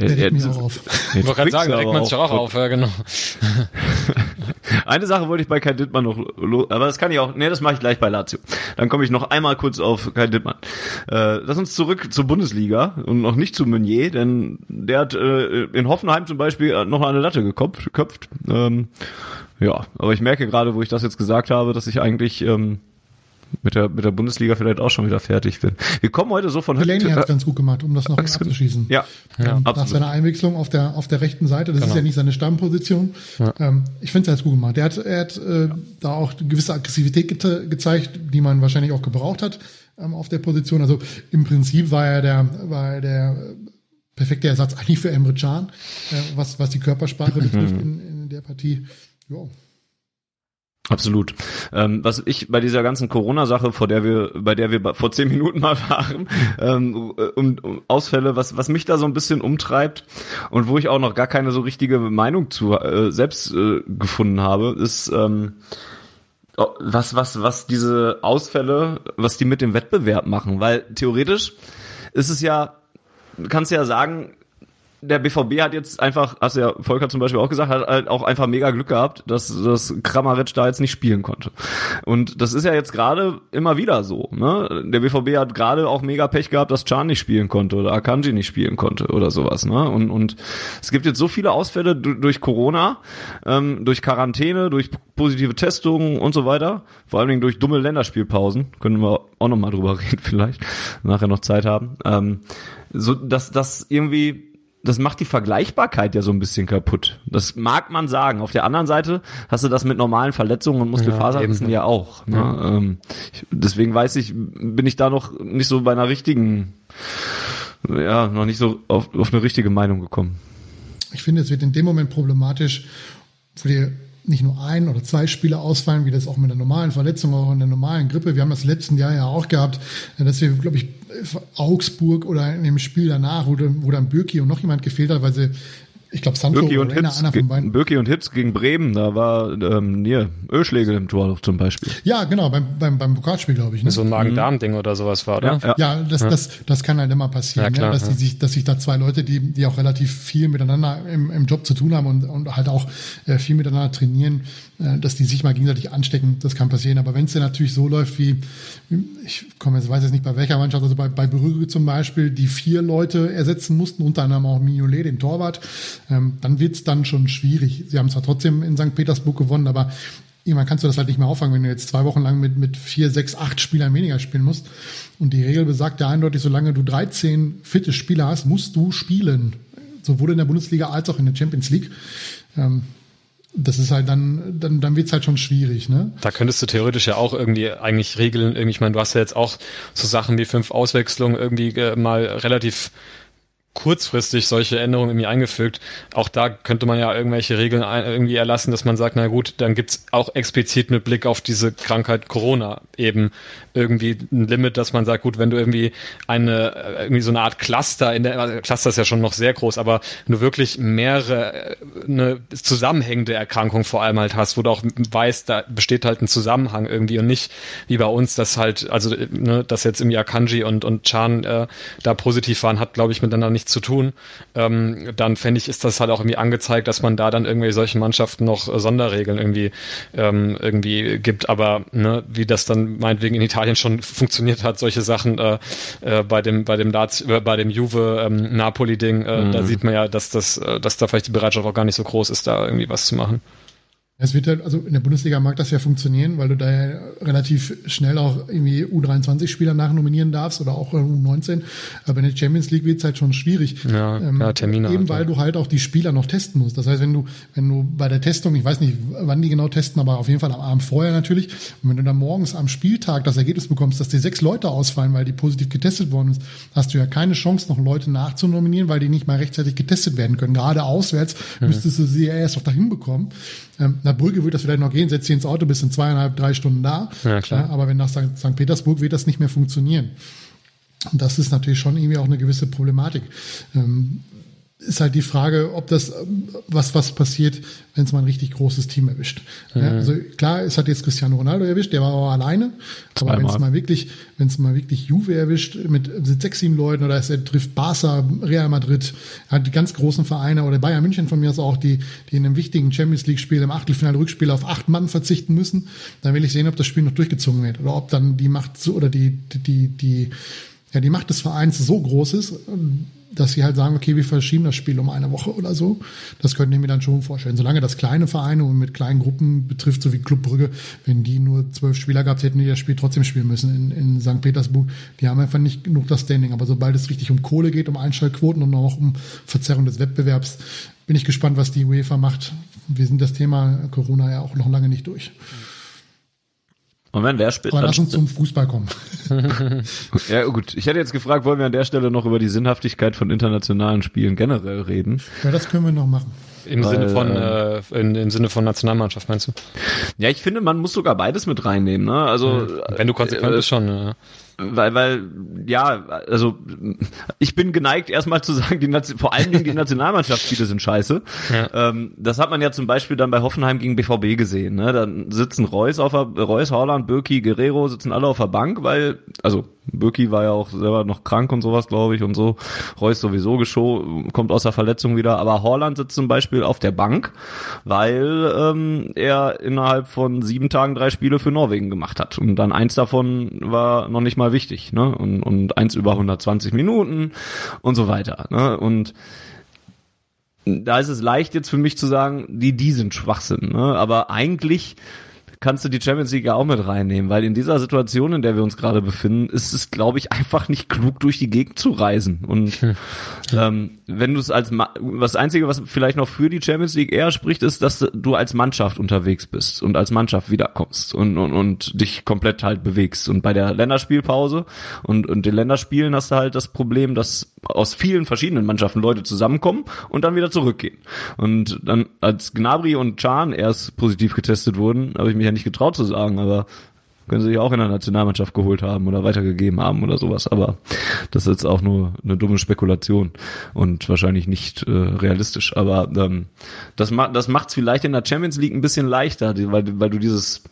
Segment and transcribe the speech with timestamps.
[0.00, 0.80] Der regt mich auch auf.
[1.14, 2.88] Ich wollte gerade sagen, da regt man sich auch auf, ja, genau.
[4.86, 6.18] Eine Sache wollte ich bei Kai Dittmann noch,
[6.70, 8.38] aber das kann ich auch, nee, das mache ich gleich bei Lazio.
[8.76, 10.56] Dann komme ich noch einmal kurz auf Kai Dittmann.
[11.10, 15.64] Äh, lass uns zurück zur Bundesliga und noch nicht zu Meunier, denn der hat äh,
[15.64, 17.84] in Hoffenheim zum Beispiel noch eine Latte geköpft.
[17.84, 18.28] geköpft.
[18.48, 18.88] Ähm,
[19.60, 22.80] ja, aber ich merke gerade, wo ich das jetzt gesagt habe, dass ich eigentlich ähm,
[23.62, 25.72] mit der, mit der Bundesliga vielleicht auch schon wieder fertig bin.
[26.00, 28.86] Wir kommen heute so von Delaney hat es ganz gut gemacht, um das noch abzuschießen.
[28.88, 29.04] Ja,
[29.38, 31.92] ja ähm, Nach seiner Einwechslung auf der, auf der rechten Seite, das genau.
[31.92, 33.14] ist ja nicht seine Stammposition.
[33.38, 33.54] Ja.
[33.58, 34.78] Ähm, ich finde es ganz gut gemacht.
[34.78, 35.68] Er hat, er hat äh,
[36.00, 39.58] da auch eine gewisse Aggressivität ge gezeigt, die man wahrscheinlich auch gebraucht hat
[39.98, 40.80] ähm, auf der Position.
[40.80, 40.98] Also
[41.30, 43.36] im Prinzip war er der, war er der
[44.14, 45.70] perfekte Ersatz eigentlich für Emre Can,
[46.10, 48.86] äh, was, was die Körpersprache betrifft in, in der Partie.
[49.28, 49.38] Ja.
[50.88, 51.34] Absolut.
[51.72, 55.28] Ähm, was ich bei dieser ganzen Corona-Sache, vor der wir, bei der wir vor zehn
[55.28, 56.28] Minuten mal waren,
[56.58, 60.04] ähm, um, um Ausfälle, was, was mich da so ein bisschen umtreibt
[60.50, 64.40] und wo ich auch noch gar keine so richtige Meinung zu äh, selbst äh, gefunden
[64.40, 65.56] habe, ist ähm,
[66.56, 71.52] oh, was, was, was diese Ausfälle, was die mit dem Wettbewerb machen, weil theoretisch
[72.12, 72.76] ist es ja,
[73.50, 74.32] kannst ja sagen,
[75.00, 78.24] der BVB hat jetzt einfach, hast ja Volker zum Beispiel auch gesagt, hat halt auch
[78.24, 81.52] einfach mega Glück gehabt, dass, dass Kramaric da jetzt nicht spielen konnte.
[82.04, 84.28] Und das ist ja jetzt gerade immer wieder so.
[84.32, 84.84] Ne?
[84.86, 88.32] Der BVB hat gerade auch mega Pech gehabt, dass Chan nicht spielen konnte oder Akanji
[88.32, 89.64] nicht spielen konnte oder sowas.
[89.64, 89.88] Ne?
[89.88, 90.34] Und, und
[90.82, 92.98] es gibt jetzt so viele Ausfälle durch Corona,
[93.46, 98.72] ähm, durch Quarantäne, durch positive Testungen und so weiter, vor allen Dingen durch dumme Länderspielpausen,
[98.80, 100.60] können wir auch nochmal drüber reden vielleicht,
[101.04, 102.40] nachher noch Zeit haben, ähm,
[102.92, 104.47] so dass das irgendwie
[104.88, 107.20] das macht die Vergleichbarkeit ja so ein bisschen kaputt.
[107.26, 108.40] Das mag man sagen.
[108.40, 112.26] Auf der anderen Seite hast du das mit normalen Verletzungen und Muskelfaserrissen ja, ja, auch.
[112.26, 112.36] Ne?
[112.36, 112.68] Ja.
[112.68, 112.98] Ähm,
[113.32, 116.72] ich, deswegen weiß ich, bin ich da noch nicht so bei einer richtigen,
[117.88, 120.36] ja, noch nicht so auf, auf eine richtige Meinung gekommen.
[121.12, 122.86] Ich finde, es wird in dem Moment problematisch,
[123.62, 123.92] wo dir
[124.24, 127.52] nicht nur ein oder zwei Spiele ausfallen, wie das auch mit einer normalen Verletzung, auch
[127.52, 128.34] in der normalen Grippe.
[128.34, 129.80] Wir haben das letzten Jahr ja auch gehabt,
[130.18, 130.88] dass wir, glaube ich,
[131.56, 135.22] Augsburg oder in dem Spiel danach, wo, wo dann Bürki und noch jemand gefehlt hat,
[135.22, 135.50] weil sie
[136.10, 137.72] ich glaube, Sancho Birki und Hitz, einer von beiden.
[137.72, 141.92] Birki und Hitz gegen Bremen, da war ähm, hier Ölschläge im Tor zum Beispiel.
[142.04, 143.84] Ja, genau, beim, beim, beim Pokalspiel, glaube ich.
[143.84, 143.90] Ne?
[143.90, 145.58] So ein Magen-Darm-Ding oder sowas war, oder?
[145.62, 146.02] Ja, ja.
[146.02, 146.30] das, ja.
[146.30, 147.92] Das, das kann halt immer passieren, ja, klar, ne?
[147.92, 148.08] dass, ja.
[148.08, 151.44] die sich, dass sich da zwei Leute, die, die auch relativ viel miteinander im, im
[151.44, 152.86] Job zu tun haben und, und halt auch
[153.26, 156.98] äh, viel miteinander trainieren, äh, dass die sich mal gegenseitig anstecken, das kann passieren.
[156.98, 158.36] Aber wenn es denn natürlich so läuft wie,
[159.26, 162.30] ich komme jetzt, weiß jetzt nicht bei welcher Mannschaft, also bei, bei Brügge zum Beispiel,
[162.30, 165.60] die vier Leute ersetzen mussten, unter anderem auch Mignolet, den Torwart,
[166.10, 167.86] ähm, dann wird es dann schon schwierig.
[167.88, 168.94] Sie haben zwar trotzdem in St.
[168.94, 169.90] Petersburg gewonnen, aber
[170.44, 172.56] irgendwann kannst du das halt nicht mehr auffangen, wenn du jetzt zwei Wochen lang mit,
[172.56, 174.66] mit vier, sechs, acht Spielern weniger spielen musst.
[175.18, 179.56] Und die Regel besagt ja eindeutig, solange du 13 fitte Spieler hast, musst du spielen.
[180.02, 181.90] Sowohl in der Bundesliga als auch in der Champions League.
[182.56, 182.82] Ähm,
[183.54, 186.12] das ist halt dann, dann, dann wird's halt schon schwierig, ne?
[186.20, 189.20] Da könntest du theoretisch ja auch irgendwie eigentlich regeln, irgendwie, ich meine, du hast ja
[189.20, 189.56] jetzt auch
[189.94, 192.90] so Sachen wie fünf Auswechslungen irgendwie äh, mal relativ
[193.78, 195.78] kurzfristig solche Änderungen irgendwie eingefügt.
[196.12, 199.76] Auch da könnte man ja irgendwelche Regeln irgendwie erlassen, dass man sagt, na gut, dann
[199.76, 203.30] gibt's auch explizit mit Blick auf diese Krankheit Corona eben
[203.74, 205.92] irgendwie ein Limit, dass man sagt, gut, wenn du irgendwie
[206.26, 209.54] eine, irgendwie so eine Art Cluster in der, also Cluster ist ja schon noch sehr
[209.54, 214.82] groß, aber du wirklich mehrere, eine zusammenhängende Erkrankung vor allem halt hast, wo du auch
[214.82, 217.52] weißt, da besteht halt ein Zusammenhang irgendwie und nicht
[217.86, 221.68] wie bei uns, dass halt, also, ne, dass jetzt irgendwie Akanji und, und Chan äh,
[222.02, 224.12] da positiv waren, hat, glaube ich, miteinander nichts zu tun,
[224.54, 227.72] ähm, dann fände ich, ist das halt auch irgendwie angezeigt, dass man da dann irgendwie
[227.72, 229.70] solchen Mannschaften noch äh, Sonderregeln irgendwie
[230.14, 231.48] ähm, irgendwie gibt.
[231.48, 235.58] Aber ne, wie das dann meinetwegen in Italien schon funktioniert hat, solche Sachen äh,
[236.00, 239.52] äh, bei dem bei dem Lazio, äh, bei dem Juve ähm, Napoli Ding, äh, mhm.
[239.52, 241.96] da sieht man ja, dass das, äh, dass da vielleicht die Bereitschaft auch gar nicht
[241.96, 243.40] so groß ist, da irgendwie was zu machen.
[244.20, 246.98] Es wird halt, also in der Bundesliga mag das ja funktionieren, weil du da ja
[247.22, 251.62] relativ schnell auch irgendwie U23-Spieler nachnominieren darfst oder auch U19.
[252.04, 253.76] Aber in der Champions League wird es halt schon schwierig.
[253.84, 254.88] Ja, ähm, ja Termine.
[254.88, 255.24] Eben halt, weil ja.
[255.26, 256.76] du halt auch die Spieler noch testen musst.
[256.76, 259.68] Das heißt, wenn du, wenn du bei der Testung, ich weiß nicht, wann die genau
[259.68, 261.50] testen, aber auf jeden Fall am Abend vorher natürlich.
[261.84, 265.12] Und wenn du dann morgens am Spieltag das Ergebnis bekommst, dass dir sechs Leute ausfallen,
[265.12, 266.44] weil die positiv getestet worden sind,
[266.74, 270.36] hast du ja keine Chance, noch Leute nachzunominieren, weil die nicht mal rechtzeitig getestet werden
[270.36, 270.54] können.
[270.54, 271.68] Gerade auswärts mhm.
[271.68, 273.28] müsstest du sie ja erst noch dahin bekommen.
[273.80, 276.36] Ähm, nach Brügge wird das vielleicht noch gehen, setz dich ins Auto, bist in zweieinhalb,
[276.36, 277.10] drei Stunden da.
[277.24, 277.66] Ja, klar.
[277.66, 278.56] Ja, aber wenn nach St.
[278.56, 280.10] Petersburg wird das nicht mehr funktionieren.
[281.12, 283.22] Und das ist natürlich schon irgendwie auch eine gewisse Problematik.
[283.74, 284.20] Ähm,
[284.80, 286.12] ist halt die Frage, ob das
[286.68, 287.60] was was passiert,
[287.96, 289.42] wenn es mal ein richtig großes Team erwischt.
[289.74, 289.80] Mhm.
[289.80, 292.72] Ja, also klar, es hat jetzt Cristiano Ronaldo erwischt, der war auch alleine.
[293.16, 293.34] Zweimal.
[293.34, 296.76] Aber wenn es mal wirklich, wenn es mal wirklich Juve erwischt mit, mit sechs, sieben
[296.76, 299.14] Leuten oder es trifft Barca, Real Madrid,
[299.48, 301.98] hat die ganz großen Vereine oder Bayern München von mir aus auch, die,
[302.30, 305.88] die in einem wichtigen Champions League Spiel im Achtelfinale Rückspiel auf acht Mann verzichten müssen,
[306.22, 308.80] dann will ich sehen, ob das Spiel noch durchgezogen wird oder ob dann die Macht
[308.80, 310.30] so oder die die die
[310.92, 312.54] ja, die Macht des Vereins so groß ist,
[313.30, 316.00] dass sie halt sagen, okay, wir verschieben das Spiel um eine Woche oder so.
[316.40, 317.56] Das könnte ich mir dann schon vorstellen.
[317.56, 320.70] Solange das kleine Vereine und mit kleinen Gruppen betrifft, so wie Club Brügge,
[321.04, 324.20] wenn die nur zwölf Spieler gehabt hätten, die das Spiel trotzdem spielen müssen in, in
[324.20, 324.40] St.
[324.40, 324.88] Petersburg,
[325.20, 326.52] die haben einfach nicht genug das Standing.
[326.52, 329.12] Aber sobald es richtig um Kohle geht, um Einschaltquoten und auch um
[329.46, 330.58] Verzerrung des Wettbewerbs,
[331.06, 332.52] bin ich gespannt, was die UEFA macht.
[332.88, 335.32] Wir sind das Thema Corona ja auch noch lange nicht durch.
[337.12, 337.74] Moment, wer spielt?
[337.74, 338.86] Aber lass uns zum Fußball kommen.
[340.28, 340.74] ja, gut.
[340.74, 344.02] Ich hätte jetzt gefragt, wollen wir an der Stelle noch über die Sinnhaftigkeit von internationalen
[344.02, 345.22] Spielen generell reden?
[345.42, 346.30] Ja, das können wir noch machen.
[346.66, 349.52] Im Weil, Sinne von äh, in, im Sinne von Nationalmannschaft meinst du?
[350.18, 352.06] Ja, ich finde, man muss sogar beides mit reinnehmen.
[352.06, 352.24] Ne?
[352.24, 353.88] Also wenn du konsequent äh, bist schon.
[353.88, 354.14] Ja
[354.60, 355.30] weil, weil,
[355.66, 356.58] ja, also
[357.38, 361.22] ich bin geneigt, erstmal zu sagen, die vor allen Dingen die Nationalmannschaftsspiele sind scheiße.
[361.52, 361.90] Ja.
[361.90, 364.74] Ähm, das hat man ja zum Beispiel dann bei Hoffenheim gegen BVB gesehen.
[364.74, 364.92] Ne?
[364.92, 369.18] Dann sitzen Reus auf der, Reus, Holland, Birki, Guerrero sitzen alle auf der Bank, weil,
[369.44, 372.56] also Birki war ja auch selber noch krank und sowas, glaube ich, und so.
[373.00, 375.38] Reus sowieso geschow, kommt aus der Verletzung wieder.
[375.38, 377.32] Aber Holland sitzt zum Beispiel auf der Bank,
[377.84, 382.38] weil ähm, er innerhalb von sieben Tagen drei Spiele für Norwegen gemacht hat.
[382.38, 385.14] Und dann eins davon war noch nicht mal wichtig, ne?
[385.14, 387.32] Und, und eins über 120 Minuten
[387.80, 388.46] und so weiter.
[388.50, 388.78] Ne?
[388.78, 389.14] Und
[390.64, 393.70] da ist es leicht jetzt für mich zu sagen, die, die sind Schwachsinn.
[393.72, 393.96] Ne?
[393.96, 394.96] Aber eigentlich
[395.60, 398.54] kannst du die Champions League ja auch mit reinnehmen, weil in dieser Situation, in der
[398.56, 401.90] wir uns gerade befinden, ist es, glaube ich, einfach nicht klug, durch die Gegend zu
[401.90, 402.44] reisen.
[402.46, 402.96] Und hm.
[403.52, 404.90] ähm, wenn du es als Ma
[405.20, 408.54] das Einzige, was vielleicht noch für die Champions League eher spricht, ist, dass du als
[408.54, 413.28] Mannschaft unterwegs bist und als Mannschaft wiederkommst und, und, und dich komplett halt bewegst.
[413.28, 414.64] Und bei der Länderspielpause
[415.02, 419.22] und, und den Länderspielen hast du halt das Problem, dass aus vielen verschiedenen Mannschaften Leute
[419.24, 420.98] zusammenkommen und dann wieder zurückgehen.
[421.36, 425.64] Und dann, als Gnabry und Chan erst positiv getestet wurden, habe ich mich ja nicht
[425.64, 426.66] getraut zu sagen, aber
[427.28, 430.48] können sie sich auch in der Nationalmannschaft geholt haben oder weitergegeben haben oder sowas.
[430.48, 430.76] Aber
[431.30, 433.32] das ist auch nur eine dumme Spekulation
[433.74, 435.76] und wahrscheinlich nicht äh, realistisch.
[435.76, 436.46] Aber ähm,
[436.96, 440.10] das, ma das macht es vielleicht in der Champions League ein bisschen leichter, weil, weil
[440.10, 440.62] du dieses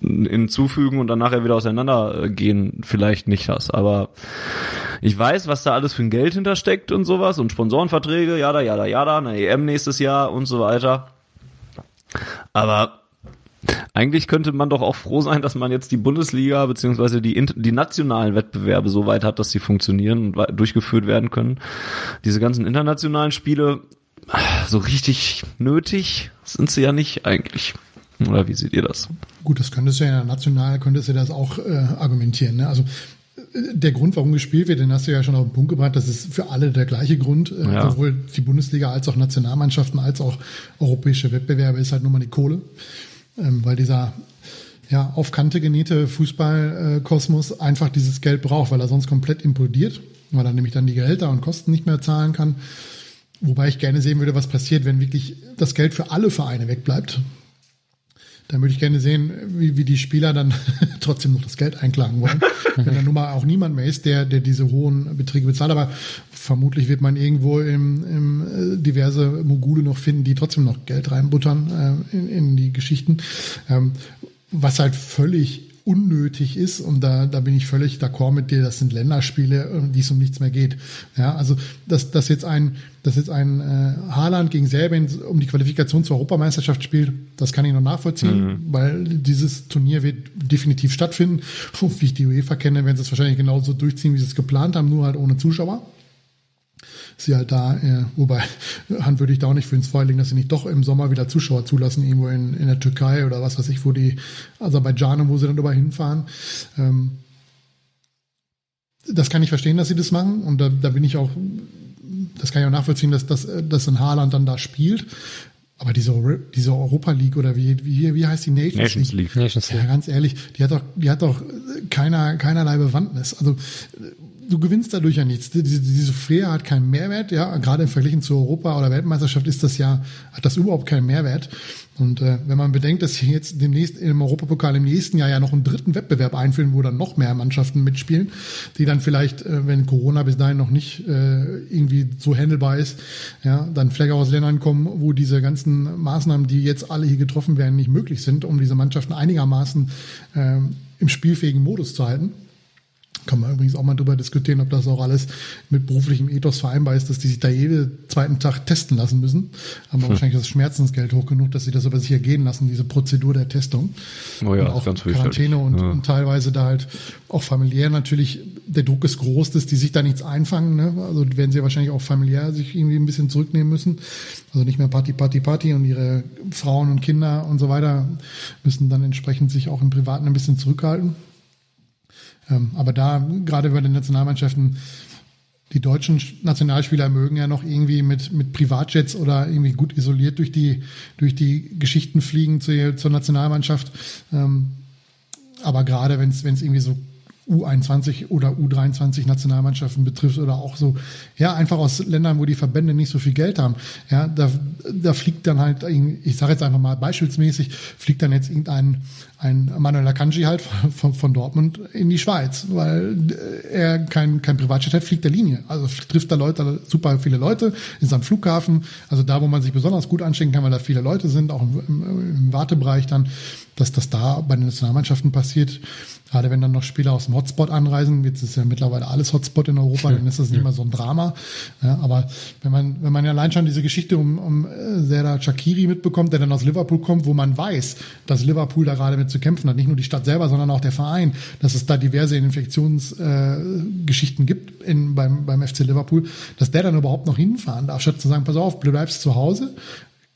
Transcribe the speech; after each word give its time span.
hinzufügen 0.00 0.98
und 0.98 1.08
dann 1.08 1.18
nachher 1.18 1.44
wieder 1.44 1.54
auseinandergehen 1.54 2.80
vielleicht 2.82 3.28
nicht 3.28 3.48
hast. 3.48 3.72
Aber 3.72 4.08
ich 5.00 5.18
weiß, 5.18 5.48
was 5.48 5.62
da 5.62 5.72
alles 5.72 5.92
für 5.92 6.02
ein 6.02 6.10
Geld 6.10 6.34
hintersteckt 6.34 6.92
und 6.92 7.04
sowas 7.04 7.38
und 7.38 7.52
Sponsorenverträge, 7.52 8.38
jada, 8.38 8.60
jada, 8.60 8.86
jada, 8.86 9.18
eine 9.18 9.36
EM 9.36 9.64
nächstes 9.64 9.98
Jahr 9.98 10.32
und 10.32 10.46
so 10.46 10.60
weiter. 10.60 11.08
Aber 12.52 13.01
eigentlich 13.94 14.26
könnte 14.26 14.52
man 14.52 14.70
doch 14.70 14.82
auch 14.82 14.96
froh 14.96 15.20
sein, 15.20 15.42
dass 15.42 15.54
man 15.54 15.70
jetzt 15.70 15.92
die 15.92 15.96
Bundesliga 15.96 16.66
beziehungsweise 16.66 17.22
die, 17.22 17.46
die 17.54 17.72
nationalen 17.72 18.34
Wettbewerbe 18.34 18.88
so 18.88 19.06
weit 19.06 19.24
hat, 19.24 19.38
dass 19.38 19.50
sie 19.50 19.60
funktionieren 19.60 20.34
und 20.34 20.58
durchgeführt 20.58 21.06
werden 21.06 21.30
können. 21.30 21.58
Diese 22.24 22.40
ganzen 22.40 22.66
internationalen 22.66 23.32
Spiele, 23.32 23.80
so 24.66 24.78
richtig 24.78 25.44
nötig 25.58 26.30
sind 26.44 26.70
sie 26.70 26.82
ja 26.82 26.92
nicht 26.92 27.26
eigentlich. 27.26 27.74
Oder 28.20 28.46
wie 28.46 28.54
seht 28.54 28.72
ihr 28.72 28.82
das? 28.82 29.08
Gut, 29.42 29.58
das 29.58 29.70
könntest 29.70 30.00
du 30.00 30.04
ja 30.04 30.22
national, 30.24 30.78
könntest 30.78 31.08
du 31.08 31.12
das 31.12 31.30
auch 31.30 31.58
äh, 31.58 31.86
argumentieren. 31.98 32.56
Ne? 32.56 32.68
Also 32.68 32.82
äh, 32.82 33.74
der 33.74 33.90
Grund, 33.92 34.14
warum 34.14 34.32
gespielt 34.32 34.68
wird, 34.68 34.78
den 34.78 34.92
hast 34.92 35.08
du 35.08 35.12
ja 35.12 35.24
schon 35.24 35.34
auf 35.34 35.44
den 35.44 35.52
Punkt 35.52 35.70
gebracht, 35.70 35.96
das 35.96 36.08
ist 36.08 36.32
für 36.32 36.50
alle 36.50 36.70
der 36.70 36.86
gleiche 36.86 37.18
Grund. 37.18 37.50
Äh, 37.50 37.64
ja. 37.64 37.90
Sowohl 37.90 38.12
die 38.12 38.40
Bundesliga 38.40 38.92
als 38.92 39.08
auch 39.08 39.16
Nationalmannschaften 39.16 39.98
als 39.98 40.20
auch 40.20 40.38
europäische 40.78 41.32
Wettbewerbe 41.32 41.80
ist 41.80 41.90
halt 41.92 42.02
nur 42.02 42.12
mal 42.12 42.20
die 42.20 42.28
Kohle 42.28 42.60
ähm, 43.38 43.64
weil 43.64 43.76
dieser 43.76 44.12
ja, 44.90 45.12
auf 45.14 45.30
Kante 45.30 45.60
genähte 45.60 46.06
Fußballkosmos 46.06 47.60
einfach 47.60 47.88
dieses 47.88 48.20
Geld 48.20 48.42
braucht, 48.42 48.70
weil 48.70 48.80
er 48.80 48.88
sonst 48.88 49.06
komplett 49.06 49.42
implodiert, 49.42 50.00
weil 50.32 50.44
er 50.44 50.52
nämlich 50.52 50.74
dann 50.74 50.86
die 50.86 50.94
Gehälter 50.94 51.30
und 51.30 51.40
Kosten 51.40 51.70
nicht 51.70 51.86
mehr 51.86 52.00
zahlen 52.00 52.32
kann. 52.34 52.56
Wobei 53.40 53.68
ich 53.68 53.78
gerne 53.78 54.02
sehen 54.02 54.18
würde, 54.18 54.34
was 54.34 54.46
passiert, 54.46 54.84
wenn 54.84 55.00
wirklich 55.00 55.36
das 55.56 55.74
Geld 55.74 55.94
für 55.94 56.10
alle 56.10 56.30
Vereine 56.30 56.68
wegbleibt. 56.68 57.20
Dann 58.52 58.60
würde 58.60 58.74
ich 58.74 58.78
gerne 58.80 59.00
sehen, 59.00 59.32
wie, 59.48 59.78
wie 59.78 59.84
die 59.84 59.96
Spieler 59.96 60.34
dann 60.34 60.52
trotzdem 61.00 61.32
noch 61.32 61.40
das 61.40 61.56
Geld 61.56 61.82
einklagen 61.82 62.20
wollen. 62.20 62.38
Wenn 62.76 62.94
dann 62.94 63.04
nun 63.06 63.14
mal 63.14 63.32
auch 63.32 63.46
niemand 63.46 63.74
mehr 63.74 63.86
ist, 63.86 64.04
der, 64.04 64.26
der 64.26 64.40
diese 64.40 64.70
hohen 64.70 65.16
Beträge 65.16 65.46
bezahlt. 65.46 65.70
Aber 65.70 65.90
vermutlich 66.30 66.86
wird 66.88 67.00
man 67.00 67.16
irgendwo 67.16 67.60
im, 67.60 68.04
im 68.04 68.74
äh, 68.74 68.76
diverse 68.76 69.26
Mogule 69.26 69.82
noch 69.82 69.96
finden, 69.96 70.22
die 70.24 70.34
trotzdem 70.34 70.64
noch 70.64 70.84
Geld 70.84 71.10
reinbuttern 71.10 72.04
äh, 72.12 72.16
in, 72.16 72.28
in 72.28 72.56
die 72.56 72.74
Geschichten. 72.74 73.16
Ähm, 73.70 73.92
was 74.50 74.78
halt 74.78 74.94
völlig 74.94 75.71
unnötig 75.84 76.56
ist 76.56 76.80
und 76.80 77.00
da, 77.00 77.26
da 77.26 77.40
bin 77.40 77.56
ich 77.56 77.66
völlig 77.66 77.98
d'accord 77.98 78.32
mit 78.32 78.50
dir, 78.50 78.62
das 78.62 78.78
sind 78.78 78.92
Länderspiele, 78.92 79.70
um 79.70 79.92
die 79.92 80.00
es 80.00 80.10
um 80.10 80.18
nichts 80.18 80.38
mehr 80.38 80.50
geht. 80.50 80.76
Ja, 81.16 81.34
also 81.34 81.56
dass, 81.86 82.10
dass 82.12 82.28
jetzt 82.28 82.44
ein, 82.44 82.76
dass 83.02 83.16
jetzt 83.16 83.30
ein 83.30 83.60
äh, 83.60 84.12
Haaland 84.12 84.50
gegen 84.50 84.66
Serbien 84.68 85.08
um 85.28 85.40
die 85.40 85.46
Qualifikation 85.46 86.04
zur 86.04 86.16
Europameisterschaft 86.16 86.84
spielt, 86.84 87.12
das 87.36 87.52
kann 87.52 87.64
ich 87.64 87.72
noch 87.72 87.80
nachvollziehen, 87.80 88.44
mhm. 88.44 88.58
weil 88.70 89.04
dieses 89.04 89.66
Turnier 89.66 90.02
wird 90.04 90.28
definitiv 90.34 90.92
stattfinden. 90.92 91.40
Und 91.80 92.00
wie 92.00 92.06
ich 92.06 92.14
die 92.14 92.26
UEFA 92.26 92.54
kenne, 92.54 92.84
werden 92.84 92.96
sie 92.96 93.02
es 93.02 93.10
wahrscheinlich 93.10 93.36
genauso 93.36 93.72
durchziehen, 93.72 94.14
wie 94.14 94.18
sie 94.18 94.26
es 94.26 94.36
geplant 94.36 94.76
haben, 94.76 94.88
nur 94.88 95.04
halt 95.04 95.16
ohne 95.16 95.36
Zuschauer 95.36 95.84
sie 97.24 97.34
halt 97.34 97.52
da, 97.52 97.76
äh, 97.76 98.04
wobei 98.16 98.42
Hand 99.00 99.20
würde 99.20 99.32
ich 99.32 99.38
da 99.38 99.48
auch 99.48 99.54
nicht 99.54 99.66
für 99.66 99.76
ins 99.76 99.88
Feuer 99.88 100.04
legen, 100.04 100.18
dass 100.18 100.28
sie 100.28 100.34
nicht 100.34 100.52
doch 100.52 100.66
im 100.66 100.84
Sommer 100.84 101.10
wieder 101.10 101.28
Zuschauer 101.28 101.64
zulassen, 101.64 102.04
irgendwo 102.04 102.28
in, 102.28 102.54
in 102.54 102.66
der 102.66 102.80
Türkei 102.80 103.26
oder 103.26 103.42
was 103.42 103.58
weiß 103.58 103.68
ich, 103.68 103.84
wo 103.84 103.92
die 103.92 104.16
Aserbaidschan, 104.58 105.28
wo 105.28 105.38
sie 105.38 105.46
dann 105.46 105.56
dabei 105.56 105.74
hinfahren. 105.74 106.24
Ähm, 106.78 107.12
das 109.08 109.30
kann 109.30 109.42
ich 109.42 109.48
verstehen, 109.48 109.76
dass 109.76 109.88
sie 109.88 109.96
das 109.96 110.12
machen 110.12 110.42
und 110.42 110.60
da, 110.60 110.68
da 110.68 110.90
bin 110.90 111.04
ich 111.04 111.16
auch, 111.16 111.30
das 112.38 112.52
kann 112.52 112.62
ich 112.62 112.66
auch 112.66 112.72
nachvollziehen, 112.72 113.10
dass, 113.10 113.26
dass, 113.26 113.46
dass 113.68 113.88
ein 113.88 113.98
Haaland 113.98 114.32
dann 114.32 114.46
da 114.46 114.58
spielt. 114.58 115.06
Aber 115.78 115.92
diese, 115.92 116.12
diese 116.54 116.72
Europa 116.72 117.10
League 117.10 117.36
oder 117.36 117.56
wie, 117.56 117.84
wie, 117.84 118.14
wie 118.14 118.24
heißt 118.24 118.46
die 118.46 118.52
Nations, 118.52 118.76
Nations 118.76 119.12
League? 119.12 119.34
League? 119.34 119.42
Nations 119.42 119.70
League. 119.72 119.82
Ja, 119.82 119.88
ganz 119.88 120.06
ehrlich, 120.06 120.36
die 120.56 120.62
hat 120.62 120.70
doch, 120.70 120.82
die 120.94 121.10
hat 121.10 121.22
doch 121.22 121.42
keiner, 121.90 122.36
keinerlei 122.36 122.76
Bewandtnis. 122.76 123.34
Also 123.34 123.56
du 124.48 124.58
gewinnst 124.58 124.92
dadurch 124.92 125.16
ja 125.16 125.24
nichts. 125.24 125.50
Diese, 125.50 125.80
diese 125.80 126.12
Flair 126.12 126.50
hat 126.50 126.64
keinen 126.64 126.90
Mehrwert, 126.90 127.32
ja. 127.32 127.56
Gerade 127.58 127.84
im 127.84 127.88
Vergleich 127.88 128.20
zu 128.20 128.36
Europa 128.36 128.78
oder 128.78 128.90
Weltmeisterschaft 128.90 129.46
ist 129.46 129.62
das 129.62 129.78
ja, 129.78 130.04
hat 130.32 130.44
das 130.44 130.56
überhaupt 130.56 130.86
keinen 130.86 131.06
Mehrwert. 131.06 131.48
Und 131.98 132.22
äh, 132.22 132.38
wenn 132.46 132.56
man 132.56 132.72
bedenkt, 132.72 133.02
dass 133.02 133.14
sie 133.14 133.30
jetzt 133.30 133.60
demnächst 133.60 133.98
im 133.98 134.22
Europapokal 134.22 134.74
im 134.76 134.84
nächsten 134.84 135.18
Jahr 135.18 135.28
ja 135.28 135.40
noch 135.40 135.52
einen 135.52 135.62
dritten 135.62 135.94
Wettbewerb 135.94 136.34
einführen, 136.34 136.72
wo 136.72 136.80
dann 136.80 136.96
noch 136.96 137.18
mehr 137.18 137.34
Mannschaften 137.34 137.84
mitspielen, 137.84 138.32
die 138.78 138.86
dann 138.86 139.00
vielleicht, 139.00 139.42
äh, 139.42 139.66
wenn 139.66 139.84
Corona 139.84 140.22
bis 140.22 140.38
dahin 140.38 140.56
noch 140.56 140.70
nicht 140.70 141.06
äh, 141.06 141.58
irgendwie 141.68 142.08
so 142.18 142.34
handelbar 142.34 142.78
ist, 142.78 142.98
ja, 143.44 143.68
dann 143.74 143.90
vielleicht 143.90 144.12
auch 144.12 144.20
aus 144.20 144.30
Ländern 144.30 144.58
kommen, 144.58 144.88
wo 145.00 145.12
diese 145.12 145.42
ganzen 145.42 146.00
Maßnahmen, 146.00 146.46
die 146.46 146.62
jetzt 146.62 146.90
alle 146.90 147.06
hier 147.06 147.18
getroffen 147.18 147.58
werden, 147.58 147.76
nicht 147.76 147.88
möglich 147.88 148.22
sind, 148.22 148.46
um 148.46 148.58
diese 148.58 148.74
Mannschaften 148.74 149.12
einigermaßen 149.12 149.90
äh, 150.34 150.58
im 150.98 151.08
spielfähigen 151.08 151.62
Modus 151.62 151.94
zu 151.94 152.06
halten. 152.06 152.32
Kann 153.26 153.40
man 153.40 153.52
übrigens 153.52 153.76
auch 153.76 153.82
mal 153.82 153.94
drüber 153.94 154.16
diskutieren, 154.16 154.60
ob 154.60 154.70
das 154.70 154.86
auch 154.86 155.00
alles 155.00 155.28
mit 155.70 155.86
beruflichem 155.86 156.28
Ethos 156.28 156.60
vereinbar 156.60 156.96
ist, 156.96 157.08
dass 157.08 157.18
die 157.18 157.28
sich 157.28 157.38
da 157.38 157.48
jeden 157.48 157.98
zweiten 158.08 158.38
Tag 158.40 158.66
testen 158.66 158.96
lassen 158.96 159.20
müssen. 159.20 159.50
Haben 159.90 160.02
hm. 160.02 160.08
wahrscheinlich 160.08 160.38
das 160.38 160.48
Schmerzensgeld 160.48 161.12
hoch 161.12 161.26
genug, 161.26 161.52
dass 161.52 161.64
sie 161.64 161.70
das 161.70 161.84
über 161.84 162.00
sich 162.00 162.10
ergehen 162.10 162.44
lassen, 162.44 162.68
diese 162.68 162.84
Prozedur 162.84 163.32
der 163.34 163.48
Testung. 163.48 163.94
Oh 164.44 164.54
ja, 164.54 164.62
und 164.62 164.70
auch 164.70 164.84
ganz 164.84 165.02
Quarantäne 165.02 165.56
und, 165.56 165.78
ja. 165.78 165.90
und, 165.90 166.04
teilweise 166.04 166.50
da 166.52 166.64
halt 166.64 166.88
auch 167.28 167.42
familiär 167.42 167.90
natürlich, 167.90 168.40
der 168.66 168.82
Druck 168.82 169.04
ist 169.04 169.18
groß, 169.18 169.52
dass 169.52 169.66
die 169.66 169.76
sich 169.76 169.92
da 169.92 170.02
nichts 170.02 170.22
einfangen. 170.22 170.76
Ne? 170.76 170.94
Also 171.02 171.24
werden 171.36 171.52
sie 171.52 171.62
wahrscheinlich 171.62 171.90
auch 171.90 172.00
familiär 172.02 172.52
sich 172.52 172.74
irgendwie 172.74 172.96
ein 172.96 173.06
bisschen 173.06 173.30
zurücknehmen 173.30 173.68
müssen. 173.68 173.98
Also 174.52 174.64
nicht 174.64 174.78
mehr 174.78 174.88
Party, 174.88 175.12
Party, 175.12 175.40
Party 175.40 175.74
und 175.74 175.84
ihre 175.84 176.24
Frauen 176.50 176.90
und 176.90 177.00
Kinder 177.00 177.46
und 177.46 177.58
so 177.58 177.68
weiter 177.68 178.08
müssen 178.64 178.88
dann 178.88 179.02
entsprechend 179.04 179.50
sich 179.50 179.68
auch 179.68 179.80
im 179.80 179.90
Privaten 179.90 180.26
ein 180.26 180.32
bisschen 180.32 180.58
zurückhalten. 180.58 181.14
Ähm, 182.50 182.72
aber 182.74 182.92
da, 182.92 183.26
gerade 183.44 183.70
bei 183.70 183.80
den 183.80 183.92
Nationalmannschaften, 183.92 184.76
die 185.72 185.80
deutschen 185.80 186.20
Nationalspieler 186.42 187.08
mögen 187.08 187.36
ja 187.36 187.46
noch 187.46 187.64
irgendwie 187.64 188.02
mit, 188.02 188.32
mit 188.32 188.52
Privatjets 188.52 189.16
oder 189.16 189.48
irgendwie 189.48 189.72
gut 189.72 189.96
isoliert 189.96 190.38
durch 190.38 190.52
die, 190.52 190.82
durch 191.16 191.34
die 191.34 191.78
Geschichten 191.78 192.20
fliegen 192.20 192.60
zu, 192.60 192.94
zur 192.96 193.10
Nationalmannschaft. 193.10 193.90
Ähm, 194.32 194.72
aber 195.62 195.84
gerade 195.84 196.18
wenn 196.18 196.28
es 196.28 196.44
irgendwie 196.44 196.80
so 196.80 196.96
U21 197.48 198.28
oder 198.28 198.50
U23 198.50 199.26
Nationalmannschaften 199.26 200.04
betrifft 200.04 200.38
oder 200.38 200.54
auch 200.54 200.76
so, 200.76 200.96
ja, 201.36 201.54
einfach 201.54 201.78
aus 201.78 201.98
Ländern, 202.04 202.38
wo 202.38 202.44
die 202.44 202.54
Verbände 202.54 202.94
nicht 202.94 203.10
so 203.10 203.18
viel 203.18 203.32
Geld 203.32 203.58
haben. 203.58 203.74
Ja, 204.10 204.28
da, 204.28 204.50
da 204.92 205.12
fliegt 205.12 205.46
dann 205.46 205.58
halt, 205.58 205.82
ich 205.82 206.36
sage 206.36 206.52
jetzt 206.52 206.62
einfach 206.62 206.78
mal 206.78 206.96
beispielsmäßig, 206.96 207.70
fliegt 207.98 208.22
dann 208.22 208.32
jetzt 208.32 208.48
irgendein 208.48 209.02
ein 209.42 209.72
Manuel 209.76 210.06
Akanji 210.06 210.42
halt 210.42 210.62
von, 210.96 211.14
von 211.14 211.34
Dortmund 211.34 211.80
in 211.92 212.08
die 212.08 212.18
Schweiz, 212.18 212.66
weil 212.68 213.16
er 213.70 213.98
kein, 213.98 214.40
kein 214.40 214.56
Privatjet 214.56 214.94
hat, 214.94 215.02
fliegt 215.02 215.24
der 215.24 215.32
Linie. 215.32 215.64
Also 215.66 215.88
trifft 216.08 216.30
da 216.30 216.36
Leute, 216.36 216.80
super 216.86 217.18
viele 217.18 217.38
Leute, 217.38 217.72
ist 218.00 218.12
am 218.12 218.22
Flughafen, 218.22 218.84
also 219.08 219.24
da, 219.24 219.42
wo 219.42 219.48
man 219.48 219.60
sich 219.60 219.72
besonders 219.72 220.08
gut 220.08 220.22
anstecken 220.22 220.52
kann, 220.52 220.62
weil 220.62 220.70
da 220.70 220.78
viele 220.78 221.00
Leute 221.00 221.28
sind, 221.28 221.50
auch 221.50 221.62
im, 221.62 221.82
im, 221.88 222.36
im 222.36 222.52
Wartebereich 222.52 223.06
dann, 223.06 223.28
dass 223.76 223.92
das 223.92 224.10
da 224.10 224.40
bei 224.40 224.56
den 224.56 224.66
Nationalmannschaften 224.66 225.32
passiert. 225.32 225.80
Gerade 226.30 226.50
wenn 226.50 226.60
dann 226.62 226.72
noch 226.72 226.82
Spieler 226.82 227.12
aus 227.12 227.26
dem 227.26 227.34
Hotspot 227.34 227.70
anreisen, 227.70 228.24
jetzt 228.24 228.42
ist 228.42 228.56
ja 228.56 228.64
mittlerweile 228.64 229.06
alles 229.06 229.34
Hotspot 229.34 229.68
in 229.68 229.76
Europa, 229.76 230.12
dann 230.12 230.26
ist 230.26 230.38
das 230.38 230.48
nicht 230.48 230.62
mehr 230.62 230.72
so 230.72 230.80
ein 230.80 230.90
Drama. 230.90 231.34
Ja, 231.82 231.98
aber 232.00 232.26
wenn 232.62 232.72
man, 232.72 233.02
wenn 233.02 233.12
man 233.12 233.26
ja 233.26 233.32
allein 233.32 233.52
schon 233.52 233.66
diese 233.66 233.82
Geschichte 233.82 234.16
um, 234.16 234.38
um 234.38 234.66
äh, 234.66 235.00
Serdar 235.00 235.42
Shakiri 235.42 235.86
mitbekommt, 235.86 236.32
der 236.32 236.40
dann 236.40 236.50
aus 236.50 236.64
Liverpool 236.64 237.00
kommt, 237.00 237.26
wo 237.26 237.34
man 237.34 237.58
weiß, 237.58 237.96
dass 238.26 238.42
Liverpool 238.44 238.86
da 238.86 238.94
gerade 238.94 239.18
mit 239.18 239.30
zu 239.30 239.40
kämpfen 239.40 239.68
hat, 239.68 239.76
nicht 239.76 239.88
nur 239.88 239.96
die 239.96 240.04
Stadt 240.04 240.24
selber, 240.24 240.48
sondern 240.48 240.70
auch 240.70 240.80
der 240.80 240.92
Verein, 240.92 241.34
dass 241.60 241.74
es 241.74 241.84
da 241.84 241.98
diverse 241.98 242.38
Infektionsgeschichten 242.38 244.44
äh, 244.44 244.46
gibt 244.46 244.82
in, 244.82 245.14
beim, 245.14 245.44
beim 245.44 245.60
FC 245.66 245.80
Liverpool, 245.80 246.24
dass 246.58 246.70
der 246.70 246.82
dann 246.82 246.96
überhaupt 246.96 247.26
noch 247.26 247.36
hinfahren 247.36 247.88
darf, 247.88 248.00
statt 248.00 248.22
zu 248.22 248.28
sagen, 248.28 248.44
pass 248.44 248.56
auf, 248.56 248.80
du 248.80 248.90
bleibst 248.90 249.20
zu 249.20 249.34
Hause, 249.34 249.74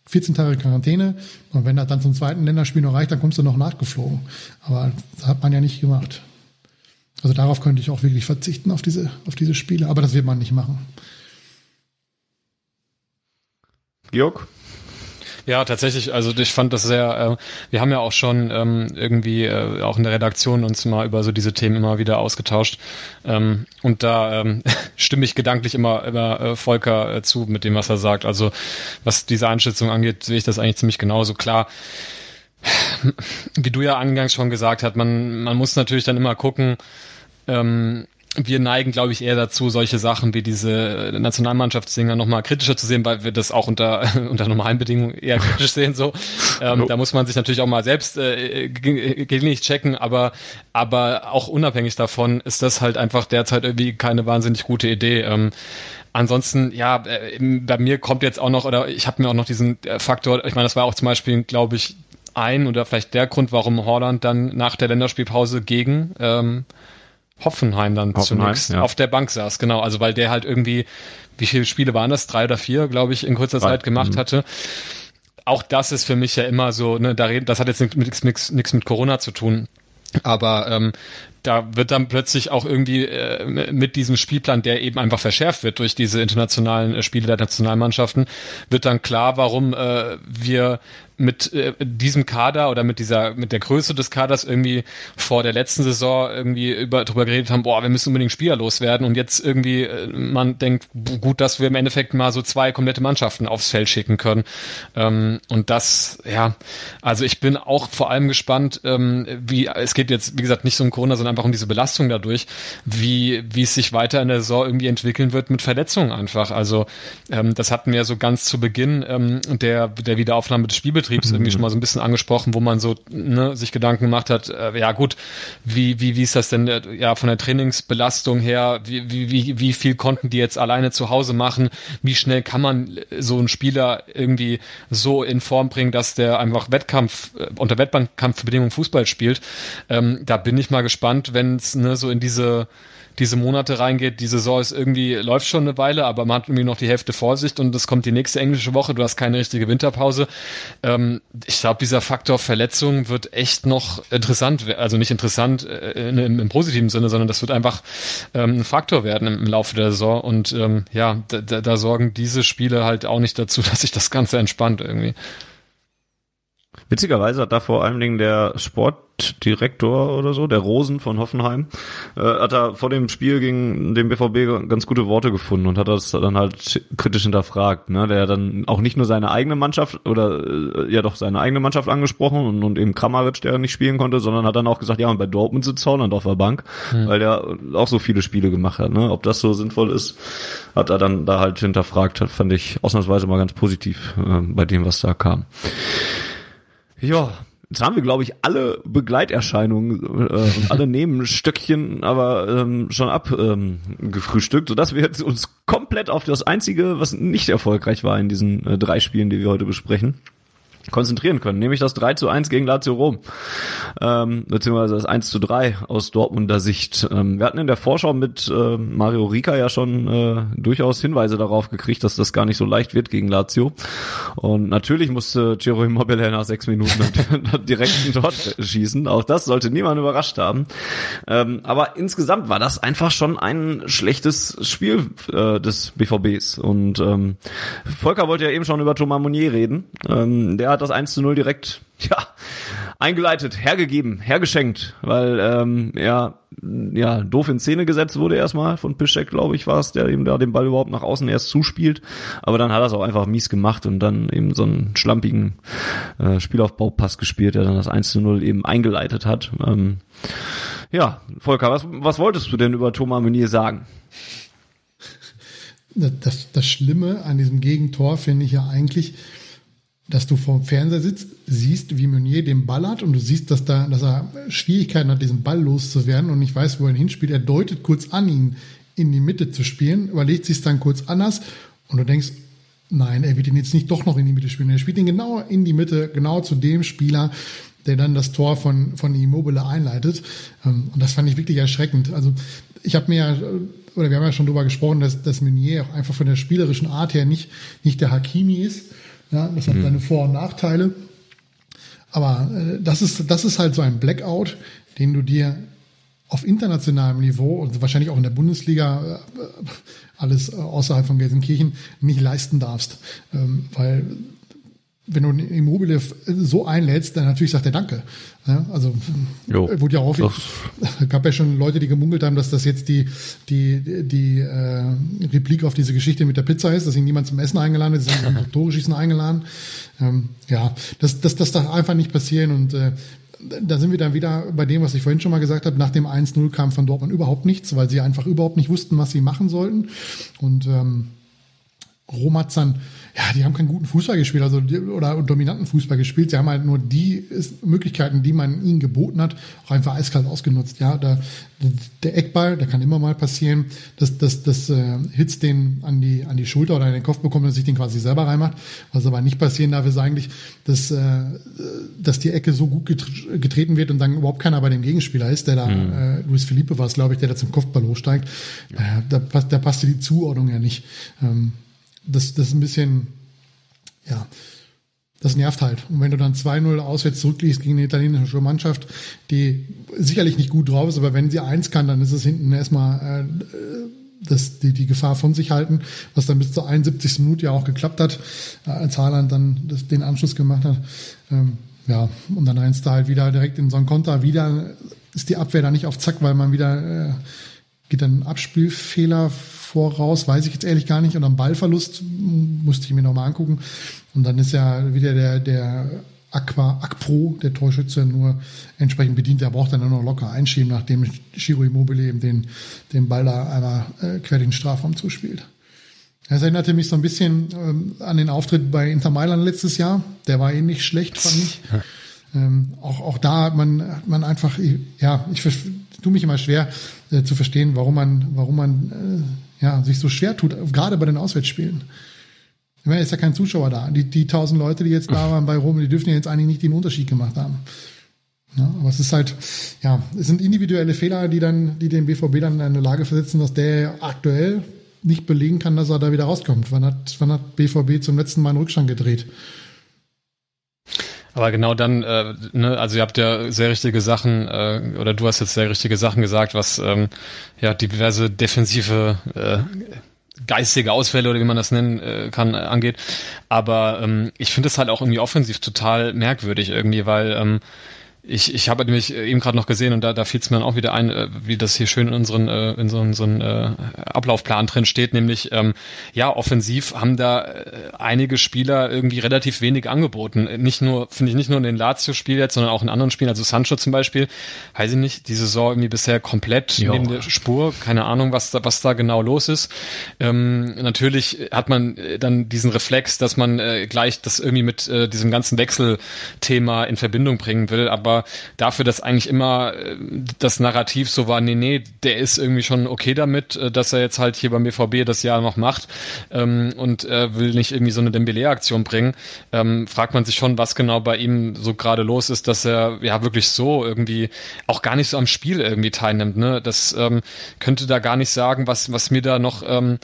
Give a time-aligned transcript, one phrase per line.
[0.08, 1.16] 14 Tage Quarantäne
[1.52, 4.20] und wenn das dann zum zweiten Länderspiel noch reicht, dann kommst du noch nachgeflogen.
[4.62, 6.22] Aber das hat man ja nicht gemacht.
[7.22, 10.24] Also darauf könnte ich auch wirklich verzichten, auf diese, auf diese Spiele, aber das wird
[10.24, 10.78] man nicht machen.
[14.12, 14.46] Georg?
[15.46, 16.12] Ja, tatsächlich.
[16.12, 17.38] Also ich fand das sehr.
[17.38, 21.06] Äh, wir haben ja auch schon ähm, irgendwie äh, auch in der Redaktion uns mal
[21.06, 22.78] über so diese Themen immer wieder ausgetauscht.
[23.24, 24.62] Ähm, und da ähm,
[24.96, 28.24] stimme ich gedanklich immer immer äh, Volker äh, zu mit dem, was er sagt.
[28.24, 28.50] Also
[29.04, 31.34] was diese Einschätzung angeht, sehe ich das eigentlich ziemlich genauso.
[31.34, 31.68] Klar
[33.54, 36.76] wie du ja angangs schon gesagt hast, man, man muss natürlich dann immer gucken,
[37.46, 38.06] ähm,
[38.36, 43.04] wir neigen, glaube ich, eher dazu, solche Sachen wie diese Nationalmannschaftsdinger nochmal kritischer zu sehen,
[43.04, 45.94] weil wir das auch unter, unter normalen Bedingungen eher kritisch sehen.
[45.94, 46.12] So,
[46.60, 46.86] ähm, no.
[46.86, 50.32] Da muss man sich natürlich auch mal selbst äh, gelegentlich checken, aber,
[50.72, 55.20] aber auch unabhängig davon ist das halt einfach derzeit irgendwie keine wahnsinnig gute Idee.
[55.20, 55.50] Ähm,
[56.12, 59.44] Ansonsten, ja, äh, bei mir kommt jetzt auch noch, oder ich habe mir auch noch
[59.44, 61.94] diesen äh, Faktor, ich meine, das war auch zum Beispiel, glaube ich,
[62.32, 66.64] ein oder vielleicht der Grund, warum Holland dann nach der Länderspielpause gegen ähm,
[67.44, 68.80] Hoffenheim dann Hoffenheim, zunächst ja.
[68.80, 69.80] auf der Bank saß, genau.
[69.80, 70.86] Also weil der halt irgendwie,
[71.38, 72.26] wie viele Spiele waren das?
[72.26, 74.18] Drei oder vier, glaube ich, in kurzer Zeit gemacht mhm.
[74.18, 74.44] hatte.
[75.44, 78.24] Auch das ist für mich ja immer so, ne, da reden, das hat jetzt nichts
[78.24, 79.68] nichts mit Corona zu tun.
[80.22, 80.92] Aber ähm,
[81.42, 85.78] da wird dann plötzlich auch irgendwie äh, mit diesem Spielplan, der eben einfach verschärft wird
[85.78, 88.26] durch diese internationalen äh, Spiele der Nationalmannschaften,
[88.70, 90.80] wird dann klar, warum äh, wir
[91.18, 94.84] mit äh, diesem Kader oder mit dieser mit der Größe des Kaders irgendwie
[95.16, 99.06] vor der letzten Saison irgendwie über drüber geredet haben, boah, wir müssen unbedingt Spieler loswerden
[99.06, 100.88] und jetzt irgendwie äh, man denkt,
[101.20, 104.44] gut, dass wir im Endeffekt mal so zwei komplette Mannschaften aufs Feld schicken können.
[104.94, 106.54] Ähm, und das, ja,
[107.00, 110.76] also ich bin auch vor allem gespannt, ähm, wie es geht jetzt, wie gesagt, nicht
[110.76, 112.46] so um Corona, sondern einfach um diese Belastung dadurch,
[112.84, 116.50] wie wie es sich weiter in der Saison irgendwie entwickeln wird mit Verletzungen einfach.
[116.50, 116.86] Also
[117.30, 121.30] ähm, das hatten wir so ganz zu Beginn ähm, der der Wiederaufnahme des Spielbetriebs Spielbetriebs
[121.30, 124.48] irgendwie schon mal so ein bisschen angesprochen, wo man so ne, sich Gedanken gemacht hat,
[124.48, 125.16] äh, ja gut,
[125.64, 129.58] wie, wie, wie ist das denn äh, ja von der Trainingsbelastung her, wie, wie, wie,
[129.58, 131.70] wie viel konnten die jetzt alleine zu Hause machen,
[132.02, 136.70] wie schnell kann man so einen Spieler irgendwie so in Form bringen, dass der einfach
[136.70, 139.40] Wettkampf, äh, unter Wettkampfbedingungen Fußball spielt.
[139.88, 142.68] Ähm, da bin ich mal gespannt, wenn es ne, so in diese
[143.18, 144.20] diese Monate reingeht.
[144.20, 147.12] Die Saison ist irgendwie, läuft schon eine Weile, aber man hat irgendwie noch die Hälfte
[147.12, 150.28] Vorsicht und es kommt die nächste englische Woche, du hast keine richtige Winterpause.
[150.82, 156.40] Ähm, ich glaube, dieser Faktor Verletzung wird echt noch interessant, also nicht interessant äh, im,
[156.40, 157.82] im, positiven Sinne, sondern das wird einfach
[158.34, 162.14] ähm, ein Faktor werden im, im, Laufe der Saison und ähm, ja, da, da sorgen
[162.14, 165.14] diese Spiele halt auch nicht dazu, dass sich das Ganze entspannt irgendwie.
[166.88, 171.66] Witzigerweise hat da vor allen Dingen der Sportdirektor oder so, der Rosen von Hoffenheim,
[172.16, 175.88] äh, hat da vor dem Spiel gegen den BVB ganz gute Worte gefunden und hat
[175.88, 178.06] das dann halt kritisch hinterfragt, ne?
[178.06, 181.88] Der dann auch nicht nur seine eigene Mannschaft oder äh, ja doch seine eigene Mannschaft
[181.88, 185.08] angesprochen und, und eben Kramaric, der nicht spielen konnte, sondern hat dann auch gesagt, ja,
[185.08, 186.62] und bei Dortmund sitzt Holland auf der Bank,
[186.92, 187.08] mhm.
[187.08, 187.44] weil der
[187.74, 189.10] auch so viele Spiele gemacht hat, ne?
[189.10, 190.16] Ob das so sinnvoll ist,
[190.76, 194.84] hat er dann da halt hinterfragt, fand ich ausnahmsweise mal ganz positiv äh, bei dem,
[194.84, 195.46] was da kam.
[197.00, 197.32] Ja,
[197.68, 204.68] Jetzt haben wir, glaube ich, alle Begleiterscheinungen äh, und alle Nebenstöckchen aber ähm, schon abgefrühstückt,
[204.68, 208.64] ähm, sodass wir jetzt uns komplett auf das Einzige, was nicht erfolgreich war in diesen
[208.66, 210.14] äh, drei Spielen, die wir heute besprechen,
[210.90, 213.18] konzentrieren können, nämlich das 3 zu 1 gegen Lazio Rom,
[214.00, 217.08] ähm, beziehungsweise das 1 zu 3 aus Dortmunder Sicht.
[217.10, 221.36] Ähm, wir hatten in der Vorschau mit äh, Mario Rika ja schon äh, durchaus Hinweise
[221.36, 223.72] darauf gekriegt, dass das gar nicht so leicht wird gegen Lazio.
[224.36, 227.04] Und natürlich musste Ciro Immobile nach sechs Minuten
[227.68, 229.08] direkt ein Tor schießen.
[229.08, 230.66] Auch das sollte niemand überrascht haben.
[231.26, 236.58] Ähm, aber insgesamt war das einfach schon ein schlechtes Spiel äh, des BVBs.
[236.58, 237.36] Und ähm,
[238.00, 239.84] Volker wollte ja eben schon über Thomas Monnier reden.
[240.08, 242.16] Ähm, der hat das 1 zu 0 direkt, ja,
[242.98, 246.38] eingeleitet, hergegeben, hergeschenkt, weil ähm, ja,
[246.92, 250.24] ja, doof in Szene gesetzt wurde erstmal von Piszek, glaube ich, war es, der eben
[250.24, 252.00] da den Ball überhaupt nach außen erst zuspielt.
[252.42, 255.54] Aber dann hat er es auch einfach mies gemacht und dann eben so einen schlampigen
[256.18, 259.52] äh, Spielaufbaupass gespielt, der dann das 1 zu 0 eben eingeleitet hat.
[259.64, 259.98] Ähm,
[260.90, 263.86] ja, Volker, was, was wolltest du denn über Thomas Meunier sagen?
[265.94, 269.14] Das, das Schlimme an diesem Gegentor finde ich ja eigentlich,
[270.08, 273.64] dass du vorm Fernseher sitzt, siehst, wie Meunier den Ball hat und du siehst, dass,
[273.64, 277.32] da, dass er Schwierigkeiten hat, diesen Ball loszuwerden und nicht weiß, wo er hinspielt.
[277.32, 278.56] Er deutet kurz an, ihn
[278.94, 281.40] in die Mitte zu spielen, überlegt sich dann kurz anders
[281.88, 282.32] und du denkst,
[282.88, 284.70] nein, er wird ihn jetzt nicht doch noch in die Mitte spielen.
[284.70, 287.32] Er spielt ihn genau in die Mitte, genau zu dem Spieler,
[287.86, 290.22] der dann das Tor von, von Immobile einleitet.
[290.64, 292.12] Ähm, und das fand ich wirklich erschreckend.
[292.12, 292.32] Also
[292.84, 293.36] ich habe mir ja,
[293.96, 296.86] oder wir haben ja schon darüber gesprochen, dass, dass Meunier auch einfach von der spielerischen
[296.86, 297.48] Art her nicht,
[297.82, 298.84] nicht der Hakimi ist
[299.30, 299.82] ja, das hat mhm.
[299.82, 300.94] seine Vor- und Nachteile.
[302.10, 304.56] Aber äh, das, ist, das ist halt so ein Blackout,
[304.98, 305.56] den du dir
[306.28, 309.66] auf internationalem Niveau und wahrscheinlich auch in der Bundesliga, äh,
[310.16, 312.98] alles außerhalb von Gelsenkirchen, nicht leisten darfst.
[313.34, 314.04] Ähm, weil
[315.06, 318.02] wenn du ein Immobile so einlädst, dann natürlich sagt er Danke.
[318.46, 318.94] Ja, also
[319.46, 320.18] jo, wurde ja auch
[321.08, 323.06] gab ja schon Leute, die gemunkelt haben, dass das jetzt die
[323.48, 324.84] die die äh,
[325.32, 328.02] Replik auf diese Geschichte mit der Pizza ist, dass ihn niemand zum Essen eingeladen hat,
[328.02, 329.42] sie sind zum Tore schießen eingeladen.
[330.00, 332.92] Ähm, ja, das das das darf einfach nicht passieren und äh,
[333.38, 335.78] da sind wir dann wieder bei dem, was ich vorhin schon mal gesagt habe.
[335.78, 339.10] Nach dem 1-0 kam von Dortmund überhaupt nichts, weil sie einfach überhaupt nicht wussten, was
[339.10, 339.88] sie machen sollten.
[340.40, 341.08] Und ähm,
[342.12, 342.80] Rom hat dann
[343.16, 346.30] ja, die haben keinen guten Fußball gespielt, also oder dominanten Fußball gespielt.
[346.30, 347.24] Sie haben halt nur die
[347.62, 350.80] Möglichkeiten, die man ihnen geboten hat, auch einfach eiskalt ausgenutzt.
[350.80, 351.18] Ja, da,
[352.02, 353.66] der Eckball, der kann immer mal passieren,
[353.96, 357.20] dass das, das äh, Hitz den an die an die Schulter oder an den Kopf
[357.20, 358.58] bekommt und sich den quasi selber reinmacht.
[358.92, 360.28] Was aber nicht passieren darf, ist eigentlich,
[360.64, 361.22] dass äh,
[361.98, 365.46] dass die Ecke so gut getreten wird und dann überhaupt keiner bei dem Gegenspieler ist,
[365.46, 365.92] der da mhm.
[365.92, 368.28] äh, Luis Felipe war es, glaube ich, der da zum Kopfball hochsteigt.
[368.74, 368.98] Ja.
[368.98, 370.84] Äh, da, passt, da passte die Zuordnung ja nicht.
[371.22, 371.52] Ähm,
[372.06, 373.08] das, das ist ein bisschen,
[374.08, 374.26] ja,
[375.20, 375.84] das nervt halt.
[375.88, 378.86] Und wenn du dann 2-0 auswärts zurückliegst gegen eine italienische Mannschaft,
[379.30, 379.66] die
[379.96, 383.24] sicherlich nicht gut drauf ist, aber wenn sie eins kann, dann ist es hinten erstmal
[383.24, 383.46] äh,
[384.22, 385.80] das, die, die Gefahr von sich halten,
[386.14, 387.20] was dann bis zur 71.
[387.20, 388.18] Minute ja auch geklappt hat,
[388.66, 390.76] äh, als Haaland dann das, den Anschluss gemacht hat.
[391.30, 394.22] Ähm, ja, und dann rennst du halt wieder direkt in so einen Konter.
[394.22, 394.74] Wieder
[395.14, 397.12] ist die Abwehr da nicht auf Zack, weil man wieder äh,
[397.88, 399.30] geht dann Abspielfehler
[399.76, 401.16] voraus, weiß ich jetzt ehrlich gar nicht.
[401.16, 403.58] Und am Ballverlust musste ich mir nochmal angucken.
[404.14, 405.90] Und dann ist ja wieder der, der
[406.30, 408.40] Aqua, Akpro, der Torschütze, nur
[408.78, 409.42] entsprechend bedient.
[409.42, 412.46] Der braucht dann nur noch locker einschieben, nachdem Giro Immobile eben den,
[412.94, 415.46] den Ball da einmal äh, quer den Strafraum zuspielt.
[416.28, 420.02] Das erinnerte mich so ein bisschen ähm, an den Auftritt bei Inter Mailand letztes Jahr.
[420.26, 421.60] Der war ähnlich schlecht, fand ich.
[422.34, 424.58] ähm, auch, auch da hat man, hat man einfach,
[424.98, 425.42] ja, ich
[426.02, 426.68] tue mich immer schwer
[427.10, 431.06] äh, zu verstehen, warum man, warum man äh, ja, sich so schwer tut, gerade bei
[431.06, 431.82] den Auswärtsspielen.
[432.78, 433.90] Ich meine, ist ja kein Zuschauer da.
[433.90, 436.46] Die, die tausend Leute, die jetzt da waren bei Rom, die dürfen ja jetzt eigentlich
[436.46, 437.58] nicht den Unterschied gemacht haben.
[438.56, 439.34] Ja, aber es ist halt,
[439.82, 443.40] ja, es sind individuelle Fehler, die dann, die den BVB dann in eine Lage versetzen,
[443.40, 444.62] dass der aktuell
[445.02, 446.72] nicht belegen kann, dass er da wieder rauskommt.
[446.72, 449.26] Wann hat, wann hat BVB zum letzten Mal einen Rückstand gedreht?
[451.36, 455.26] Aber genau dann, äh, ne, also ihr habt ja sehr richtige Sachen, äh, oder du
[455.26, 457.10] hast jetzt sehr richtige Sachen gesagt, was ähm,
[457.60, 459.58] ja diverse defensive äh,
[460.46, 462.96] geistige Ausfälle oder wie man das nennen äh, kann, äh, angeht.
[463.50, 467.60] Aber ähm, ich finde es halt auch irgendwie offensiv total merkwürdig irgendwie, weil ähm,
[468.28, 470.66] ich, ich habe nämlich eben gerade noch gesehen und da, da fiel es mir dann
[470.66, 473.40] auch wieder ein, äh, wie das hier schön in unseren äh, in so, so einen
[473.40, 473.70] äh,
[474.04, 475.74] Ablaufplan drin steht, nämlich ähm,
[476.12, 477.64] ja offensiv haben da äh,
[477.98, 480.48] einige Spieler irgendwie relativ wenig angeboten.
[480.60, 483.28] Nicht nur finde ich nicht nur in den Lazio-Spiel jetzt, sondern auch in anderen Spielen.
[483.28, 484.26] Also Sancho zum Beispiel,
[484.76, 486.92] weiß ich nicht, die Saison irgendwie bisher komplett jo.
[486.92, 487.74] neben der Spur.
[487.80, 489.70] Keine Ahnung, was da was da genau los ist.
[490.18, 494.88] Ähm, natürlich hat man äh, dann diesen Reflex, dass man äh, gleich das irgendwie mit
[494.88, 498.15] äh, diesem ganzen Wechselthema in Verbindung bringen will, aber
[498.56, 499.96] dafür, dass eigentlich immer äh,
[500.38, 504.00] das Narrativ so war, nee, nee, der ist irgendwie schon okay damit, äh, dass er
[504.00, 505.88] jetzt halt hier beim BVB das Jahr noch macht
[506.30, 509.14] ähm, und äh, will nicht irgendwie so eine Dembele-Aktion bringen,
[509.52, 512.98] ähm, fragt man sich schon, was genau bei ihm so gerade los ist, dass er
[513.02, 514.30] ja wirklich so irgendwie
[514.66, 516.36] auch gar nicht so am Spiel irgendwie teilnimmt.
[516.36, 516.60] Ne?
[516.62, 517.20] Das ähm,
[517.58, 519.98] könnte da gar nicht sagen, was, was mir da noch, ähm,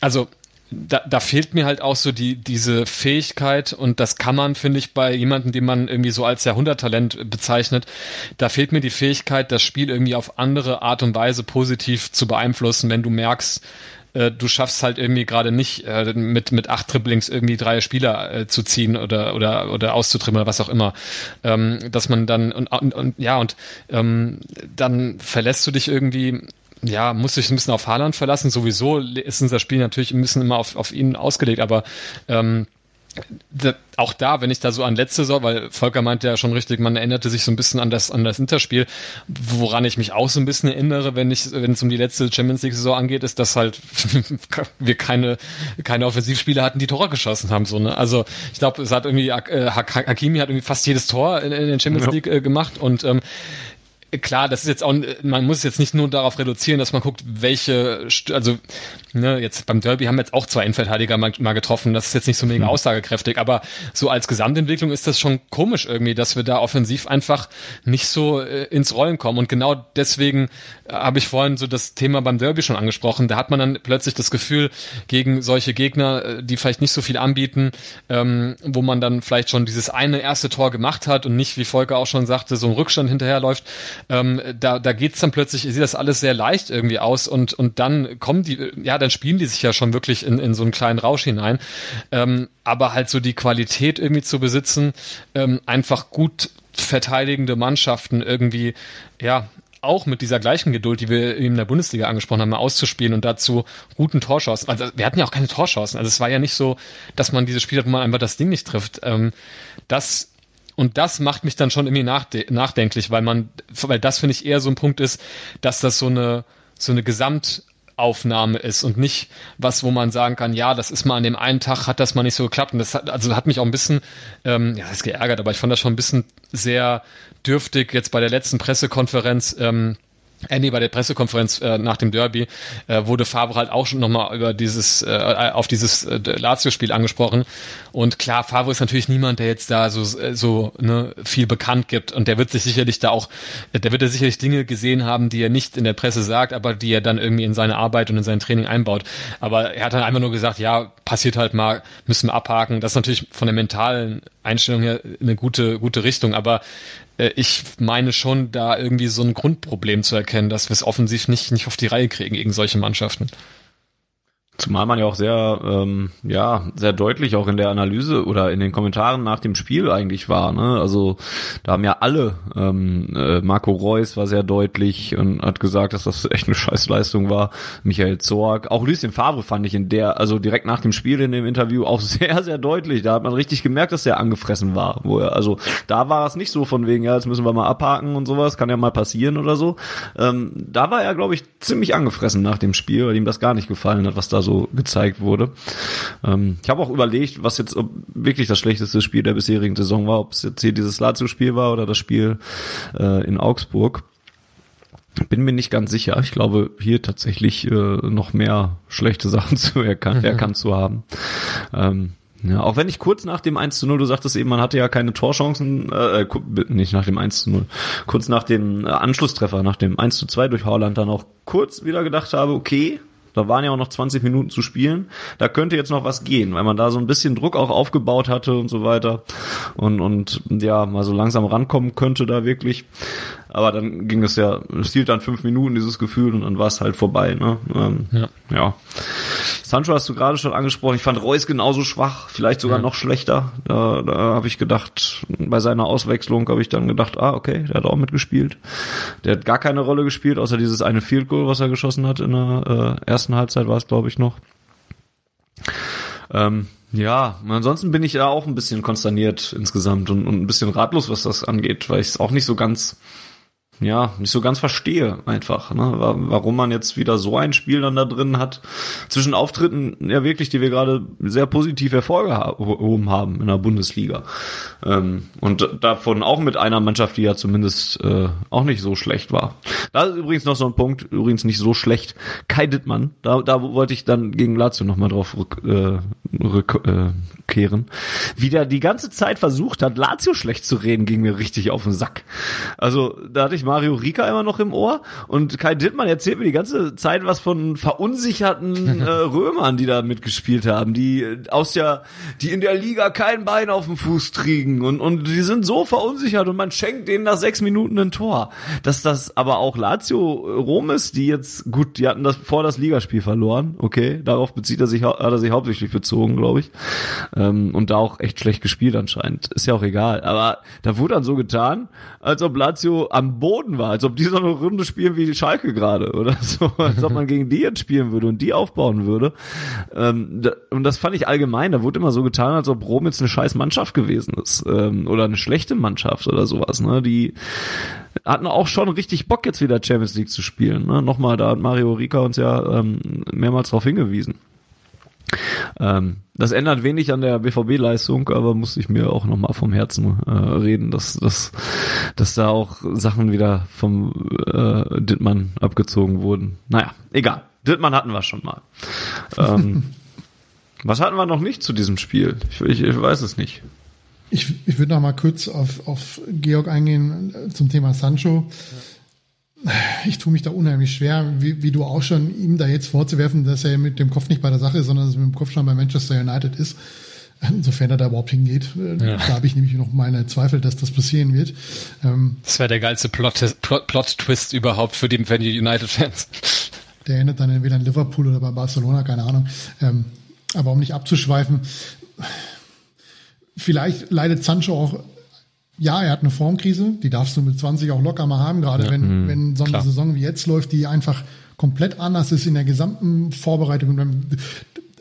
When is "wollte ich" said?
283.62-284.04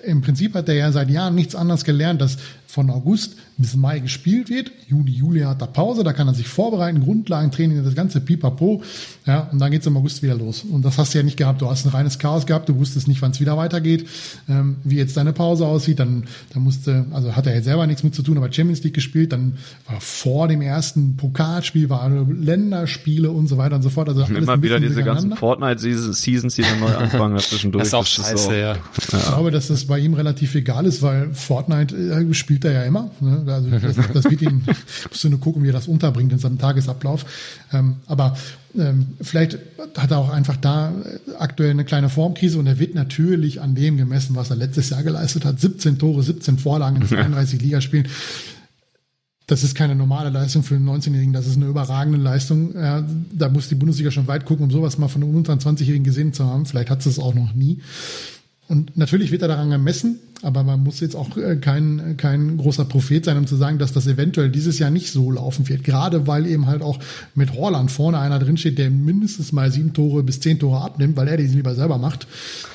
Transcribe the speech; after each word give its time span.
Im 0.03 0.21
Prinzip 0.21 0.55
hat 0.55 0.67
er 0.69 0.75
ja 0.75 0.91
seit 0.91 1.11
Jahren 1.11 1.35
nichts 1.35 1.53
anderes 1.53 1.83
gelernt, 1.83 2.19
dass 2.19 2.37
von 2.71 2.89
August 2.89 3.35
bis 3.57 3.75
Mai 3.75 3.99
gespielt 3.99 4.49
wird. 4.49 4.71
Juni, 4.87 5.11
Juli 5.11 5.41
hat 5.41 5.61
er 5.61 5.67
Pause, 5.67 6.03
da 6.03 6.13
kann 6.13 6.27
er 6.27 6.33
sich 6.33 6.47
vorbereiten, 6.47 7.01
Grundlagentraining, 7.01 7.83
das 7.83 7.95
ganze 7.95 8.21
Pipapo. 8.21 8.81
Ja, 9.27 9.49
und 9.51 9.59
dann 9.59 9.71
geht's 9.71 9.85
im 9.85 9.97
August 9.97 10.23
wieder 10.23 10.35
los. 10.35 10.63
Und 10.63 10.83
das 10.83 10.97
hast 10.97 11.13
du 11.13 11.19
ja 11.19 11.23
nicht 11.23 11.37
gehabt. 11.37 11.61
Du 11.61 11.69
hast 11.69 11.85
ein 11.85 11.89
reines 11.89 12.17
Chaos 12.17 12.45
gehabt, 12.45 12.69
du 12.69 12.77
wusstest 12.77 13.07
nicht, 13.07 13.21
wann 13.21 13.31
es 13.31 13.39
wieder 13.39 13.57
weitergeht, 13.57 14.07
ähm, 14.49 14.77
wie 14.83 14.95
jetzt 14.95 15.15
deine 15.17 15.33
Pause 15.33 15.65
aussieht. 15.65 15.99
Dann, 15.99 16.23
dann 16.53 16.63
musste, 16.63 17.05
also 17.11 17.35
hat 17.35 17.45
er 17.45 17.55
jetzt 17.55 17.65
selber 17.65 17.85
nichts 17.85 18.03
mit 18.03 18.15
zu 18.15 18.23
tun, 18.23 18.37
aber 18.37 18.51
Champions 18.51 18.83
League 18.83 18.95
gespielt, 18.95 19.33
dann 19.33 19.57
war 19.87 19.99
vor 19.99 20.47
dem 20.47 20.61
ersten 20.61 21.17
Pokalspiel, 21.17 21.89
war 21.89 22.09
Länderspiele 22.09 23.29
und 23.31 23.47
so 23.47 23.57
weiter 23.57 23.75
und 23.75 23.81
so 23.83 23.89
fort. 23.89 24.09
Also 24.09 24.23
immer 24.23 24.63
wieder 24.63 24.79
diese 24.79 25.03
ganzen 25.03 25.35
Fortnite-Seasons, 25.35 26.55
die 26.55 26.61
dann 26.61 26.79
neu 26.79 26.87
anfangen 26.97 27.35
dazwischendurch. 27.35 27.81
Das 27.81 27.89
ist 27.89 27.93
auch 27.93 28.05
scheiße, 28.05 28.37
so, 28.37 28.53
ja. 28.53 28.77
Ich 28.97 29.07
glaube, 29.07 29.51
dass 29.51 29.67
das 29.67 29.85
bei 29.85 29.99
ihm 29.99 30.13
relativ 30.13 30.55
egal 30.55 30.85
ist, 30.85 31.01
weil 31.01 31.33
Fortnite 31.33 31.95
äh, 31.95 32.33
spielt 32.33 32.60
er 32.65 32.73
ja 32.73 32.83
immer. 32.83 33.11
Ne? 33.19 33.43
Also 33.47 33.69
das, 33.69 33.95
das 34.13 34.23
wird 34.25 34.41
ihn, 34.41 34.63
musst 35.09 35.23
du 35.23 35.29
nur 35.29 35.39
gucken, 35.39 35.63
wie 35.63 35.69
er 35.69 35.73
das 35.73 35.87
unterbringt 35.87 36.31
in 36.31 36.39
seinem 36.39 36.57
Tagesablauf. 36.57 37.25
Ähm, 37.73 37.97
aber 38.07 38.37
ähm, 38.77 39.07
vielleicht 39.21 39.57
hat 39.97 40.11
er 40.11 40.17
auch 40.17 40.29
einfach 40.29 40.57
da 40.57 40.93
aktuell 41.39 41.71
eine 41.71 41.85
kleine 41.85 42.09
Formkrise 42.09 42.59
und 42.59 42.67
er 42.67 42.79
wird 42.79 42.95
natürlich 42.95 43.61
an 43.61 43.75
dem 43.75 43.97
gemessen, 43.97 44.35
was 44.35 44.49
er 44.49 44.55
letztes 44.55 44.89
Jahr 44.89 45.03
geleistet 45.03 45.45
hat. 45.45 45.59
17 45.59 45.99
Tore, 45.99 46.23
17 46.23 46.57
Vorlagen 46.57 47.01
in 47.01 47.07
32 47.07 47.61
Ligaspielen. 47.61 48.07
Das 49.47 49.63
ist 49.63 49.75
keine 49.75 49.95
normale 49.95 50.29
Leistung 50.29 50.63
für 50.63 50.75
einen 50.75 50.87
19-Jährigen, 50.87 51.33
das 51.33 51.45
ist 51.45 51.57
eine 51.57 51.65
überragende 51.65 52.17
Leistung. 52.17 52.73
Ja, 52.73 53.03
da 53.33 53.49
muss 53.49 53.67
die 53.67 53.75
Bundesliga 53.75 54.09
schon 54.09 54.27
weit 54.27 54.45
gucken, 54.45 54.63
um 54.63 54.71
sowas 54.71 54.97
mal 54.97 55.09
von 55.09 55.21
einem 55.21 55.35
unter 55.35 55.51
20-Jährigen 55.53 56.05
gesehen 56.05 56.31
zu 56.31 56.45
haben. 56.45 56.65
Vielleicht 56.65 56.89
hat 56.89 57.01
es 57.01 57.07
es 57.07 57.19
auch 57.19 57.33
noch 57.33 57.53
nie. 57.53 57.81
Und 58.69 58.95
natürlich 58.95 59.31
wird 59.31 59.41
er 59.41 59.49
daran 59.49 59.69
gemessen, 59.69 60.19
aber 60.43 60.63
man 60.63 60.81
muss 60.81 60.99
jetzt 60.99 61.15
auch 61.15 61.37
äh, 61.37 61.57
kein, 61.57 62.15
kein 62.17 62.57
großer 62.57 62.85
Prophet 62.85 63.25
sein, 63.25 63.37
um 63.37 63.47
zu 63.47 63.55
sagen, 63.55 63.77
dass 63.77 63.93
das 63.93 64.07
eventuell 64.07 64.49
dieses 64.49 64.79
Jahr 64.79 64.89
nicht 64.89 65.11
so 65.11 65.31
laufen 65.31 65.67
wird. 65.69 65.83
Gerade 65.83 66.27
weil 66.27 66.47
eben 66.47 66.67
halt 66.67 66.81
auch 66.81 66.99
mit 67.35 67.53
Horland 67.53 67.91
vorne 67.91 68.19
einer 68.19 68.39
drinsteht, 68.39 68.77
der 68.77 68.89
mindestens 68.89 69.51
mal 69.51 69.71
sieben 69.71 69.93
Tore 69.93 70.23
bis 70.23 70.39
zehn 70.39 70.59
Tore 70.59 70.81
abnimmt, 70.81 71.15
weil 71.17 71.27
er 71.27 71.37
die 71.37 71.47
lieber 71.47 71.75
selber 71.75 71.97
macht. 71.97 72.27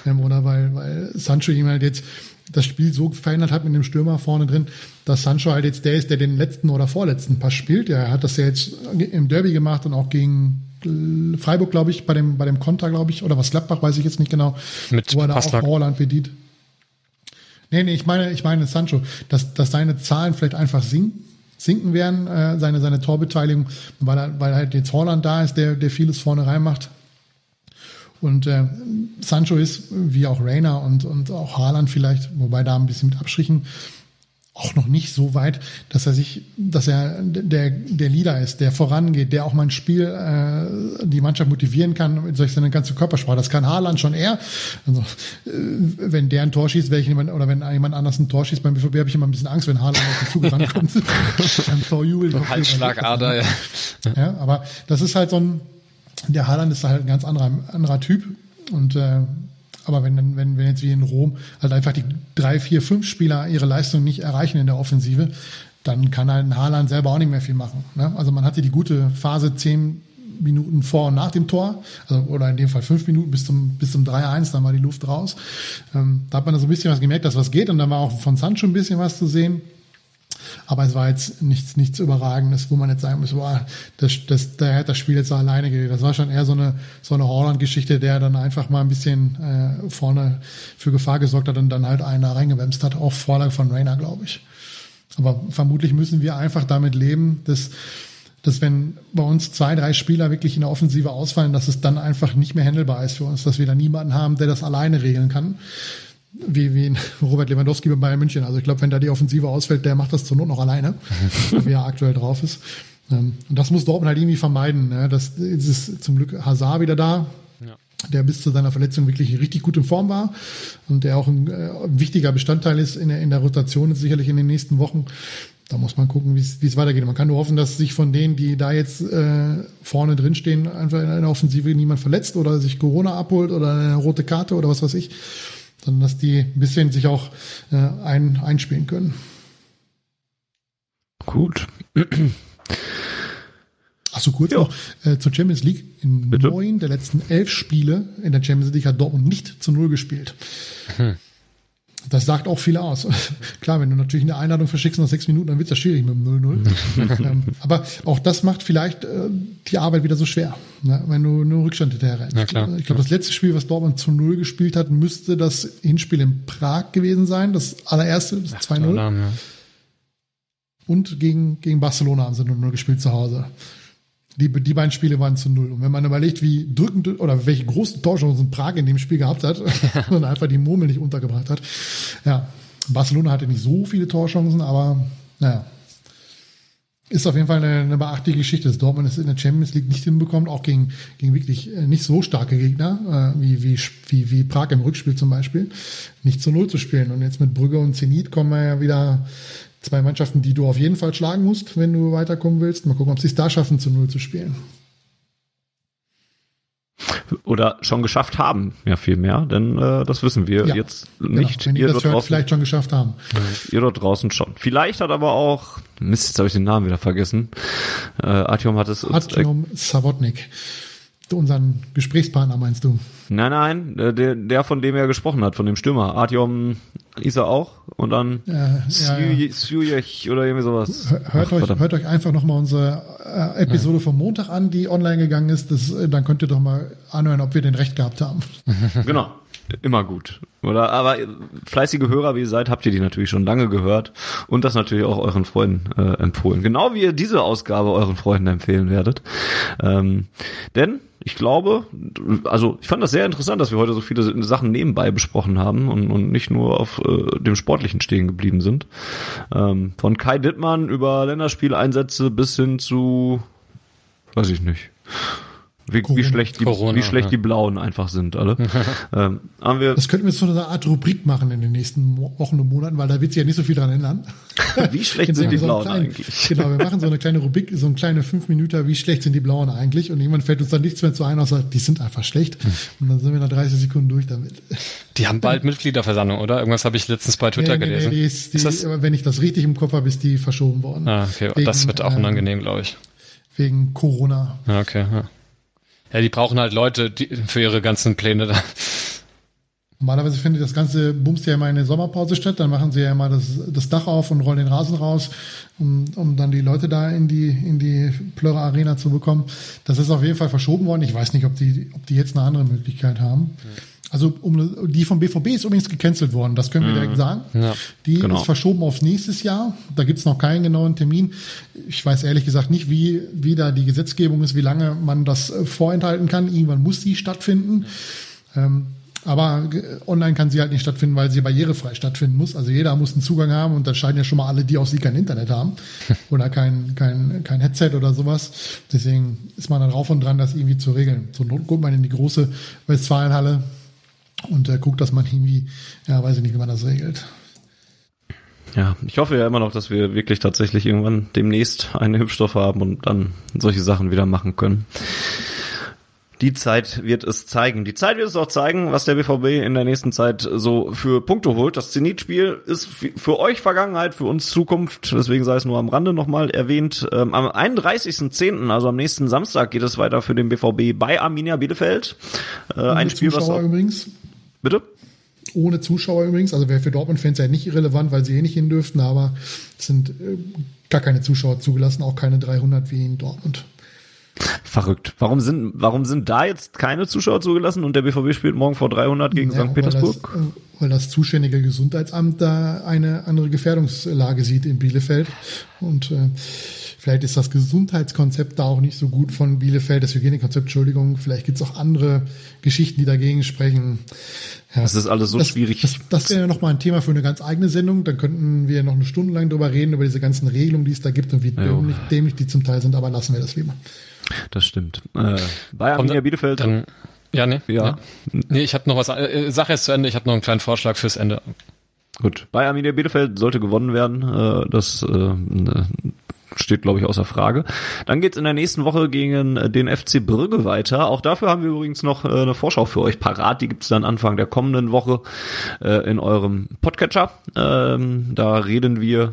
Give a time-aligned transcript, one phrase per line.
[0.04, 2.04] Ähm, oder weil, weil Sancho ihm halt jetzt
[2.52, 4.66] das Spiel so verändert hat mit dem Stürmer vorne drin,
[5.04, 7.88] dass Sancho halt jetzt der ist, der den letzten oder vorletzten Pass spielt.
[7.90, 10.62] Er hat das ja jetzt im Derby gemacht und auch gegen
[11.38, 14.04] Freiburg, glaube ich, bei dem, bei dem Konter, glaube ich, oder was Gladbach, weiß ich
[14.04, 14.56] jetzt nicht genau.
[14.90, 16.30] Mit wo er da auch Holland bedient.
[17.70, 21.24] Nee, nee, ich meine, ich meine Sancho, dass, dass seine Zahlen vielleicht einfach sinken,
[21.58, 23.66] sinken werden, äh, seine, seine Torbeteiligung,
[24.00, 26.90] weil, er, weil halt jetzt Holland da ist, der, der vieles vorne reinmacht.
[28.20, 28.64] Und äh,
[29.20, 33.18] Sancho ist, wie auch Reina und, und auch Haaland vielleicht, wobei da ein bisschen mit
[33.18, 33.66] Abstrichen,
[34.56, 35.60] auch noch nicht so weit,
[35.90, 39.70] dass er sich, dass er der, der Leader ist, der vorangeht, der auch mal ein
[39.70, 43.36] Spiel äh, die Mannschaft motivieren kann durch seine ganze Körpersprache.
[43.36, 44.38] Das kann Haaland schon eher.
[44.86, 48.46] Also, äh, wenn der ein Tor schießt, welchen jemand, oder wenn jemand anders ein Tor
[48.46, 50.92] schießt, beim BVB habe ich immer ein bisschen Angst, wenn Haaland auf den Zug rankommt.
[51.66, 52.48] beim Torjubel.
[52.48, 53.44] Halsschlagader, ja.
[54.16, 54.34] ja.
[54.38, 55.60] Aber das ist halt so ein,
[56.28, 58.24] der Haaland ist halt ein ganz anderer, anderer Typ
[58.72, 59.20] und äh,
[59.86, 62.04] aber wenn, wenn, wenn jetzt wie in Rom halt einfach die
[62.34, 65.28] drei, vier, fünf Spieler ihre Leistung nicht erreichen in der Offensive,
[65.84, 67.84] dann kann halt ein Haaland selber auch nicht mehr viel machen.
[67.94, 68.12] Ne?
[68.16, 70.02] Also man hatte die gute Phase zehn
[70.40, 73.76] Minuten vor und nach dem Tor, also, oder in dem Fall fünf Minuten bis zum,
[73.78, 75.36] bis zum 3-1, dann war die Luft raus.
[75.94, 77.98] Ähm, da hat man so ein bisschen was gemerkt, dass was geht und dann war
[77.98, 79.62] auch von Sancho ein bisschen was zu sehen.
[80.66, 83.66] Aber es war jetzt nichts, nichts Überragendes, wo man jetzt sagen muss, boah,
[83.96, 85.92] das, das, der hat das Spiel jetzt alleine geredet.
[85.92, 89.36] Das war schon eher so eine, so eine Holland-Geschichte, der dann einfach mal ein bisschen
[89.40, 90.40] äh, vorne
[90.76, 94.24] für Gefahr gesorgt hat und dann halt einer reingewämst hat, auch Vorlage von Rainer, glaube
[94.24, 94.40] ich.
[95.18, 97.70] Aber vermutlich müssen wir einfach damit leben, dass,
[98.42, 101.96] dass wenn bei uns zwei, drei Spieler wirklich in der Offensive ausfallen, dass es dann
[101.96, 105.02] einfach nicht mehr handelbar ist für uns, dass wir da niemanden haben, der das alleine
[105.02, 105.56] regeln kann
[106.32, 108.44] wie, wie Robert Lewandowski bei Bayern München.
[108.44, 110.94] Also ich glaube, wenn da die Offensive ausfällt, der macht das zur Not noch alleine,
[111.64, 112.60] wie er aktuell drauf ist.
[113.10, 114.88] Ähm, und das muss Dortmund halt irgendwie vermeiden.
[114.88, 115.08] Ne?
[115.08, 117.26] Das ist zum Glück Hazard wieder da,
[117.60, 117.76] ja.
[118.12, 120.32] der bis zu seiner Verletzung wirklich richtig gut in Form war
[120.88, 124.36] und der auch ein, äh, wichtiger Bestandteil ist in der, in der Rotation, sicherlich in
[124.36, 125.06] den nächsten Wochen.
[125.68, 127.04] Da muss man gucken, wie es weitergeht.
[127.04, 131.02] Man kann nur hoffen, dass sich von denen, die da jetzt äh, vorne drinstehen, einfach
[131.02, 134.82] in der Offensive niemand verletzt oder sich Corona abholt oder eine rote Karte oder was
[134.82, 135.10] weiß ich
[135.86, 137.30] sondern dass die ein bisschen sich auch
[137.70, 139.14] äh, ein, einspielen können.
[141.24, 141.66] Gut.
[144.12, 144.58] Achso, kurz ja.
[144.58, 145.84] noch äh, zur Champions League.
[146.02, 146.48] In Bitte?
[146.48, 150.34] neun der letzten elf Spiele in der Champions League hat Dortmund nicht zu Null gespielt.
[150.96, 151.16] Hm.
[152.08, 153.06] Das sagt auch viel aus.
[153.60, 156.04] Klar, wenn du natürlich eine Einladung verschickst nach sechs Minuten, dann wird es ja schwierig
[156.04, 157.24] mit dem 0-0.
[157.24, 159.28] ähm, aber auch das macht vielleicht äh,
[159.68, 161.02] die Arbeit wieder so schwer, ne?
[161.08, 162.36] wenn du nur Rückstand hinterher rennst.
[162.36, 162.68] Ja, klar.
[162.78, 166.46] Ich glaube, das letzte Spiel, was Dortmund zu Null gespielt hat, müsste das Hinspiel in
[166.46, 167.52] Prag gewesen sein.
[167.52, 168.96] Das allererste, das 2-0.
[168.96, 169.12] Ja.
[170.86, 173.46] Und gegen, gegen Barcelona haben sie 0-0 gespielt zu Hause.
[174.36, 175.72] Die, die beiden Spiele waren zu null.
[175.72, 179.44] Und wenn man überlegt, wie drückend oder welche großen Torchancen Prag in dem Spiel gehabt
[179.44, 179.62] hat
[180.10, 181.62] und einfach die Murmel nicht untergebracht hat.
[182.24, 182.48] Ja,
[182.88, 185.04] Barcelona hatte nicht so viele Torchancen, aber
[185.38, 185.64] naja.
[187.08, 189.86] Ist auf jeden Fall eine, eine beachtliche Geschichte, dass Dortmund es in der Champions League
[189.86, 190.88] nicht hinbekommt, auch gegen,
[191.18, 195.14] gegen wirklich äh, nicht so starke Gegner, äh, wie, wie, wie, wie Prag im Rückspiel
[195.14, 195.70] zum Beispiel,
[196.24, 197.12] nicht zu Null zu spielen.
[197.12, 199.24] Und jetzt mit Brügge und Zenit kommen wir ja wieder
[199.80, 202.86] Zwei Mannschaften, die du auf jeden Fall schlagen musst, wenn du weiterkommen willst.
[202.86, 204.56] Mal gucken, ob sie es da schaffen, zu Null zu spielen.
[207.44, 211.40] Oder schon geschafft haben, ja viel mehr, denn äh, das wissen wir ja, jetzt genau.
[211.40, 211.64] nicht.
[211.64, 211.66] Genau.
[211.66, 213.14] Wenn ihr, ihr das hört, draußen, vielleicht schon geschafft haben.
[213.70, 214.54] Ihr dort draußen schon.
[214.56, 217.50] Vielleicht hat aber auch, Mist, jetzt habe ich den Namen wieder vergessen.
[218.22, 220.48] Äh, Artyom hat es Artyom Savotnik
[221.34, 222.98] unseren Gesprächspartner meinst du?
[223.28, 226.14] Nein, nein, äh, der, der von dem er gesprochen hat, von dem Stürmer.
[226.14, 226.76] Artyom
[227.20, 228.54] ist er auch und dann ja,
[228.88, 230.32] ja, ja.
[230.32, 231.10] oder irgendwie sowas.
[231.10, 235.18] Hört, Ach, euch, hört euch einfach nochmal unsere äh, Episode vom Montag an, die online
[235.18, 235.70] gegangen ist.
[235.70, 238.40] Das, äh, dann könnt ihr doch mal anhören, ob wir den recht gehabt haben.
[239.06, 239.30] genau.
[239.82, 240.40] Immer gut.
[240.62, 241.16] Oder aber
[241.64, 244.12] fleißige Hörer, wie ihr seid, habt ihr die natürlich schon lange gehört
[244.46, 246.62] und das natürlich auch euren Freunden äh, empfohlen.
[246.62, 249.22] Genau wie ihr diese Ausgabe euren Freunden empfehlen werdet.
[249.82, 250.26] Ähm,
[250.76, 251.86] denn ich glaube,
[252.44, 255.88] also ich fand das sehr interessant, dass wir heute so viele Sachen nebenbei besprochen haben
[255.88, 258.86] und, und nicht nur auf äh, dem Sportlichen stehen geblieben sind.
[259.52, 263.42] Ähm, von Kai Dittmann über Länderspieleinsätze bis hin zu,
[264.34, 264.92] weiß ich nicht
[265.88, 267.30] wie, wie schlecht, die, Corona, wie schlecht ja.
[267.30, 268.56] die Blauen einfach sind, alle.
[269.14, 272.58] ähm, haben wir das könnten wir so eine Art Rubrik machen in den nächsten Wochen
[272.58, 274.26] und Monaten, weil da wird sich ja nicht so viel dran ändern.
[274.90, 276.48] wie schlecht genau, sind die so Blauen kleinen, eigentlich?
[276.48, 279.32] genau, wir machen so eine kleine Rubrik, so eine kleine fünf Minuten, wie schlecht sind
[279.32, 280.10] die Blauen eigentlich?
[280.10, 282.58] Und irgendwann fällt uns dann nichts mehr zu ein, außer die sind einfach schlecht.
[282.98, 284.54] Und dann sind wir nach 30 Sekunden durch damit.
[285.16, 286.58] Die haben bald Mitgliederversammlung, oder?
[286.58, 288.10] Irgendwas habe ich letztens bei Twitter nee, nee, gelesen.
[288.10, 288.86] Nee, die ist, die, ist das?
[289.02, 291.06] wenn ich das richtig im Kopf habe, ist die verschoben worden.
[291.06, 291.50] Ah, okay.
[291.54, 292.96] Wegen, das wird auch unangenehm, glaube ich.
[293.56, 294.58] Wegen Corona.
[294.66, 295.30] Ah, okay, ja.
[296.12, 298.62] Ja, die brauchen halt Leute die, für ihre ganzen Pläne da.
[299.98, 302.60] Normalerweise findet das ganze Bums ja immer in der Sommerpause statt.
[302.60, 305.30] Dann machen sie ja immer das, das Dach auf und rollen den Rasen raus,
[305.78, 309.44] um, um dann die Leute da in die, in die Plöre Arena zu bekommen.
[309.84, 311.00] Das ist auf jeden Fall verschoben worden.
[311.02, 313.56] Ich weiß nicht, ob die, ob die jetzt eine andere Möglichkeit haben.
[314.16, 317.00] Also um, die vom BVB ist übrigens gecancelt worden, das können wir mhm.
[317.00, 317.42] direkt sagen.
[317.52, 317.74] Ja,
[318.06, 318.36] die genau.
[318.36, 319.76] ist verschoben auf nächstes Jahr.
[319.94, 321.34] Da gibt's noch keinen genauen Termin.
[321.86, 325.50] Ich weiß ehrlich gesagt nicht, wie, wie da die Gesetzgebung ist, wie lange man das
[325.50, 326.46] äh, vorenthalten kann.
[326.46, 327.84] Irgendwann muss die stattfinden.
[328.54, 328.86] Ähm,
[329.26, 329.68] aber
[330.06, 332.56] online kann sie halt nicht stattfinden, weil sie barrierefrei stattfinden muss.
[332.56, 334.92] Also jeder muss einen Zugang haben und da scheinen ja schon mal alle, die aus
[334.92, 335.72] sie kein Internet haben
[336.30, 338.80] oder kein, kein, kein Headset oder sowas.
[338.90, 341.28] Deswegen ist man dann drauf und dran, das irgendwie zu regeln.
[341.32, 342.48] So Not guckt man in die große
[342.86, 343.62] Westfalenhalle
[344.50, 345.66] und äh, guckt, dass man irgendwie,
[346.06, 347.26] ja, weiß ich nicht, wie man das regelt.
[348.74, 352.82] Ja, ich hoffe ja immer noch, dass wir wirklich tatsächlich irgendwann demnächst einen Impfstoff haben
[352.82, 354.84] und dann solche Sachen wieder machen können.
[356.42, 357.86] Die Zeit wird es zeigen.
[357.86, 361.24] Die Zeit wird es auch zeigen, was der BVB in der nächsten Zeit so für
[361.24, 361.78] Punkte holt.
[361.78, 365.12] Das Zenit-Spiel ist für euch Vergangenheit, für uns Zukunft.
[365.12, 367.08] Deswegen sei es nur am Rande nochmal erwähnt.
[367.10, 371.56] Ähm, am 31.10., also am nächsten Samstag, geht es weiter für den BVB bei Arminia
[371.56, 372.16] Bielefeld.
[372.76, 374.10] Äh, ein Spiel, Zuschauer was auch, übrigens.
[374.66, 374.82] Bitte?
[375.54, 376.52] Ohne Zuschauer übrigens.
[376.52, 379.36] Also wäre für Dortmund-Fans ja nicht irrelevant, weil sie eh nicht hin dürften, aber
[379.78, 380.38] es sind äh,
[380.90, 383.64] gar keine Zuschauer zugelassen, auch keine 300 wie in Dortmund.
[384.64, 385.14] Verrückt.
[385.20, 388.88] Warum sind, warum sind da jetzt keine Zuschauer zugelassen und der BVB spielt morgen vor
[388.90, 389.74] 300 gegen ja, St.
[389.74, 390.34] Petersburg?
[390.34, 395.28] Weil das, äh, weil das zuständige Gesundheitsamt da eine andere Gefährdungslage sieht in Bielefeld.
[395.80, 396.28] Und äh,
[397.06, 401.18] vielleicht ist das Gesundheitskonzept da auch nicht so gut von Bielefeld, das Hygienekonzept, Entschuldigung.
[401.18, 402.22] Vielleicht gibt es auch andere
[402.62, 404.00] Geschichten, die dagegen sprechen.
[404.74, 405.82] Ja, das ist alles so das, schwierig.
[405.82, 408.02] Das, das wäre ja nochmal ein Thema für eine ganz eigene Sendung.
[408.02, 411.00] Dann könnten wir noch eine Stunde lang drüber reden, über diese ganzen Regelungen, die es
[411.00, 412.96] da gibt und wie dämlich, dämlich die zum Teil sind.
[412.96, 413.72] Aber lassen wir das lieber.
[414.50, 415.00] Das stimmt.
[415.14, 415.36] Äh,
[415.70, 416.58] bei Arminia Bielefeld.
[416.58, 416.86] Dann,
[417.32, 417.60] ja, nee.
[417.68, 417.98] Ja.
[418.32, 419.10] Nee, nee ich habe noch was.
[419.10, 420.08] Äh, Sache ist zu Ende.
[420.08, 421.40] Ich habe noch einen kleinen Vorschlag fürs Ende.
[422.20, 422.48] Gut.
[422.50, 424.22] Bei Arminia Bielefeld sollte gewonnen werden.
[424.22, 425.34] Äh, das äh,
[426.60, 427.64] steht, glaube ich, außer Frage.
[428.06, 431.08] Dann geht's in der nächsten Woche gegen äh, den FC Brügge weiter.
[431.08, 433.60] Auch dafür haben wir übrigens noch äh, eine Vorschau für euch parat.
[433.60, 435.20] Die gibt's dann Anfang der kommenden Woche
[435.80, 437.30] äh, in eurem Podcatcher.
[437.56, 439.32] Ähm, da reden wir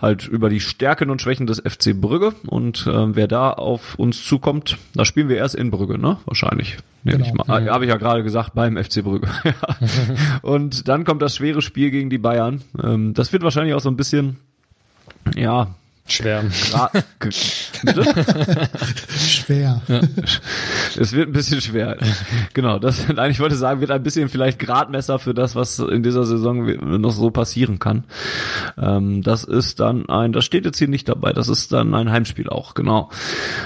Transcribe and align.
halt 0.00 0.28
über 0.28 0.48
die 0.48 0.60
Stärken 0.60 1.10
und 1.10 1.22
Schwächen 1.22 1.46
des 1.46 1.60
FC 1.60 1.98
Brügge 1.98 2.34
und 2.46 2.86
äh, 2.86 3.16
wer 3.16 3.26
da 3.26 3.50
auf 3.50 3.94
uns 3.98 4.24
zukommt, 4.24 4.76
da 4.94 5.04
spielen 5.04 5.28
wir 5.28 5.36
erst 5.36 5.54
in 5.54 5.70
Brügge, 5.70 5.98
ne? 5.98 6.18
Wahrscheinlich. 6.26 6.76
Nehme 7.04 7.18
genau. 7.18 7.28
ich 7.28 7.46
mal. 7.46 7.66
Ja. 7.66 7.72
Habe 7.72 7.84
ich 7.84 7.90
ja 7.90 7.96
gerade 7.96 8.22
gesagt, 8.22 8.54
beim 8.54 8.82
FC 8.82 9.02
Brügge. 9.02 9.28
und 10.42 10.88
dann 10.88 11.04
kommt 11.04 11.22
das 11.22 11.36
schwere 11.36 11.62
Spiel 11.62 11.90
gegen 11.90 12.10
die 12.10 12.18
Bayern. 12.18 12.62
Ähm, 12.82 13.14
das 13.14 13.32
wird 13.32 13.42
wahrscheinlich 13.42 13.74
auch 13.74 13.80
so 13.80 13.90
ein 13.90 13.96
bisschen, 13.96 14.38
ja, 15.36 15.68
Schwer. 16.06 16.44
schwer. 19.08 19.80
Ja. 19.88 20.00
Es 20.98 21.14
wird 21.14 21.28
ein 21.28 21.32
bisschen 21.32 21.62
schwer. 21.62 21.96
Genau, 22.52 22.78
das, 22.78 23.08
nein, 23.08 23.30
ich 23.30 23.40
wollte 23.40 23.56
sagen, 23.56 23.80
wird 23.80 23.90
ein 23.90 24.02
bisschen 24.02 24.28
vielleicht 24.28 24.58
Gradmesser 24.58 25.18
für 25.18 25.32
das, 25.32 25.56
was 25.56 25.78
in 25.78 26.02
dieser 26.02 26.26
Saison 26.26 26.66
noch 27.00 27.12
so 27.12 27.30
passieren 27.30 27.78
kann. 27.78 28.04
Ähm, 28.76 29.22
das 29.22 29.44
ist 29.44 29.80
dann 29.80 30.06
ein, 30.10 30.32
das 30.32 30.44
steht 30.44 30.66
jetzt 30.66 30.78
hier 30.78 30.88
nicht 30.88 31.08
dabei, 31.08 31.32
das 31.32 31.48
ist 31.48 31.72
dann 31.72 31.94
ein 31.94 32.10
Heimspiel 32.10 32.50
auch, 32.50 32.74
genau. 32.74 33.10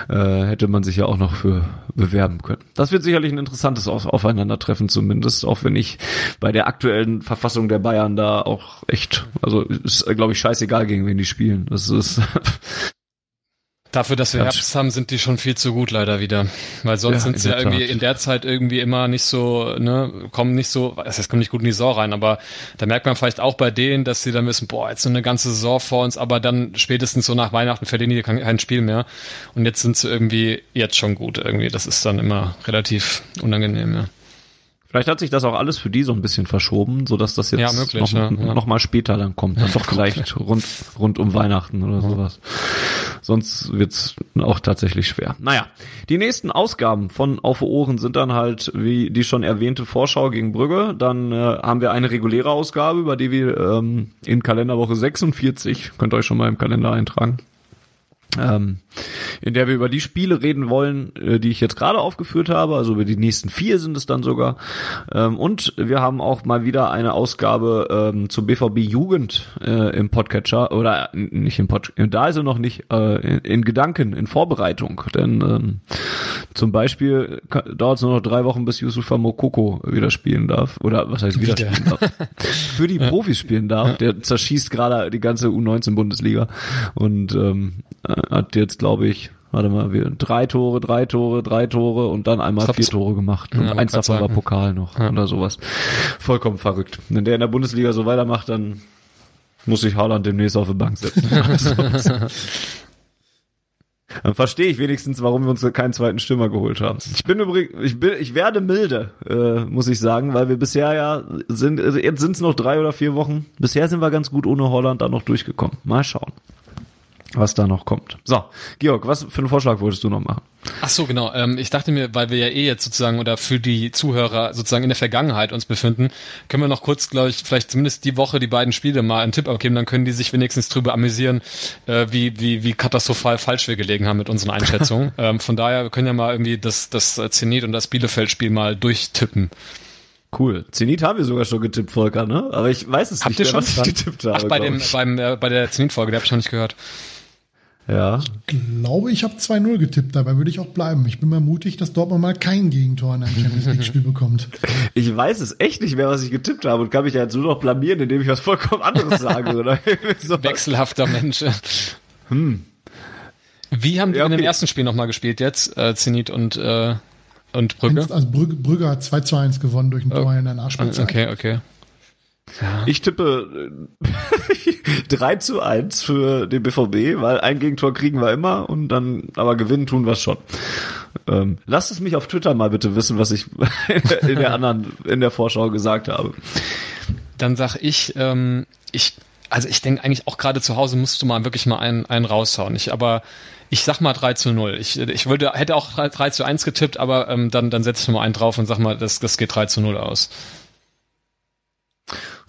Äh, 0.08 0.44
hätte 0.44 0.68
man 0.68 0.84
sich 0.84 0.96
ja 0.96 1.06
auch 1.06 1.18
noch 1.18 1.34
für 1.34 1.64
bewerben 1.94 2.40
können. 2.40 2.62
Das 2.74 2.92
wird 2.92 3.02
sicherlich 3.02 3.32
ein 3.32 3.38
interessantes 3.38 3.88
Aufeinandertreffen 3.88 4.88
zumindest, 4.88 5.44
auch 5.44 5.64
wenn 5.64 5.74
ich 5.74 5.98
bei 6.38 6.52
der 6.52 6.68
aktuellen 6.68 7.22
Verfassung 7.22 7.68
der 7.68 7.80
Bayern 7.80 8.14
da 8.14 8.40
auch 8.40 8.84
echt, 8.86 9.26
also 9.42 9.62
ist, 9.62 10.06
glaube 10.06 10.32
ich, 10.32 10.38
scheißegal, 10.38 10.86
gegen 10.86 11.04
wen 11.06 11.18
die 11.18 11.24
spielen. 11.24 11.66
Das 11.68 11.90
ist 11.90 12.20
Dafür, 13.90 14.16
dass 14.16 14.34
wir 14.34 14.44
Herbst 14.44 14.74
haben, 14.74 14.90
sind 14.90 15.10
die 15.10 15.18
schon 15.18 15.38
viel 15.38 15.56
zu 15.56 15.72
gut 15.72 15.90
leider 15.90 16.20
wieder. 16.20 16.46
Weil 16.82 16.98
sonst 16.98 17.16
ja, 17.16 17.20
sind 17.20 17.40
sie 17.40 17.48
ja 17.48 17.56
irgendwie 17.56 17.80
Tat. 17.80 17.88
in 17.88 17.98
der 17.98 18.16
Zeit 18.16 18.44
irgendwie 18.44 18.80
immer 18.80 19.08
nicht 19.08 19.22
so, 19.22 19.76
ne, 19.78 20.28
kommen 20.30 20.54
nicht 20.54 20.68
so, 20.68 20.94
es 21.06 21.16
heißt, 21.16 21.30
kommen 21.30 21.38
nicht 21.38 21.50
gut 21.50 21.62
in 21.62 21.64
die 21.64 21.72
Saison 21.72 21.94
rein, 21.94 22.12
aber 22.12 22.38
da 22.76 22.84
merkt 22.84 23.06
man 23.06 23.16
vielleicht 23.16 23.40
auch 23.40 23.54
bei 23.54 23.70
denen, 23.70 24.04
dass 24.04 24.22
sie 24.22 24.30
dann 24.30 24.46
wissen, 24.46 24.68
boah, 24.68 24.90
jetzt 24.90 25.02
so 25.02 25.08
eine 25.08 25.22
ganze 25.22 25.48
Saison 25.48 25.80
vor 25.80 26.04
uns, 26.04 26.18
aber 26.18 26.38
dann 26.38 26.74
spätestens 26.74 27.24
so 27.24 27.34
nach 27.34 27.54
Weihnachten 27.54 27.86
verlieren 27.86 28.10
die 28.10 28.22
kein, 28.22 28.40
kein 28.40 28.58
Spiel 28.58 28.82
mehr. 28.82 29.06
Und 29.54 29.64
jetzt 29.64 29.80
sind 29.80 29.96
sie 29.96 30.08
irgendwie 30.08 30.62
jetzt 30.74 30.96
schon 30.96 31.14
gut 31.14 31.38
irgendwie. 31.38 31.68
Das 31.68 31.86
ist 31.86 32.04
dann 32.04 32.18
immer 32.18 32.56
relativ 32.66 33.22
unangenehm, 33.40 33.94
ja. 33.94 34.04
Vielleicht 34.90 35.08
hat 35.08 35.20
sich 35.20 35.28
das 35.28 35.44
auch 35.44 35.52
alles 35.52 35.76
für 35.76 35.90
die 35.90 36.02
so 36.02 36.14
ein 36.14 36.22
bisschen 36.22 36.46
verschoben, 36.46 37.06
so 37.06 37.18
dass 37.18 37.34
das 37.34 37.50
jetzt 37.50 37.60
ja, 37.60 37.72
möglich, 37.74 38.10
noch, 38.14 38.30
ja, 38.30 38.54
noch 38.54 38.64
mal 38.64 38.78
später 38.78 39.18
dann 39.18 39.36
kommt, 39.36 39.60
dann 39.60 39.70
doch 39.70 39.84
vielleicht 39.84 40.34
rund 40.40 40.64
rund 40.98 41.18
um 41.18 41.34
Weihnachten 41.34 41.82
oder 41.82 42.00
sowas. 42.00 42.40
Sonst 43.20 43.70
wird's 43.70 44.16
auch 44.38 44.60
tatsächlich 44.60 45.08
schwer. 45.08 45.36
Naja, 45.40 45.66
die 46.08 46.16
nächsten 46.16 46.50
Ausgaben 46.50 47.10
von 47.10 47.38
Auf 47.38 47.60
Ohren 47.60 47.98
sind 47.98 48.16
dann 48.16 48.32
halt 48.32 48.72
wie 48.74 49.10
die 49.10 49.24
schon 49.24 49.42
erwähnte 49.42 49.84
Vorschau 49.84 50.30
gegen 50.30 50.52
Brügge. 50.52 50.94
Dann 50.98 51.32
äh, 51.32 51.36
haben 51.36 51.82
wir 51.82 51.90
eine 51.90 52.10
reguläre 52.10 52.50
Ausgabe, 52.50 53.00
über 53.00 53.16
die 53.16 53.30
wir 53.30 53.58
ähm, 53.58 54.12
in 54.24 54.42
Kalenderwoche 54.42 54.96
46 54.96 55.92
könnt 55.98 56.14
ihr 56.14 56.16
euch 56.16 56.24
schon 56.24 56.38
mal 56.38 56.48
im 56.48 56.56
Kalender 56.56 56.92
eintragen 56.92 57.36
ähm, 58.36 58.78
in 59.40 59.54
der 59.54 59.68
wir 59.68 59.74
über 59.74 59.88
die 59.88 60.00
Spiele 60.00 60.42
reden 60.42 60.68
wollen, 60.68 61.14
äh, 61.16 61.38
die 61.38 61.50
ich 61.50 61.60
jetzt 61.60 61.76
gerade 61.76 61.98
aufgeführt 61.98 62.48
habe. 62.48 62.76
Also 62.76 62.92
über 62.92 63.04
die 63.04 63.16
nächsten 63.16 63.48
vier 63.48 63.78
sind 63.78 63.96
es 63.96 64.06
dann 64.06 64.22
sogar. 64.22 64.56
Ähm, 65.12 65.38
und 65.38 65.72
wir 65.76 66.00
haben 66.00 66.20
auch 66.20 66.44
mal 66.44 66.64
wieder 66.64 66.90
eine 66.90 67.14
Ausgabe 67.14 68.12
ähm, 68.14 68.28
zum 68.28 68.46
BVB 68.46 68.78
Jugend 68.78 69.46
äh, 69.64 69.96
im 69.96 70.10
Podcatcher 70.10 70.72
oder 70.72 71.10
nicht 71.12 71.58
im 71.58 71.68
Pod, 71.68 71.92
da 71.96 72.28
ist 72.28 72.36
er 72.36 72.42
noch 72.42 72.58
nicht 72.58 72.84
äh, 72.92 73.16
in, 73.20 73.38
in, 73.38 73.64
Gedanken, 73.64 74.12
in 74.12 74.26
Vorbereitung. 74.26 75.02
Denn 75.14 75.40
ähm, 75.40 75.80
zum 76.54 76.72
Beispiel 76.72 77.40
dauert 77.74 77.98
es 77.98 78.02
nur 78.02 78.14
noch 78.14 78.22
drei 78.22 78.44
Wochen, 78.44 78.64
bis 78.64 78.80
Yusufa 78.80 79.16
Mokoko 79.16 79.80
wieder 79.86 80.10
spielen 80.10 80.48
darf. 80.48 80.78
Oder 80.82 81.10
was 81.10 81.22
heißt 81.22 81.40
wieder, 81.40 81.56
wieder. 81.56 81.72
spielen 81.72 81.90
darf? 81.90 82.12
Für 82.76 82.86
die 82.86 82.98
Profis 82.98 83.38
spielen 83.38 83.68
darf. 83.68 83.98
Der 83.98 84.20
zerschießt 84.20 84.70
gerade 84.70 85.10
die 85.10 85.20
ganze 85.20 85.48
U19-Bundesliga. 85.48 86.48
Und 86.94 87.34
ähm, 87.34 87.84
hat 88.30 88.56
jetzt, 88.56 88.78
glaube 88.78 89.06
ich, 89.06 89.30
warte 89.50 89.68
mal, 89.68 89.88
drei 90.18 90.46
Tore, 90.46 90.80
drei 90.80 91.06
Tore, 91.06 91.42
drei 91.42 91.66
Tore 91.66 92.08
und 92.08 92.26
dann 92.26 92.40
einmal 92.40 92.72
vier 92.72 92.86
Tore 92.86 93.14
gemacht. 93.14 93.54
Und 93.54 93.64
ja, 93.64 93.72
eins 93.72 93.92
davon 93.92 94.20
war 94.20 94.28
Pokal 94.28 94.74
noch 94.74 94.98
ja. 94.98 95.10
oder 95.10 95.26
sowas. 95.26 95.58
Vollkommen 96.18 96.58
verrückt. 96.58 96.98
Wenn 97.08 97.24
der 97.24 97.34
in 97.34 97.40
der 97.40 97.48
Bundesliga 97.48 97.92
so 97.92 98.06
weitermacht, 98.06 98.48
dann 98.48 98.80
muss 99.66 99.84
ich 99.84 99.96
Haaland 99.96 100.26
demnächst 100.26 100.56
auf 100.56 100.68
die 100.68 100.74
Bank 100.74 100.98
setzen. 100.98 101.28
dann 104.22 104.34
verstehe 104.34 104.66
ich 104.66 104.78
wenigstens, 104.78 105.22
warum 105.22 105.44
wir 105.44 105.50
uns 105.50 105.66
keinen 105.72 105.92
zweiten 105.92 106.18
Stürmer 106.18 106.48
geholt 106.48 106.80
haben. 106.80 106.98
Ich 107.14 107.24
bin 107.24 107.40
übrigens, 107.40 107.72
ich 107.82 108.00
bin, 108.00 108.12
ich 108.18 108.34
werde 108.34 108.60
milde, 108.60 109.10
äh, 109.28 109.64
muss 109.64 109.88
ich 109.88 109.98
sagen, 109.98 110.34
weil 110.34 110.48
wir 110.48 110.56
bisher 110.56 110.94
ja 110.94 111.22
sind, 111.48 111.80
also 111.80 111.98
jetzt 111.98 112.20
sind 112.20 112.32
es 112.32 112.40
noch 112.40 112.54
drei 112.54 112.80
oder 112.80 112.92
vier 112.92 113.14
Wochen. 113.14 113.46
Bisher 113.58 113.88
sind 113.88 114.00
wir 114.00 114.10
ganz 114.10 114.30
gut 114.30 114.46
ohne 114.46 114.70
Holland 114.70 115.02
da 115.02 115.08
noch 115.08 115.22
durchgekommen. 115.22 115.76
Mal 115.84 116.04
schauen 116.04 116.32
was 117.34 117.54
da 117.54 117.66
noch 117.66 117.84
kommt. 117.84 118.16
So, 118.24 118.44
Georg, 118.78 119.06
was 119.06 119.26
für 119.28 119.38
einen 119.38 119.48
Vorschlag 119.48 119.80
wolltest 119.80 120.02
du 120.02 120.08
noch 120.08 120.20
machen? 120.20 120.42
Ach 120.80 120.88
so, 120.88 121.04
genau. 121.04 121.32
Ähm, 121.34 121.58
ich 121.58 121.70
dachte 121.70 121.92
mir, 121.92 122.14
weil 122.14 122.30
wir 122.30 122.38
ja 122.38 122.46
eh 122.46 122.64
jetzt 122.64 122.84
sozusagen 122.84 123.18
oder 123.18 123.36
für 123.36 123.60
die 123.60 123.92
Zuhörer 123.92 124.54
sozusagen 124.54 124.82
in 124.82 124.88
der 124.88 124.96
Vergangenheit 124.96 125.52
uns 125.52 125.66
befinden, 125.66 126.08
können 126.48 126.62
wir 126.62 126.68
noch 126.68 126.82
kurz, 126.82 127.10
glaube 127.10 127.28
ich, 127.28 127.36
vielleicht 127.36 127.70
zumindest 127.70 128.04
die 128.04 128.16
Woche 128.16 128.38
die 128.38 128.46
beiden 128.46 128.72
Spiele 128.72 129.02
mal 129.02 129.22
einen 129.22 129.32
Tipp 129.32 129.46
abgeben, 129.48 129.74
dann 129.74 129.84
können 129.84 130.04
die 130.04 130.12
sich 130.12 130.32
wenigstens 130.32 130.68
drüber 130.68 130.94
amüsieren, 130.94 131.42
äh, 131.86 132.06
wie, 132.10 132.40
wie, 132.40 132.64
wie 132.64 132.72
katastrophal 132.72 133.38
falsch 133.38 133.68
wir 133.68 133.76
gelegen 133.76 134.06
haben 134.06 134.16
mit 134.16 134.30
unseren 134.30 134.50
Einschätzungen. 134.50 135.12
ähm, 135.18 135.38
von 135.38 135.56
daher, 135.56 135.84
wir 135.84 135.90
können 135.90 136.06
ja 136.06 136.14
mal 136.14 136.32
irgendwie 136.32 136.58
das, 136.58 136.88
das 136.88 137.20
Zenit 137.30 137.64
und 137.64 137.72
das 137.72 137.86
Bielefeld-Spiel 137.88 138.50
mal 138.50 138.74
durchtippen. 138.74 139.50
Cool. 140.36 140.66
Zenit 140.70 141.02
haben 141.02 141.18
wir 141.18 141.24
sogar 141.24 141.44
schon 141.44 141.60
getippt, 141.60 141.90
Volker, 141.90 142.26
ne? 142.26 142.50
Aber 142.52 142.68
ich 142.68 142.90
weiß 142.90 143.10
es 143.12 143.24
Habt 143.24 143.30
nicht 143.30 143.40
ihr 143.40 143.44
mehr, 143.44 143.62
schon? 143.62 143.76
was 143.76 143.76
ich 143.76 143.82
getippt 143.82 144.24
habe. 144.24 144.36
Ach, 144.36 144.44
bei, 144.44 144.58
dem, 144.58 144.80
beim, 144.92 145.18
äh, 145.18 145.36
bei 145.36 145.48
der 145.48 145.70
Zenit-Folge, 145.70 146.12
der 146.12 146.18
habe 146.18 146.26
ich 146.26 146.30
noch 146.30 146.36
nicht 146.36 146.50
gehört. 146.50 146.76
Ja. 147.88 148.20
glaube, 148.46 149.10
ich 149.10 149.24
habe 149.24 149.34
2-0 149.34 149.78
getippt. 149.78 150.14
Dabei 150.14 150.36
würde 150.36 150.50
ich 150.50 150.60
auch 150.60 150.66
bleiben. 150.66 151.06
Ich 151.06 151.20
bin 151.20 151.30
mal 151.30 151.40
mutig, 151.40 151.78
dass 151.78 151.94
Dortmund 151.94 152.20
mal 152.20 152.34
kein 152.34 152.68
Gegentor 152.68 153.14
in 153.14 153.22
einem 153.22 153.34
Champions 153.34 153.64
League-Spiel 153.66 154.02
bekommt. 154.02 154.48
Ich 154.92 155.16
weiß 155.16 155.40
es 155.40 155.56
echt 155.58 155.80
nicht 155.80 155.96
mehr, 155.96 156.08
was 156.08 156.22
ich 156.22 156.30
getippt 156.30 156.66
habe 156.66 156.82
und 156.82 156.90
kann 156.90 157.04
mich 157.04 157.14
ja 157.14 157.22
jetzt 157.22 157.34
nur 157.34 157.44
noch 157.44 157.60
blamieren, 157.60 158.00
indem 158.00 158.20
ich 158.20 158.28
was 158.28 158.40
vollkommen 158.40 158.82
anderes 158.82 159.20
sage. 159.22 159.56
Oder 159.56 159.78
so. 160.18 160.42
Wechselhafter 160.42 161.06
Mensch. 161.06 161.42
Hm. 162.28 162.64
Wie 163.70 164.00
haben 164.00 164.12
die 164.12 164.18
Ja, 164.18 164.26
in 164.26 164.32
dem 164.32 164.38
okay. 164.38 164.46
ersten 164.46 164.66
Spiel 164.66 164.84
nochmal 164.84 165.06
gespielt 165.06 165.40
jetzt, 165.40 165.76
äh, 165.78 165.94
Zenit 165.94 166.28
und, 166.28 166.56
äh, 166.58 166.94
und 167.54 167.78
Brügge? 167.78 168.06
Also 168.10 168.30
Brügge, 168.30 168.54
Brügge 168.54 168.88
hat 168.88 169.02
2 169.02 169.20
zu 169.20 169.36
1 169.36 169.60
gewonnen 169.60 169.90
durch 169.90 170.04
ein 170.04 170.10
Tor 170.10 170.34
in 170.34 170.44
der 170.44 170.54
Nachspielzeit. 170.54 171.04
Okay, 171.08 171.28
okay. 171.32 171.58
Ich 172.86 173.02
tippe 173.02 173.70
äh, 174.02 174.72
3 175.08 175.36
zu 175.36 175.60
1 175.60 176.02
für 176.02 176.46
den 176.46 176.62
BVB, 176.62 177.20
weil 177.20 177.40
ein 177.40 177.58
Gegentor 177.58 177.94
kriegen 177.94 178.20
wir 178.20 178.32
immer 178.32 178.68
und 178.68 178.88
dann, 178.88 179.28
aber 179.36 179.56
gewinnen 179.56 179.86
tun 179.86 180.06
wir 180.06 180.12
es 180.12 180.22
schon. 180.22 180.38
Ähm, 181.26 181.58
lasst 181.66 181.90
es 181.90 182.00
mich 182.00 182.16
auf 182.16 182.26
Twitter 182.26 182.54
mal 182.54 182.70
bitte 182.70 182.94
wissen, 182.96 183.18
was 183.18 183.30
ich 183.30 183.46
in 184.22 184.36
der, 184.36 184.52
anderen, 184.52 184.96
in 185.04 185.20
der 185.20 185.30
Vorschau 185.30 185.70
gesagt 185.70 186.08
habe. 186.08 186.32
Dann 187.36 187.56
sag 187.56 187.76
ich, 187.76 188.14
ähm, 188.16 188.66
ich, 188.92 189.14
also 189.50 189.68
ich 189.68 189.80
denke 189.80 190.04
eigentlich 190.04 190.26
auch 190.26 190.38
gerade 190.38 190.60
zu 190.60 190.76
Hause 190.76 190.96
musst 190.96 191.22
du 191.22 191.26
mal 191.26 191.44
wirklich 191.44 191.66
mal 191.66 191.78
einen, 191.78 192.06
einen 192.06 192.24
raushauen. 192.24 192.74
Ich, 192.76 192.92
aber 192.92 193.22
ich 193.70 193.82
sag 193.82 194.00
mal 194.00 194.12
3 194.12 194.34
zu 194.34 194.52
0. 194.52 194.76
Ich, 194.80 194.98
ich 194.98 195.26
würde, 195.26 195.52
hätte 195.52 195.76
auch 195.76 195.92
3, 195.92 196.08
3 196.08 196.30
zu 196.30 196.44
1 196.44 196.64
getippt, 196.64 196.98
aber 196.98 197.28
ähm, 197.28 197.50
dann, 197.50 197.70
dann 197.70 197.82
setze 197.82 198.02
ich 198.02 198.08
mal 198.08 198.22
einen 198.22 198.32
drauf 198.32 198.58
und 198.58 198.66
sag 198.66 198.78
mal, 198.78 198.96
das, 198.96 199.20
das 199.20 199.36
geht 199.36 199.54
3 199.54 199.66
zu 199.66 199.80
0 199.80 199.96
aus. 199.96 200.30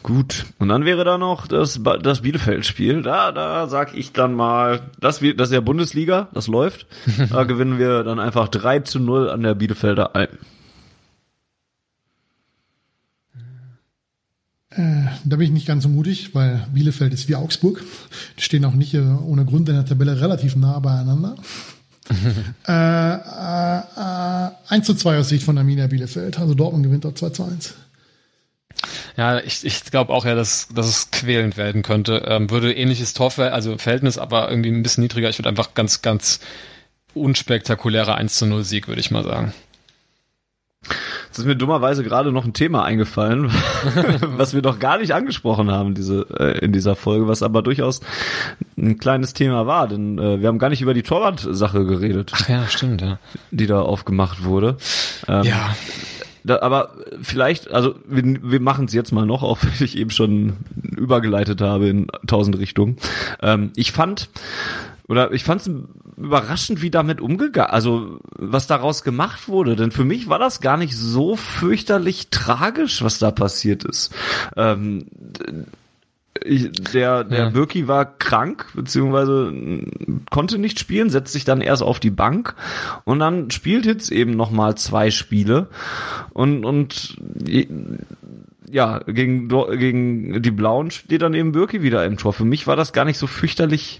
Gut. 0.01 0.45
Und 0.59 0.69
dann 0.69 0.85
wäre 0.85 1.03
da 1.03 1.17
noch 1.17 1.45
das, 1.47 1.79
das 2.01 2.21
Bielefeld-Spiel. 2.21 3.01
Da, 3.01 3.31
da 3.33 3.67
sag 3.67 3.95
ich 3.95 4.13
dann 4.13 4.33
mal, 4.33 4.81
das, 4.99 5.21
wir- 5.21 5.35
das 5.35 5.49
ist 5.49 5.53
ja 5.55 5.59
Bundesliga, 5.61 6.29
das 6.33 6.47
läuft. 6.47 6.87
Da 7.29 7.43
gewinnen 7.43 7.77
wir 7.79 8.03
dann 8.03 8.19
einfach 8.19 8.47
3 8.47 8.79
zu 8.79 8.99
0 8.99 9.29
an 9.29 9.43
der 9.43 9.55
Bielefelder 9.55 10.15
Alm. 10.15 10.29
Da 14.71 15.35
bin 15.35 15.41
ich 15.41 15.51
nicht 15.51 15.65
ganz 15.67 15.83
so 15.83 15.89
mutig, 15.89 16.35
weil 16.35 16.65
Bielefeld 16.73 17.11
ist 17.13 17.27
wie 17.27 17.35
Augsburg. 17.35 17.83
Die 18.37 18.43
stehen 18.43 18.63
auch 18.65 18.75
nicht 18.75 18.93
äh, 18.93 18.99
ohne 19.01 19.43
Grund 19.43 19.67
in 19.67 19.75
der 19.75 19.85
Tabelle 19.85 20.21
relativ 20.21 20.55
nah 20.55 20.77
beieinander. 20.79 21.35
äh, 22.67 23.13
äh, 23.15 23.79
äh, 23.79 24.51
1 24.69 24.85
zu 24.85 24.93
2 24.93 25.19
aus 25.19 25.29
Sicht 25.29 25.43
von 25.43 25.57
Arminia 25.57 25.87
Bielefeld. 25.87 26.39
Also 26.39 26.53
Dortmund 26.53 26.83
gewinnt 26.85 27.03
dort 27.03 27.17
2 27.17 27.29
zu 27.31 27.43
1. 27.45 27.73
Ja, 29.17 29.39
ich, 29.39 29.65
ich 29.65 29.83
glaube 29.85 30.13
auch 30.13 30.25
ja, 30.25 30.35
dass, 30.35 30.67
dass 30.69 30.87
es 30.87 31.11
quälend 31.11 31.57
werden 31.57 31.81
könnte. 31.81 32.23
Ähm, 32.27 32.49
würde 32.49 32.73
ähnliches 32.73 33.13
Torver 33.13 33.53
also 33.53 33.77
Verhältnis, 33.77 34.17
aber 34.17 34.49
irgendwie 34.49 34.69
ein 34.69 34.83
bisschen 34.83 35.03
niedriger. 35.03 35.29
Ich 35.29 35.39
würde 35.39 35.49
einfach 35.49 35.73
ganz, 35.73 36.01
ganz 36.01 36.39
unspektakulärer 37.13 38.15
1 38.15 38.35
zu 38.35 38.45
0 38.45 38.63
Sieg, 38.63 38.87
würde 38.87 39.01
ich 39.01 39.11
mal 39.11 39.23
sagen. 39.23 39.53
Jetzt 41.27 41.39
ist 41.39 41.45
mir 41.45 41.57
dummerweise 41.57 42.03
gerade 42.03 42.31
noch 42.31 42.45
ein 42.45 42.53
Thema 42.53 42.85
eingefallen, 42.85 43.51
was 44.21 44.53
wir 44.53 44.61
noch 44.61 44.79
gar 44.79 44.97
nicht 44.97 45.13
angesprochen 45.13 45.69
haben 45.69 45.93
diese, 45.93 46.25
äh, 46.39 46.57
in 46.59 46.71
dieser 46.71 46.95
Folge, 46.95 47.27
was 47.27 47.43
aber 47.43 47.61
durchaus 47.61 47.99
ein 48.77 48.97
kleines 48.97 49.33
Thema 49.33 49.67
war, 49.67 49.87
denn 49.87 50.17
äh, 50.17 50.39
wir 50.39 50.47
haben 50.47 50.57
gar 50.57 50.69
nicht 50.69 50.81
über 50.81 50.93
die 50.93 51.03
Torwart-Sache 51.03 51.85
geredet, 51.85 52.31
Ach 52.33 52.47
ja, 52.49 52.65
stimmt, 52.67 53.01
ja. 53.01 53.19
die 53.51 53.67
da 53.67 53.81
aufgemacht 53.81 54.43
wurde. 54.43 54.77
Ähm, 55.27 55.43
Ja, 55.43 55.75
Da, 56.43 56.61
aber 56.61 56.95
vielleicht, 57.21 57.71
also 57.71 57.95
wir, 58.07 58.23
wir 58.23 58.59
machen 58.59 58.85
es 58.85 58.93
jetzt 58.93 59.11
mal 59.11 59.25
noch, 59.25 59.43
auch 59.43 59.59
wenn 59.61 59.85
ich 59.85 59.97
eben 59.97 60.11
schon 60.11 60.53
übergeleitet 60.83 61.61
habe 61.61 61.89
in 61.89 62.07
tausend 62.27 62.57
Richtungen. 62.57 62.97
Ähm, 63.41 63.71
ich 63.75 63.91
fand, 63.91 64.29
oder 65.07 65.31
ich 65.31 65.43
fand 65.43 65.61
es 65.61 65.71
überraschend, 66.17 66.81
wie 66.81 66.91
damit 66.91 67.21
umgegangen, 67.21 67.71
also 67.71 68.19
was 68.37 68.67
daraus 68.67 69.03
gemacht 69.03 69.47
wurde. 69.47 69.75
Denn 69.75 69.91
für 69.91 70.03
mich 70.03 70.29
war 70.29 70.39
das 70.39 70.61
gar 70.61 70.77
nicht 70.77 70.95
so 70.95 71.35
fürchterlich 71.35 72.29
tragisch, 72.29 73.03
was 73.03 73.19
da 73.19 73.31
passiert 73.31 73.83
ist. 73.85 74.13
Ähm, 74.55 75.05
ich, 76.43 76.71
der 76.71 77.23
der 77.23 77.39
Ja. 77.39 77.49
Birki 77.49 77.87
war 77.87 78.05
krank, 78.05 78.67
beziehungsweise 78.73 79.51
mm, 79.51 80.25
konnte 80.29 80.57
nicht 80.57 80.79
spielen, 80.79 81.09
setzt 81.09 81.33
sich 81.33 81.45
dann 81.45 81.61
erst 81.61 81.83
auf 81.83 81.99
die 81.99 82.11
Bank 82.11 82.55
und 83.05 83.19
dann 83.19 83.51
spielt 83.51 83.85
Hitz 83.85 84.09
eben 84.09 84.31
nochmal 84.31 84.75
zwei 84.75 85.11
Spiele 85.11 85.67
und, 86.31 86.65
und 86.65 87.17
ja, 88.71 88.99
gegen, 88.99 89.49
gegen 89.49 90.41
die 90.41 90.51
Blauen 90.51 90.91
steht 90.91 91.21
dann 91.21 91.33
eben 91.33 91.51
Birki 91.51 91.81
wieder 91.81 92.05
im 92.05 92.17
Tor. 92.17 92.33
Für 92.33 92.45
mich 92.45 92.67
war 92.67 92.75
das 92.75 92.93
gar 92.93 93.05
nicht 93.05 93.17
so 93.17 93.27
fürchterlich 93.27 93.99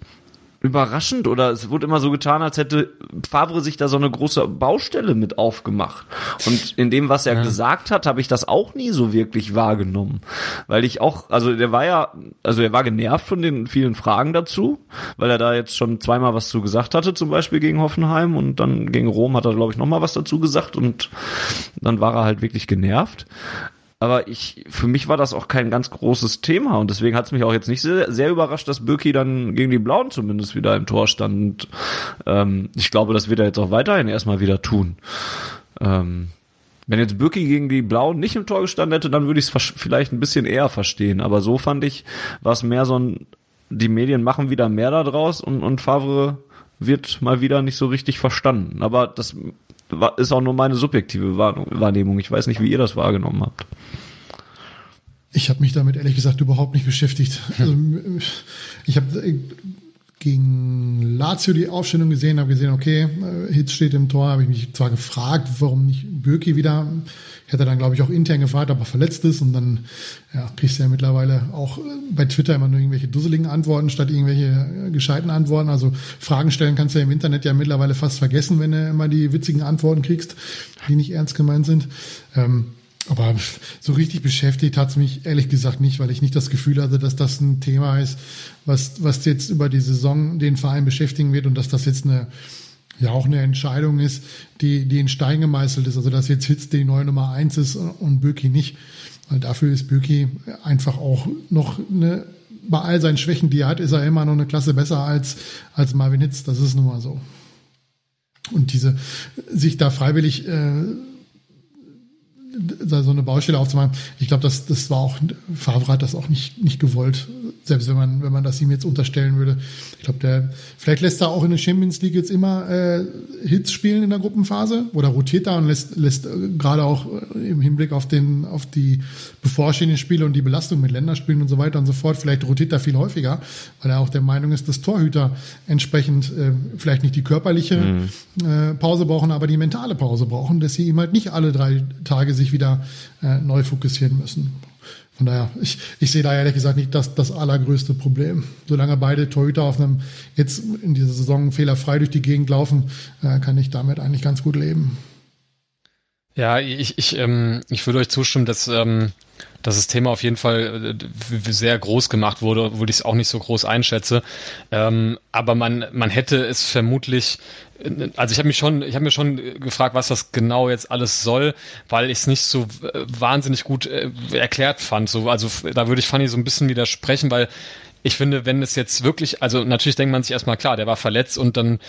überraschend 0.61 1.27
oder 1.27 1.52
es 1.52 1.69
wurde 1.69 1.86
immer 1.86 1.99
so 1.99 2.11
getan, 2.11 2.41
als 2.41 2.57
hätte 2.57 2.94
Favre 3.30 3.61
sich 3.61 3.77
da 3.77 3.88
so 3.88 3.95
eine 3.95 4.11
große 4.11 4.45
Baustelle 4.48 5.15
mit 5.15 5.38
aufgemacht. 5.38 6.06
Und 6.45 6.73
in 6.77 6.91
dem, 6.91 7.07
was 7.07 7.26
er 7.26 7.41
gesagt 7.41 7.91
hat, 7.91 8.06
habe 8.06 8.19
ich 8.19 8.27
das 8.27 8.48
auch 8.48 8.76
nie 8.76 8.90
so 8.90 9.14
wirklich 9.14 9.56
wahrgenommen. 9.56 10.19
Weil 10.68 10.84
ich 10.84 10.99
auch, 10.99 11.30
also 11.30 11.56
der 11.56 11.72
war 11.72 11.86
ja, 11.86 12.14
also 12.44 12.61
er 12.61 12.73
war 12.73 12.84
genervt 12.84 13.26
von 13.26 13.41
den 13.41 13.68
vielen 13.68 13.95
Fragen 13.95 14.34
dazu, 14.34 14.80
weil 15.18 15.30
er 15.30 15.38
da 15.38 15.53
jetzt 15.53 15.77
schon 15.77 16.02
zweimal 16.02 16.34
was 16.34 16.49
zu 16.49 16.61
gesagt 16.61 16.94
hatte, 16.94 17.14
zum 17.14 17.30
Beispiel 17.30 17.61
gegen 17.61 17.80
Hoffenheim 17.80 18.36
und 18.36 18.60
dann 18.60 18.91
gegen 18.91 19.07
Rom 19.07 19.38
hat 19.38 19.45
er, 19.45 19.56
glaube 19.56 19.72
ich, 19.72 19.77
nochmal 19.77 20.02
was 20.02 20.14
dazu 20.14 20.40
gesagt 20.40 20.76
und 20.76 21.10
dann 21.81 22.02
war 22.02 22.15
er 22.15 22.23
halt 22.26 22.41
wirklich 22.41 22.68
genervt. 22.68 23.26
Aber 24.01 24.30
ich, 24.30 24.63
für 24.69 24.88
mich 24.88 25.09
war 25.09 25.17
das 25.17 25.34
auch 25.34 25.49
kein 25.49 25.69
ganz 25.69 25.89
großes 25.89 26.39
Thema 26.39 26.77
und 26.77 26.89
deswegen 26.89 27.17
hat 27.17 27.26
es 27.26 27.34
mich 27.34 27.43
auch 27.43 27.51
jetzt 27.51 27.67
nicht 27.67 27.81
sehr, 27.81 28.09
sehr 28.09 28.30
überrascht, 28.30 28.69
dass 28.69 28.85
Birki 28.85 29.11
dann 29.11 29.55
gegen 29.55 29.71
die 29.71 29.77
Blauen 29.80 30.09
zumindest 30.09 30.55
wieder 30.55 30.77
im 30.77 30.85
Tor 30.85 31.07
stand. 31.07 31.35
Und, 31.35 31.67
ähm, 32.26 32.69
ich 32.76 32.91
glaube, 32.91 33.13
das 33.13 33.30
wird 33.30 33.41
er 33.41 33.47
jetzt 33.47 33.59
auch 33.59 33.71
weiterhin 33.71 34.07
erstmal 34.07 34.39
wieder 34.39 34.61
tun. 34.61 34.95
Ähm, 35.81 36.30
wenn 36.88 36.99
jetzt 36.99 37.17
Birki 37.17 37.45
gegen 37.45 37.67
die 37.67 37.81
Blauen 37.81 38.19
nicht 38.19 38.38
im 38.38 38.45
Tor 38.45 38.61
gestanden 38.61 38.93
hätte, 38.93 39.09
dann 39.09 39.27
würde 39.27 39.39
ich 39.41 39.53
es 39.53 39.73
vielleicht 39.76 40.13
ein 40.13 40.21
bisschen 40.21 40.45
eher 40.45 40.69
verstehen. 40.69 41.19
Aber 41.19 41.41
so 41.41 41.57
fand 41.57 41.84
ich, 41.84 42.05
war 42.39 42.53
es 42.53 42.63
mehr 42.63 42.85
so 42.85 42.97
ein, 42.97 43.27
die 43.69 43.89
Medien 43.89 44.23
machen 44.23 44.49
wieder 44.49 44.69
mehr 44.69 44.91
da 44.91 45.03
draus 45.03 45.41
und, 45.41 45.61
und 45.61 45.81
Favre 45.81 46.38
wird 46.80 47.21
mal 47.21 47.41
wieder 47.41 47.61
nicht 47.61 47.76
so 47.76 47.88
richtig 47.88 48.17
verstanden. 48.17 48.81
Aber 48.81 49.07
das 49.07 49.35
ist 50.18 50.32
auch 50.32 50.41
nur 50.41 50.53
meine 50.53 50.76
subjektive 50.76 51.38
Wahrnehmung-. 51.38 52.20
Ich 52.20 52.32
weiß 52.32 52.48
nicht, 52.48 52.61
wie 52.61 52.70
ihr 52.70 52.78
das 52.78 52.95
wahrgenommen 52.95 53.41
habt. 53.41 53.66
Ich 55.32 55.49
habe 55.49 55.61
mich 55.61 55.74
damit 55.74 55.95
ehrlich 55.95 56.16
gesagt 56.16 56.41
überhaupt 56.41 56.74
nicht 56.74 56.86
beschäftigt. 56.86 57.40
Also, 57.60 57.76
ich 58.86 58.98
habe 58.98 59.40
gegen 60.20 61.18
Lazio 61.18 61.53
die 61.53 61.70
Aufstellung 61.70 62.10
gesehen, 62.10 62.40
habe 62.40 62.49
gesehen, 62.49 62.72
okay, 62.72 63.03
äh, 63.03 63.53
Hitz 63.53 63.72
steht 63.72 63.94
im 63.94 64.10
Tor, 64.10 64.28
habe 64.28 64.44
ich 64.44 64.49
mich 64.49 64.74
zwar 64.74 64.90
gefragt, 64.90 65.48
warum 65.60 65.86
nicht 65.86 66.06
Bürki 66.06 66.56
wieder. 66.56 66.88
Hätte 67.49 67.65
dann, 67.65 67.80
glaube 67.80 67.95
ich, 67.95 68.01
auch 68.01 68.09
intern 68.09 68.39
gefragt, 68.39 68.69
ob 68.69 68.80
er 68.80 68.85
verletzt 68.85 69.26
ist. 69.26 69.41
Und 69.41 69.53
dann 69.53 69.80
ja, 70.34 70.49
kriegst 70.55 70.77
du 70.77 70.84
ja 70.84 70.89
mittlerweile 70.89 71.49
auch 71.51 71.80
äh, 71.80 71.81
bei 72.11 72.26
Twitter 72.26 72.55
immer 72.55 72.67
nur 72.67 72.80
irgendwelche 72.80 73.07
dusseligen 73.07 73.47
Antworten 73.47 73.89
statt 73.89 74.11
irgendwelche 74.11 74.88
äh, 74.88 74.91
gescheiten 74.91 75.30
Antworten. 75.30 75.69
Also 75.69 75.91
Fragen 76.19 76.51
stellen 76.51 76.76
kannst 76.76 76.95
du 76.95 76.99
ja 76.99 77.05
im 77.05 77.11
Internet 77.11 77.45
ja 77.45 77.53
mittlerweile 77.53 77.95
fast 77.95 78.19
vergessen, 78.19 78.59
wenn 78.59 78.71
du 78.71 78.89
immer 78.89 79.07
die 79.07 79.34
witzigen 79.34 79.63
Antworten 79.63 80.03
kriegst, 80.03 80.35
die 80.88 80.95
nicht 80.95 81.11
ernst 81.11 81.34
gemeint 81.35 81.65
sind. 81.65 81.88
Ähm, 82.35 82.67
aber 83.09 83.34
so 83.80 83.93
richtig 83.93 84.21
beschäftigt 84.21 84.77
hat's 84.77 84.95
mich 84.95 85.26
ehrlich 85.26 85.49
gesagt 85.49 85.81
nicht, 85.81 85.99
weil 85.99 86.11
ich 86.11 86.21
nicht 86.21 86.35
das 86.35 86.51
Gefühl 86.51 86.81
hatte, 86.81 86.99
dass 86.99 87.15
das 87.15 87.41
ein 87.41 87.59
Thema 87.59 87.97
ist, 87.99 88.19
was, 88.65 89.01
was 89.03 89.26
jetzt 89.26 89.49
über 89.49 89.67
die 89.67 89.80
Saison 89.80 90.38
den 90.38 90.57
Verein 90.57 90.85
beschäftigen 90.85 91.34
wird 91.34 91.47
und 91.47 91.55
dass 91.55 91.69
das 91.69 91.85
jetzt 91.85 92.05
eine, 92.05 92.27
ja 92.99 93.11
auch 93.11 93.26
eine 93.26 93.41
Entscheidung 93.41 93.99
ist, 93.99 94.23
die, 94.61 94.85
die 94.85 94.99
in 94.99 95.07
Stein 95.07 95.41
gemeißelt 95.41 95.88
ist. 95.88 95.97
Also 95.97 96.09
dass 96.09 96.27
jetzt 96.27 96.45
Hitz 96.45 96.69
die 96.69 96.84
neue 96.84 97.05
Nummer 97.05 97.31
eins 97.31 97.57
ist 97.57 97.76
und 97.76 98.21
Böki 98.21 98.49
nicht. 98.49 98.77
Weil 99.30 99.39
dafür 99.39 99.71
ist 99.71 99.88
Böki 99.88 100.27
einfach 100.63 100.97
auch 100.97 101.27
noch 101.49 101.80
eine, 101.89 102.26
bei 102.67 102.80
all 102.80 102.99
seinen 103.01 103.17
Schwächen, 103.17 103.49
die 103.49 103.61
er 103.61 103.67
hat, 103.67 103.80
ist 103.80 103.91
er 103.91 104.05
immer 104.05 104.26
noch 104.26 104.34
eine 104.34 104.45
Klasse 104.45 104.73
besser 104.73 104.99
als, 104.99 105.38
als 105.73 105.93
Marvin 105.93 106.21
Hitz. 106.21 106.43
Das 106.43 106.59
ist 106.59 106.76
nun 106.76 106.85
mal 106.85 107.01
so. 107.01 107.19
Und 108.51 108.73
diese, 108.73 108.97
sich 109.51 109.77
da 109.77 109.89
freiwillig, 109.89 110.47
äh, 110.47 110.84
da 112.51 113.03
so 113.03 113.11
eine 113.11 113.23
Baustelle 113.23 113.59
aufzumachen. 113.59 113.91
Ich 114.19 114.27
glaube, 114.27 114.41
das, 114.41 114.65
das 114.65 114.89
war 114.89 114.97
auch, 114.97 115.17
Favre 115.53 115.93
hat 115.93 116.01
das 116.01 116.15
auch 116.15 116.30
nicht, 116.30 116.61
nicht 116.63 116.80
gewollt, 116.80 117.27
selbst 117.63 117.88
wenn 117.88 117.95
man, 117.95 118.23
wenn 118.23 118.31
man 118.31 118.43
das 118.43 118.59
ihm 118.61 118.71
jetzt 118.71 118.85
unterstellen 118.85 119.35
würde. 119.35 119.57
Ich 119.97 120.03
glaube, 120.03 120.19
der, 120.19 120.49
vielleicht 120.77 121.01
lässt 121.01 121.21
er 121.21 121.30
auch 121.30 121.43
in 121.43 121.51
der 121.51 121.57
Champions 121.57 122.01
League 122.01 122.15
jetzt 122.15 122.31
immer 122.31 122.67
äh, 122.69 123.05
Hits 123.45 123.71
spielen 123.71 124.03
in 124.03 124.09
der 124.09 124.19
Gruppenphase 124.19 124.85
oder 124.93 125.09
rotiert 125.09 125.47
da 125.47 125.57
und 125.57 125.67
lässt, 125.67 125.95
lässt 125.95 126.26
äh, 126.26 126.30
gerade 126.57 126.84
auch 126.84 127.05
äh, 127.35 127.49
im 127.49 127.61
Hinblick 127.61 127.91
auf 127.91 128.07
den, 128.07 128.45
auf 128.45 128.65
die 128.65 129.01
bevorstehenden 129.41 129.97
Spiele 129.97 130.26
und 130.26 130.34
die 130.34 130.41
Belastung 130.41 130.81
mit 130.81 130.91
Länderspielen 130.91 131.41
und 131.41 131.47
so 131.47 131.57
weiter 131.57 131.77
und 131.77 131.85
so 131.85 131.93
fort, 131.93 132.17
vielleicht 132.17 132.45
rotiert 132.45 132.71
er 132.71 132.80
viel 132.80 132.95
häufiger, 132.95 133.41
weil 133.81 133.91
er 133.91 133.99
auch 133.99 134.09
der 134.09 134.21
Meinung 134.21 134.51
ist, 134.51 134.67
dass 134.67 134.81
Torhüter 134.81 135.35
entsprechend 135.67 136.31
äh, 136.35 136.51
vielleicht 136.77 137.03
nicht 137.03 137.15
die 137.15 137.23
körperliche 137.23 138.07
äh, 138.43 138.73
Pause 138.73 139.05
brauchen, 139.05 139.31
aber 139.31 139.45
die 139.45 139.57
mentale 139.57 139.93
Pause 139.93 140.26
brauchen, 140.26 140.59
dass 140.59 140.73
sie 140.73 140.88
ihm 140.88 140.99
halt 140.99 141.13
nicht 141.13 141.31
alle 141.31 141.51
drei 141.51 141.84
Tage 142.03 142.34
sich 142.40 142.52
wieder 142.52 142.86
äh, 143.22 143.38
neu 143.38 143.64
fokussieren 143.64 144.18
müssen. 144.18 144.53
Von 145.20 145.26
daher, 145.26 145.49
ich, 145.61 145.78
ich 145.99 146.11
sehe 146.11 146.24
da 146.24 146.34
ehrlich 146.34 146.53
gesagt 146.53 146.78
nicht 146.78 146.95
das, 146.95 147.14
das 147.14 147.30
allergrößte 147.30 147.94
Problem. 147.94 148.45
Solange 148.68 148.95
beide 148.95 149.30
Torhüter 149.30 149.64
auf 149.64 149.78
einem 149.78 149.99
jetzt 150.36 150.64
in 150.82 150.94
dieser 150.94 151.11
Saison 151.11 151.52
fehlerfrei 151.52 151.99
durch 151.99 152.10
die 152.10 152.22
Gegend 152.22 152.49
laufen, 152.49 152.90
äh, 153.22 153.40
kann 153.40 153.57
ich 153.57 153.70
damit 153.70 153.99
eigentlich 153.99 154.22
ganz 154.22 154.44
gut 154.44 154.56
leben. 154.56 154.98
Ja, 156.36 156.60
ich, 156.60 156.98
ich, 156.98 157.18
ähm, 157.18 157.60
ich 157.70 157.86
würde 157.86 157.99
euch 157.99 158.07
zustimmen, 158.07 158.45
dass, 158.45 158.70
ähm, 158.70 159.11
dass 159.61 159.76
das 159.76 159.88
Thema 159.88 160.11
auf 160.11 160.24
jeden 160.24 160.38
Fall 160.38 160.95
äh, 160.98 161.52
sehr 161.52 161.78
groß 161.78 162.10
gemacht 162.10 162.41
wurde, 162.41 162.64
obwohl 162.64 162.90
ich 162.90 162.95
es 162.95 163.02
auch 163.02 163.16
nicht 163.16 163.28
so 163.28 163.40
groß 163.40 163.66
einschätze. 163.66 164.24
Ähm, 164.72 165.20
aber 165.34 165.53
man, 165.53 165.86
man 165.91 166.10
hätte 166.10 166.45
es 166.45 166.64
vermutlich 166.64 167.40
also 168.18 168.31
ich 168.31 168.39
habe 168.39 168.47
mich 168.47 168.57
schon, 168.57 168.81
ich 168.81 168.95
habe 168.95 169.03
mir 169.03 169.11
schon 169.11 169.60
gefragt, 169.60 169.95
was 169.95 170.10
das 170.10 170.31
genau 170.31 170.69
jetzt 170.69 170.91
alles 170.91 171.23
soll, 171.23 171.56
weil 171.88 172.10
ich 172.10 172.19
es 172.19 172.27
nicht 172.27 172.41
so 172.41 172.68
äh, 172.81 173.06
wahnsinnig 173.07 173.64
gut 173.64 173.85
äh, 173.85 174.11
erklärt 174.34 174.81
fand. 174.81 175.10
So, 175.10 175.30
also 175.30 175.49
da 175.73 175.88
würde 175.88 175.99
ich 175.99 176.07
Fanny 176.07 176.27
so 176.27 176.38
ein 176.38 176.43
bisschen 176.43 176.69
widersprechen, 176.69 177.31
weil 177.31 177.47
ich 178.01 178.15
finde, 178.15 178.45
wenn 178.45 178.61
es 178.64 178.76
jetzt 178.76 179.03
wirklich, 179.03 179.43
also 179.43 179.64
natürlich 179.64 179.95
denkt 179.95 180.11
man 180.11 180.23
sich 180.23 180.31
erstmal 180.31 180.57
klar, 180.57 180.77
der 180.77 180.88
war 180.88 180.95
verletzt 180.95 181.38
und 181.38 181.57
dann 181.57 181.80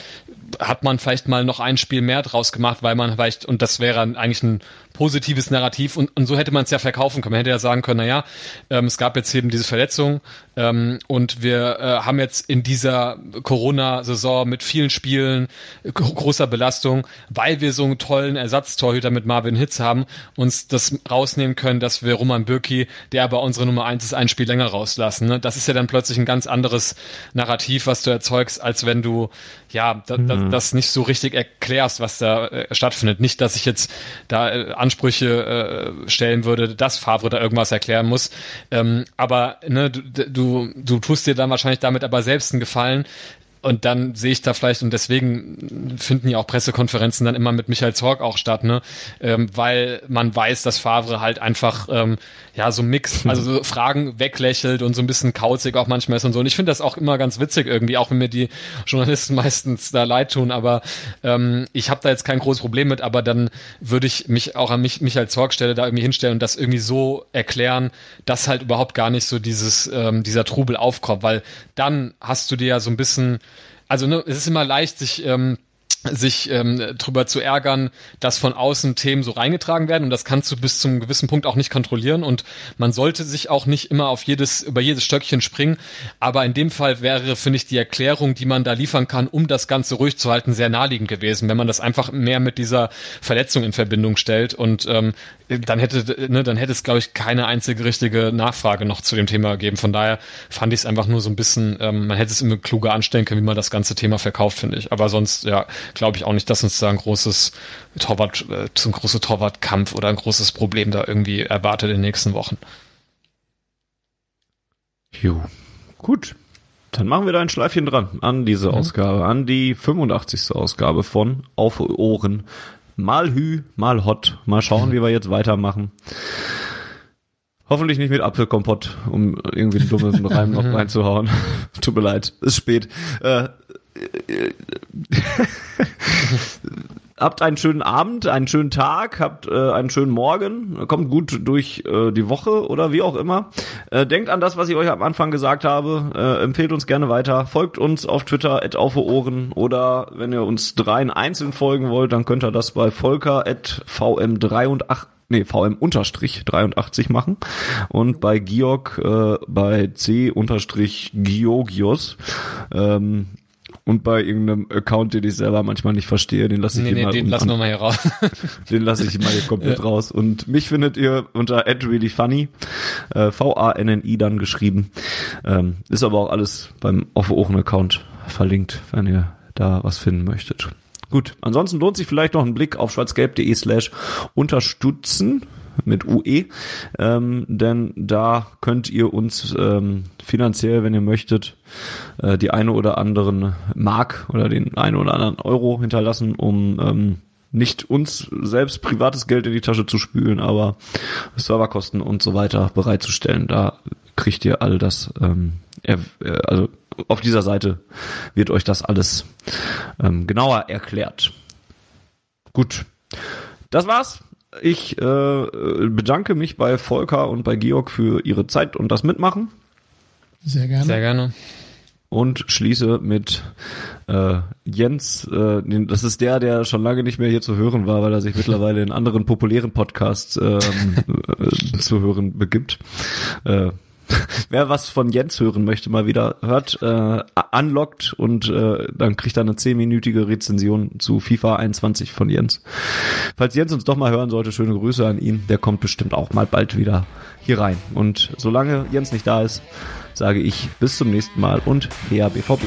hat 0.59 0.83
man 0.83 0.99
vielleicht 0.99 1.29
mal 1.29 1.45
noch 1.45 1.61
ein 1.61 1.77
Spiel 1.77 2.03
mehr 2.03 2.23
draus 2.23 2.53
gemacht, 2.53 2.79
weil 2.83 2.95
man 2.95 3.13
vielleicht, 3.13 3.45
und 3.45 3.63
das 3.63 3.81
wäre 3.81 4.01
eigentlich 4.01 4.43
ein 4.43 4.61
positives 4.93 5.51
Narrativ 5.51 5.97
und, 5.97 6.15
und 6.17 6.27
so 6.27 6.37
hätte 6.37 6.51
man 6.51 6.65
es 6.65 6.71
ja 6.71 6.79
verkaufen 6.79 7.23
können. 7.23 7.33
Man 7.33 7.39
hätte 7.39 7.51
ja 7.51 7.59
sagen 7.59 7.83
können, 7.83 7.99
naja, 7.99 8.25
ähm, 8.69 8.87
es 8.87 8.99
gab 8.99 9.17
jetzt 9.17 9.35
eben 9.35 9.49
diese 9.49 9.65
Verletzung 9.65 10.21
ähm, 10.57 10.99
und 11.07 11.43
wir 11.43 11.79
äh, 11.79 11.85
haben 12.01 12.19
jetzt 12.19 12.51
in 12.51 12.63
dieser 12.63 13.19
Corona-Saison 13.43 14.49
mit 14.49 14.63
vielen 14.63 14.91
Spielen, 14.91 15.49
großer 15.95 16.47
Belastung, 16.47 17.07
weil 17.31 17.61
wir 17.61 17.73
so 17.73 17.85
einen 17.85 17.99
tollen 17.99 18.37
Ersatztorhüter 18.37 19.11
mit 19.11 19.27
Marvin 19.27 19.57
Hitz 19.57 19.81
haben, 19.81 20.07
uns 20.37 20.69
das 20.69 20.99
rausnehmen 21.11 21.57
können, 21.57 21.81
dass 21.81 22.03
wir 22.03 22.15
Roman 22.15 22.45
Bürki, 22.45 22.87
der 23.13 23.25
aber 23.25 23.43
unsere 23.43 23.67
Nummer 23.67 23.85
eins 23.87 24.05
ist, 24.05 24.13
ein 24.13 24.29
Spiel 24.29 24.47
länger 24.47 24.67
rauslassen. 24.67 25.29
Ne? 25.29 25.41
Das 25.41 25.57
ist 25.57 25.67
ja 25.67 25.75
dann 25.75 25.87
plötzlich 25.87 26.19
ein 26.19 26.27
ganz 26.27 26.47
anderes 26.47 26.97
Narrativ, 27.33 27.87
was 27.87 28.03
du 28.03 28.11
erzeugst, 28.11 28.61
als 28.61 28.85
wenn 28.85 29.03
du 29.03 29.31
ja 29.71 30.03
da, 30.07 30.17
mhm. 30.45 30.51
da, 30.51 30.61
das 30.61 30.75
nicht 30.75 30.91
so 30.91 31.03
richtig 31.03 31.35
erklärst, 31.35 32.01
was 32.01 32.19
da 32.19 32.47
äh, 32.49 32.75
stattfindet. 32.75 33.21
Nicht, 33.21 33.41
dass 33.41 33.57
ich 33.57 33.65
jetzt 33.65 33.91
da 34.29 34.51
äh, 34.51 34.73
Ansprüche 34.73 35.95
äh, 36.07 36.09
stellen 36.11 36.45
würde, 36.45 36.75
dass 36.75 36.99
Favre 36.99 37.31
da 37.31 37.41
irgendwas 37.41 37.73
erklären 37.73 38.07
muss. 38.07 38.31
Ähm, 38.71 39.05
aber 39.17 39.59
ne, 39.67 39.91
du, 39.91 40.03
du, 40.03 40.73
du 40.75 40.99
tust 40.99 41.27
dir 41.27 41.35
dann 41.35 41.51
wahrscheinlich 41.51 41.81
damit 41.81 42.05
aber 42.05 42.23
selbst 42.23 42.53
einen 42.53 42.61
Gefallen, 42.61 43.07
und 43.63 43.85
dann 43.85 44.15
sehe 44.15 44.33
ich 44.33 44.41
da 44.41 44.55
vielleicht, 44.55 44.83
und 44.83 44.93
deswegen 44.93 45.99
finden 45.99 46.29
ja 46.29 46.39
auch 46.39 46.47
Pressekonferenzen 46.47 47.27
dann 47.27 47.35
immer 47.35 47.53
mit 47.53 47.69
Michael 47.69 47.95
Zorg 47.95 48.23
auch 48.23 48.39
statt, 48.39 48.65
ne? 48.65 48.81
Ähm, 49.21 49.49
weil 49.55 50.03
man 50.09 50.35
weiß, 50.35 50.63
dass 50.63 50.79
Favre 50.79 51.21
halt 51.21 51.41
einfach 51.41 51.89
ähm, 51.91 52.17
ja 52.55 52.73
so 52.73 52.83
Mix, 52.83 53.27
also 53.27 53.43
so 53.43 53.63
Fragen 53.63 54.19
weglächelt 54.19 54.81
und 54.83 54.95
so 54.95 55.03
ein 55.03 55.07
bisschen 55.07 55.35
kauzig 55.35 55.77
auch 55.77 55.87
manchmal 55.87 56.17
ist 56.17 56.25
und 56.25 56.33
so. 56.33 56.41
Und 56.41 56.47
ich 56.47 56.57
finde 56.57 56.71
das 56.71 56.81
auch 56.81 56.97
immer 56.97 57.19
ganz 57.19 57.39
witzig 57.39 57.67
irgendwie, 57.67 57.99
auch 57.99 58.11
wenn 58.11 58.19
mir 58.19 58.29
die 58.29 58.49
Journalisten 58.87 59.35
meistens 59.41 59.91
da 59.91 60.05
leid 60.05 60.33
tun, 60.33 60.51
aber 60.51 60.81
ähm, 61.23 61.67
ich 61.73 61.91
habe 61.91 62.01
da 62.03 62.09
jetzt 62.09 62.25
kein 62.25 62.39
großes 62.39 62.63
Problem 62.63 62.89
mit, 62.89 63.03
aber 63.03 63.21
dann 63.21 63.51
würde 63.81 64.07
ich 64.07 64.29
mich 64.29 64.57
auch 64.57 64.71
an 64.71 64.81
mich, 64.81 65.03
Michael 65.03 65.29
Zorg 65.29 65.53
stelle 65.53 65.75
da 65.75 65.85
irgendwie 65.85 66.03
hinstellen 66.03 66.35
und 66.35 66.43
das 66.43 66.57
irgendwie 66.57 66.79
so 66.79 67.27
erklären, 67.33 67.91
dass 68.25 68.49
halt 68.49 68.63
überhaupt 68.63 68.95
gar 68.95 69.11
nicht 69.11 69.27
so 69.27 69.39
dieses, 69.39 69.91
ähm, 69.93 70.23
dieser 70.23 70.45
Trubel 70.45 70.77
aufkommt, 70.77 71.23
weil 71.23 71.43
dann 71.75 72.15
hast 72.21 72.51
du 72.51 72.57
dir 72.57 72.69
ja 72.69 72.81
so 72.81 72.91
ein 72.91 72.97
bisschen 72.97 73.39
also 73.91 74.07
ne, 74.07 74.23
es 74.25 74.37
ist 74.37 74.47
immer 74.47 74.65
leicht, 74.65 74.99
sich 75.01 75.27
ähm, 75.27 75.59
sich 76.05 76.49
ähm, 76.51 76.95
drüber 76.97 77.27
zu 77.27 77.41
ärgern, 77.41 77.91
dass 78.21 78.39
von 78.39 78.55
außen 78.55 78.95
Themen 78.95 79.23
so 79.23 79.33
reingetragen 79.33 79.87
werden. 79.87 80.05
Und 80.05 80.11
das 80.11 80.25
kannst 80.25 80.51
du 80.51 80.57
bis 80.57 80.81
zum 80.81 80.99
gewissen 80.99 81.29
Punkt 81.29 81.45
auch 81.45 81.57
nicht 81.57 81.69
kontrollieren. 81.69 82.23
Und 82.23 82.45
man 82.79 82.93
sollte 82.93 83.23
sich 83.23 83.51
auch 83.51 83.67
nicht 83.67 83.91
immer 83.91 84.09
auf 84.09 84.23
jedes 84.23 84.63
über 84.63 84.81
jedes 84.81 85.05
Stöckchen 85.05 85.43
springen, 85.43 85.77
aber 86.19 86.45
in 86.47 86.55
dem 86.55 86.71
Fall 86.71 87.03
wäre 87.03 87.37
finde 87.37 87.59
ich 87.59 87.67
die 87.67 87.77
Erklärung, 87.77 88.35
die 88.35 88.47
man 88.47 88.65
da 88.65 88.73
liefern 88.73 89.09
kann, 89.09 89.27
um 89.27 89.47
das 89.47 89.69
ganze 89.69 89.97
ruhig 89.97 90.17
zu 90.17 90.31
halten, 90.31 90.55
sehr 90.55 90.71
naheliegend 90.71 91.09
gewesen, 91.09 91.51
wenn 91.51 91.59
man 91.59 91.67
das 91.67 91.81
einfach 91.81 92.13
mehr 92.13 92.41
mit 92.41 92.57
dieser 92.57 92.89
Verletzung 93.21 93.63
in 93.65 93.73
Verbindung 93.73 94.17
stellt. 94.17 94.55
Und 94.55 94.87
ähm, 94.89 95.13
dann 95.59 95.79
hätte 95.79 96.29
ne, 96.31 96.43
dann 96.43 96.57
hätte 96.57 96.73
es 96.73 96.83
glaube 96.83 97.01
ich 97.01 97.13
keine 97.13 97.47
einzige 97.47 97.85
richtige 97.85 98.33
Nachfrage 98.33 98.85
noch 98.85 99.01
zu 99.01 99.17
dem 99.17 99.27
Thema 99.27 99.53
gegeben. 99.53 99.77
Von 99.77 99.93
daher 99.93 100.19
fand 100.49 100.73
ich 100.73 100.81
es 100.81 100.87
einfach 100.87 101.07
nur 101.07 101.21
so 101.21 101.29
ein 101.29 101.37
bisschen, 101.37 101.77
ähm, 101.81 102.07
man 102.07 102.17
hätte 102.17 102.33
es 102.33 102.41
immer 102.41 102.57
kluger 102.57 102.93
anstellen 102.93 103.25
können, 103.25 103.41
wie 103.41 103.47
man 103.47 103.57
das 103.57 103.71
ganze 103.71 103.95
Thema 103.95 104.19
verkauft, 104.19 104.59
finde 104.59 104.79
ich. 104.79 104.93
Aber 104.93 105.09
sonst 105.09 105.45
ja 105.45 105.67
glaube 105.95 106.17
ich 106.17 106.25
auch 106.25 106.33
nicht, 106.33 106.49
dass 106.49 106.63
uns 106.63 106.79
da 106.79 106.89
ein 106.89 106.97
großes 106.97 107.53
Torwart, 107.99 108.45
äh, 108.49 108.69
ein 108.85 108.93
großer 108.93 109.21
Torwartkampf 109.21 109.95
oder 109.95 110.09
ein 110.09 110.17
großes 110.17 110.53
Problem 110.53 110.91
da 110.91 111.05
irgendwie 111.07 111.41
erwartet 111.43 111.91
in 111.91 111.97
den 111.97 112.03
nächsten 112.03 112.33
Wochen. 112.33 112.57
Jo, 115.21 115.43
gut. 115.99 116.37
Dann 116.93 117.07
machen 117.07 117.27
wir 117.27 117.33
da 117.33 117.41
ein 117.41 117.49
Schleifchen 117.49 117.87
dran 117.87 118.19
an 118.21 118.45
diese 118.45 118.69
mhm. 118.69 118.75
Ausgabe, 118.75 119.25
an 119.25 119.47
die 119.47 119.75
85. 119.75 120.53
Ausgabe 120.53 121.03
von 121.03 121.45
Auf 121.57 121.81
Ohren. 121.81 122.45
Mal 122.97 123.33
Hü, 123.33 123.63
mal 123.77 124.05
Hot. 124.05 124.39
Mal 124.47 124.63
schauen, 124.63 124.93
wie 124.93 125.03
wir 125.03 125.11
jetzt 125.11 125.31
weitermachen. 125.31 125.91
Hoffentlich 127.69 127.99
nicht 127.99 128.11
mit 128.11 128.21
Apfelkompott, 128.21 128.97
um 129.11 129.37
irgendwie 129.53 129.81
einen 129.81 129.89
dummen 129.89 130.27
Reim 130.27 130.51
noch 130.51 130.65
reinzuhauen. 130.65 131.31
Tut 131.81 131.95
mir 131.95 132.03
leid, 132.03 132.35
ist 132.41 132.57
spät. 132.57 132.89
Äh, 133.23 133.49
habt 137.21 137.43
einen 137.43 137.57
schönen 137.57 137.83
Abend, 137.83 138.27
einen 138.27 138.49
schönen 138.49 138.71
Tag, 138.71 139.21
habt 139.21 139.47
äh, 139.47 139.71
einen 139.73 139.91
schönen 139.91 140.11
Morgen, 140.11 140.89
kommt 140.89 141.11
gut 141.11 141.41
durch 141.43 141.85
äh, 141.87 142.11
die 142.11 142.29
Woche 142.29 142.67
oder 142.69 142.93
wie 142.93 143.03
auch 143.03 143.15
immer. 143.15 143.51
Äh, 143.91 144.07
denkt 144.07 144.31
an 144.31 144.41
das, 144.41 144.57
was 144.57 144.69
ich 144.69 144.77
euch 144.77 144.91
am 144.91 145.03
Anfang 145.03 145.31
gesagt 145.31 145.65
habe. 145.65 146.11
Äh, 146.15 146.43
empfehlt 146.43 146.73
uns 146.73 146.87
gerne 146.87 147.09
weiter. 147.09 147.47
Folgt 147.47 147.79
uns 147.79 148.07
auf 148.07 148.25
Twitter 148.25 148.65
at 148.65 148.75
auf 148.75 148.97
Ohren 148.97 149.53
oder 149.53 150.09
wenn 150.15 150.33
ihr 150.33 150.43
uns 150.43 150.75
dreien 150.75 151.11
einzeln 151.11 151.53
folgen 151.53 151.91
wollt, 151.91 152.13
dann 152.13 152.25
könnt 152.25 152.43
ihr 152.43 152.51
das 152.51 152.73
bei 152.73 152.91
Volker 152.91 153.47
at 153.47 153.85
vm83 153.87 155.07
nee, 155.29 155.45
VM 155.45 155.77
unterstrich 155.79 156.45
83 156.45 157.09
machen 157.09 157.37
und 157.89 158.21
bei 158.21 158.39
Georg 158.39 159.01
äh, 159.03 159.37
bei 159.47 159.89
C 159.95 160.31
unterstrich 160.31 161.13
Georgios 161.15 162.17
ähm, 162.73 163.27
und 163.85 164.05
bei 164.05 164.23
irgendeinem 164.23 164.67
Account, 164.71 165.15
den 165.15 165.25
ich 165.25 165.37
selber 165.37 165.63
manchmal 165.63 165.95
nicht 165.95 166.07
verstehe, 166.07 166.49
den 166.49 166.61
lasse 166.61 166.79
ich 166.79 166.85
nee, 166.85 166.93
nee, 166.93 167.05
mal 167.05 167.13
den 167.13 167.29
lassen 167.29 167.49
wir 167.49 167.57
mal 167.57 167.69
hier 167.69 167.77
raus. 167.77 167.99
den 168.71 168.83
lasse 168.83 169.05
ich 169.07 169.19
mal 169.19 169.29
hier 169.31 169.43
komplett 169.43 169.79
ja. 169.79 169.85
raus. 169.85 170.13
Und 170.13 170.49
mich 170.49 170.69
findet 170.69 170.97
ihr 170.97 171.27
unter 171.33 171.67
@reallyfunny, 171.67 172.49
äh, 173.15 173.31
V-A-N-N-I 173.31 174.17
dann 174.19 174.39
geschrieben. 174.39 174.91
Ähm, 175.45 175.77
ist 175.89 176.03
aber 176.03 176.19
auch 176.19 176.31
alles 176.31 176.71
beim 176.81 177.07
Off 177.15 177.31
Ohren 177.31 177.57
Account 177.57 178.05
verlinkt, 178.27 178.81
wenn 178.93 179.07
ihr 179.07 179.33
da 179.55 179.81
was 179.83 179.99
finden 179.99 180.25
möchtet. 180.25 180.69
Gut, 181.11 181.35
ansonsten 181.41 181.81
lohnt 181.81 181.97
sich 181.97 182.07
vielleicht 182.07 182.35
noch 182.35 182.45
ein 182.45 182.55
Blick 182.55 182.77
auf 182.77 182.93
schwarzgelb.de 182.93 183.53
slash 183.55 183.91
unterstützen 184.35 185.43
mit 185.85 186.05
UE, 186.05 186.47
ähm, 186.99 187.45
denn 187.49 187.93
da 187.97 188.47
könnt 188.61 188.91
ihr 188.91 189.13
uns 189.13 189.55
ähm, 189.59 190.05
finanziell, 190.23 190.83
wenn 190.83 190.95
ihr 190.95 191.01
möchtet, 191.01 191.57
äh, 192.23 192.39
die 192.39 192.51
eine 192.51 192.73
oder 192.73 192.99
anderen 192.99 193.55
Mark 193.75 194.27
oder 194.33 194.49
den 194.49 194.77
einen 194.77 194.97
oder 194.97 195.15
anderen 195.15 195.41
Euro 195.41 195.81
hinterlassen, 195.81 196.35
um 196.35 196.81
ähm, 196.81 197.17
nicht 197.53 197.91
uns 197.91 198.29
selbst 198.43 198.81
privates 198.81 199.27
Geld 199.27 199.47
in 199.47 199.53
die 199.53 199.61
Tasche 199.61 199.87
zu 199.87 199.99
spülen, 199.99 200.41
aber 200.41 200.77
Serverkosten 201.37 202.01
und 202.01 202.23
so 202.23 202.35
weiter 202.35 202.71
bereitzustellen. 202.75 203.49
Da 203.49 203.79
kriegt 204.17 204.45
ihr 204.45 204.63
all 204.63 204.79
das, 204.79 205.13
ähm, 205.21 205.55
er, 205.83 205.99
also 206.47 206.69
auf 207.09 207.21
dieser 207.21 207.43
Seite 207.43 207.81
wird 208.35 208.51
euch 208.51 208.65
das 208.65 208.83
alles 208.83 209.25
ähm, 210.03 210.27
genauer 210.27 210.67
erklärt. 210.69 211.33
Gut, 212.53 212.85
das 213.71 213.87
war's. 213.87 214.23
Ich 214.63 214.99
äh, 214.99 215.47
bedanke 215.89 216.35
mich 216.35 216.57
bei 216.57 216.77
Volker 216.77 217.29
und 217.29 217.45
bei 217.45 217.57
Georg 217.57 217.91
für 217.91 218.25
ihre 218.25 218.47
Zeit 218.47 218.77
und 218.77 218.91
das 218.91 219.05
Mitmachen. 219.05 219.49
Sehr 220.45 220.67
gerne. 220.67 220.85
Sehr 220.85 221.01
gerne. 221.01 221.33
Und 222.09 222.45
schließe 222.49 222.99
mit 222.99 223.45
äh, 224.09 224.41
Jens, 224.65 225.25
äh, 225.29 225.63
das 225.87 226.03
ist 226.03 226.21
der, 226.21 226.41
der 226.41 226.65
schon 226.65 226.83
lange 226.83 227.05
nicht 227.05 227.21
mehr 227.21 227.31
hier 227.31 227.41
zu 227.41 227.55
hören 227.55 227.87
war, 227.87 228.03
weil 228.03 228.13
er 228.13 228.21
sich 228.21 228.35
mittlerweile 228.35 228.83
in 228.83 228.91
anderen 228.91 229.27
populären 229.27 229.71
Podcasts 229.71 230.37
ähm, 230.37 230.59
äh, 231.39 231.79
zu 231.79 232.01
hören 232.01 232.37
begibt. 232.37 232.81
Äh, 233.45 233.71
wer 234.51 234.69
was 234.69 234.89
von 234.89 235.11
Jens 235.11 235.39
hören 235.41 235.65
möchte, 235.65 235.91
mal 235.91 236.07
wieder 236.07 236.37
hört, 236.43 236.79
äh, 236.83 237.23
unlockt 237.53 238.13
und 238.15 238.49
äh, 238.49 238.87
dann 238.95 239.17
kriegt 239.17 239.37
er 239.37 239.43
eine 239.43 239.57
zehnminütige 239.57 240.29
Rezension 240.29 240.99
zu 240.99 241.21
FIFA 241.21 241.57
21 241.57 242.13
von 242.13 242.29
Jens. 242.29 242.63
Falls 243.37 243.55
Jens 243.55 243.73
uns 243.73 243.85
doch 243.85 243.97
mal 243.97 244.11
hören 244.11 244.31
sollte, 244.31 244.53
schöne 244.53 244.75
Grüße 244.75 245.07
an 245.07 245.19
ihn. 245.19 245.45
Der 245.49 245.59
kommt 245.59 245.81
bestimmt 245.81 246.15
auch 246.15 246.33
mal 246.33 246.47
bald 246.47 246.77
wieder 246.77 247.07
hier 247.41 247.59
rein. 247.59 247.77
Und 247.95 248.33
solange 248.37 248.87
Jens 248.93 249.13
nicht 249.13 249.27
da 249.27 249.43
ist, 249.43 249.63
sage 250.15 250.41
ich 250.41 250.69
bis 250.81 250.97
zum 250.97 251.11
nächsten 251.11 251.41
Mal 251.41 251.61
und 251.65 251.89
her 252.11 252.31
BVB. 252.31 252.67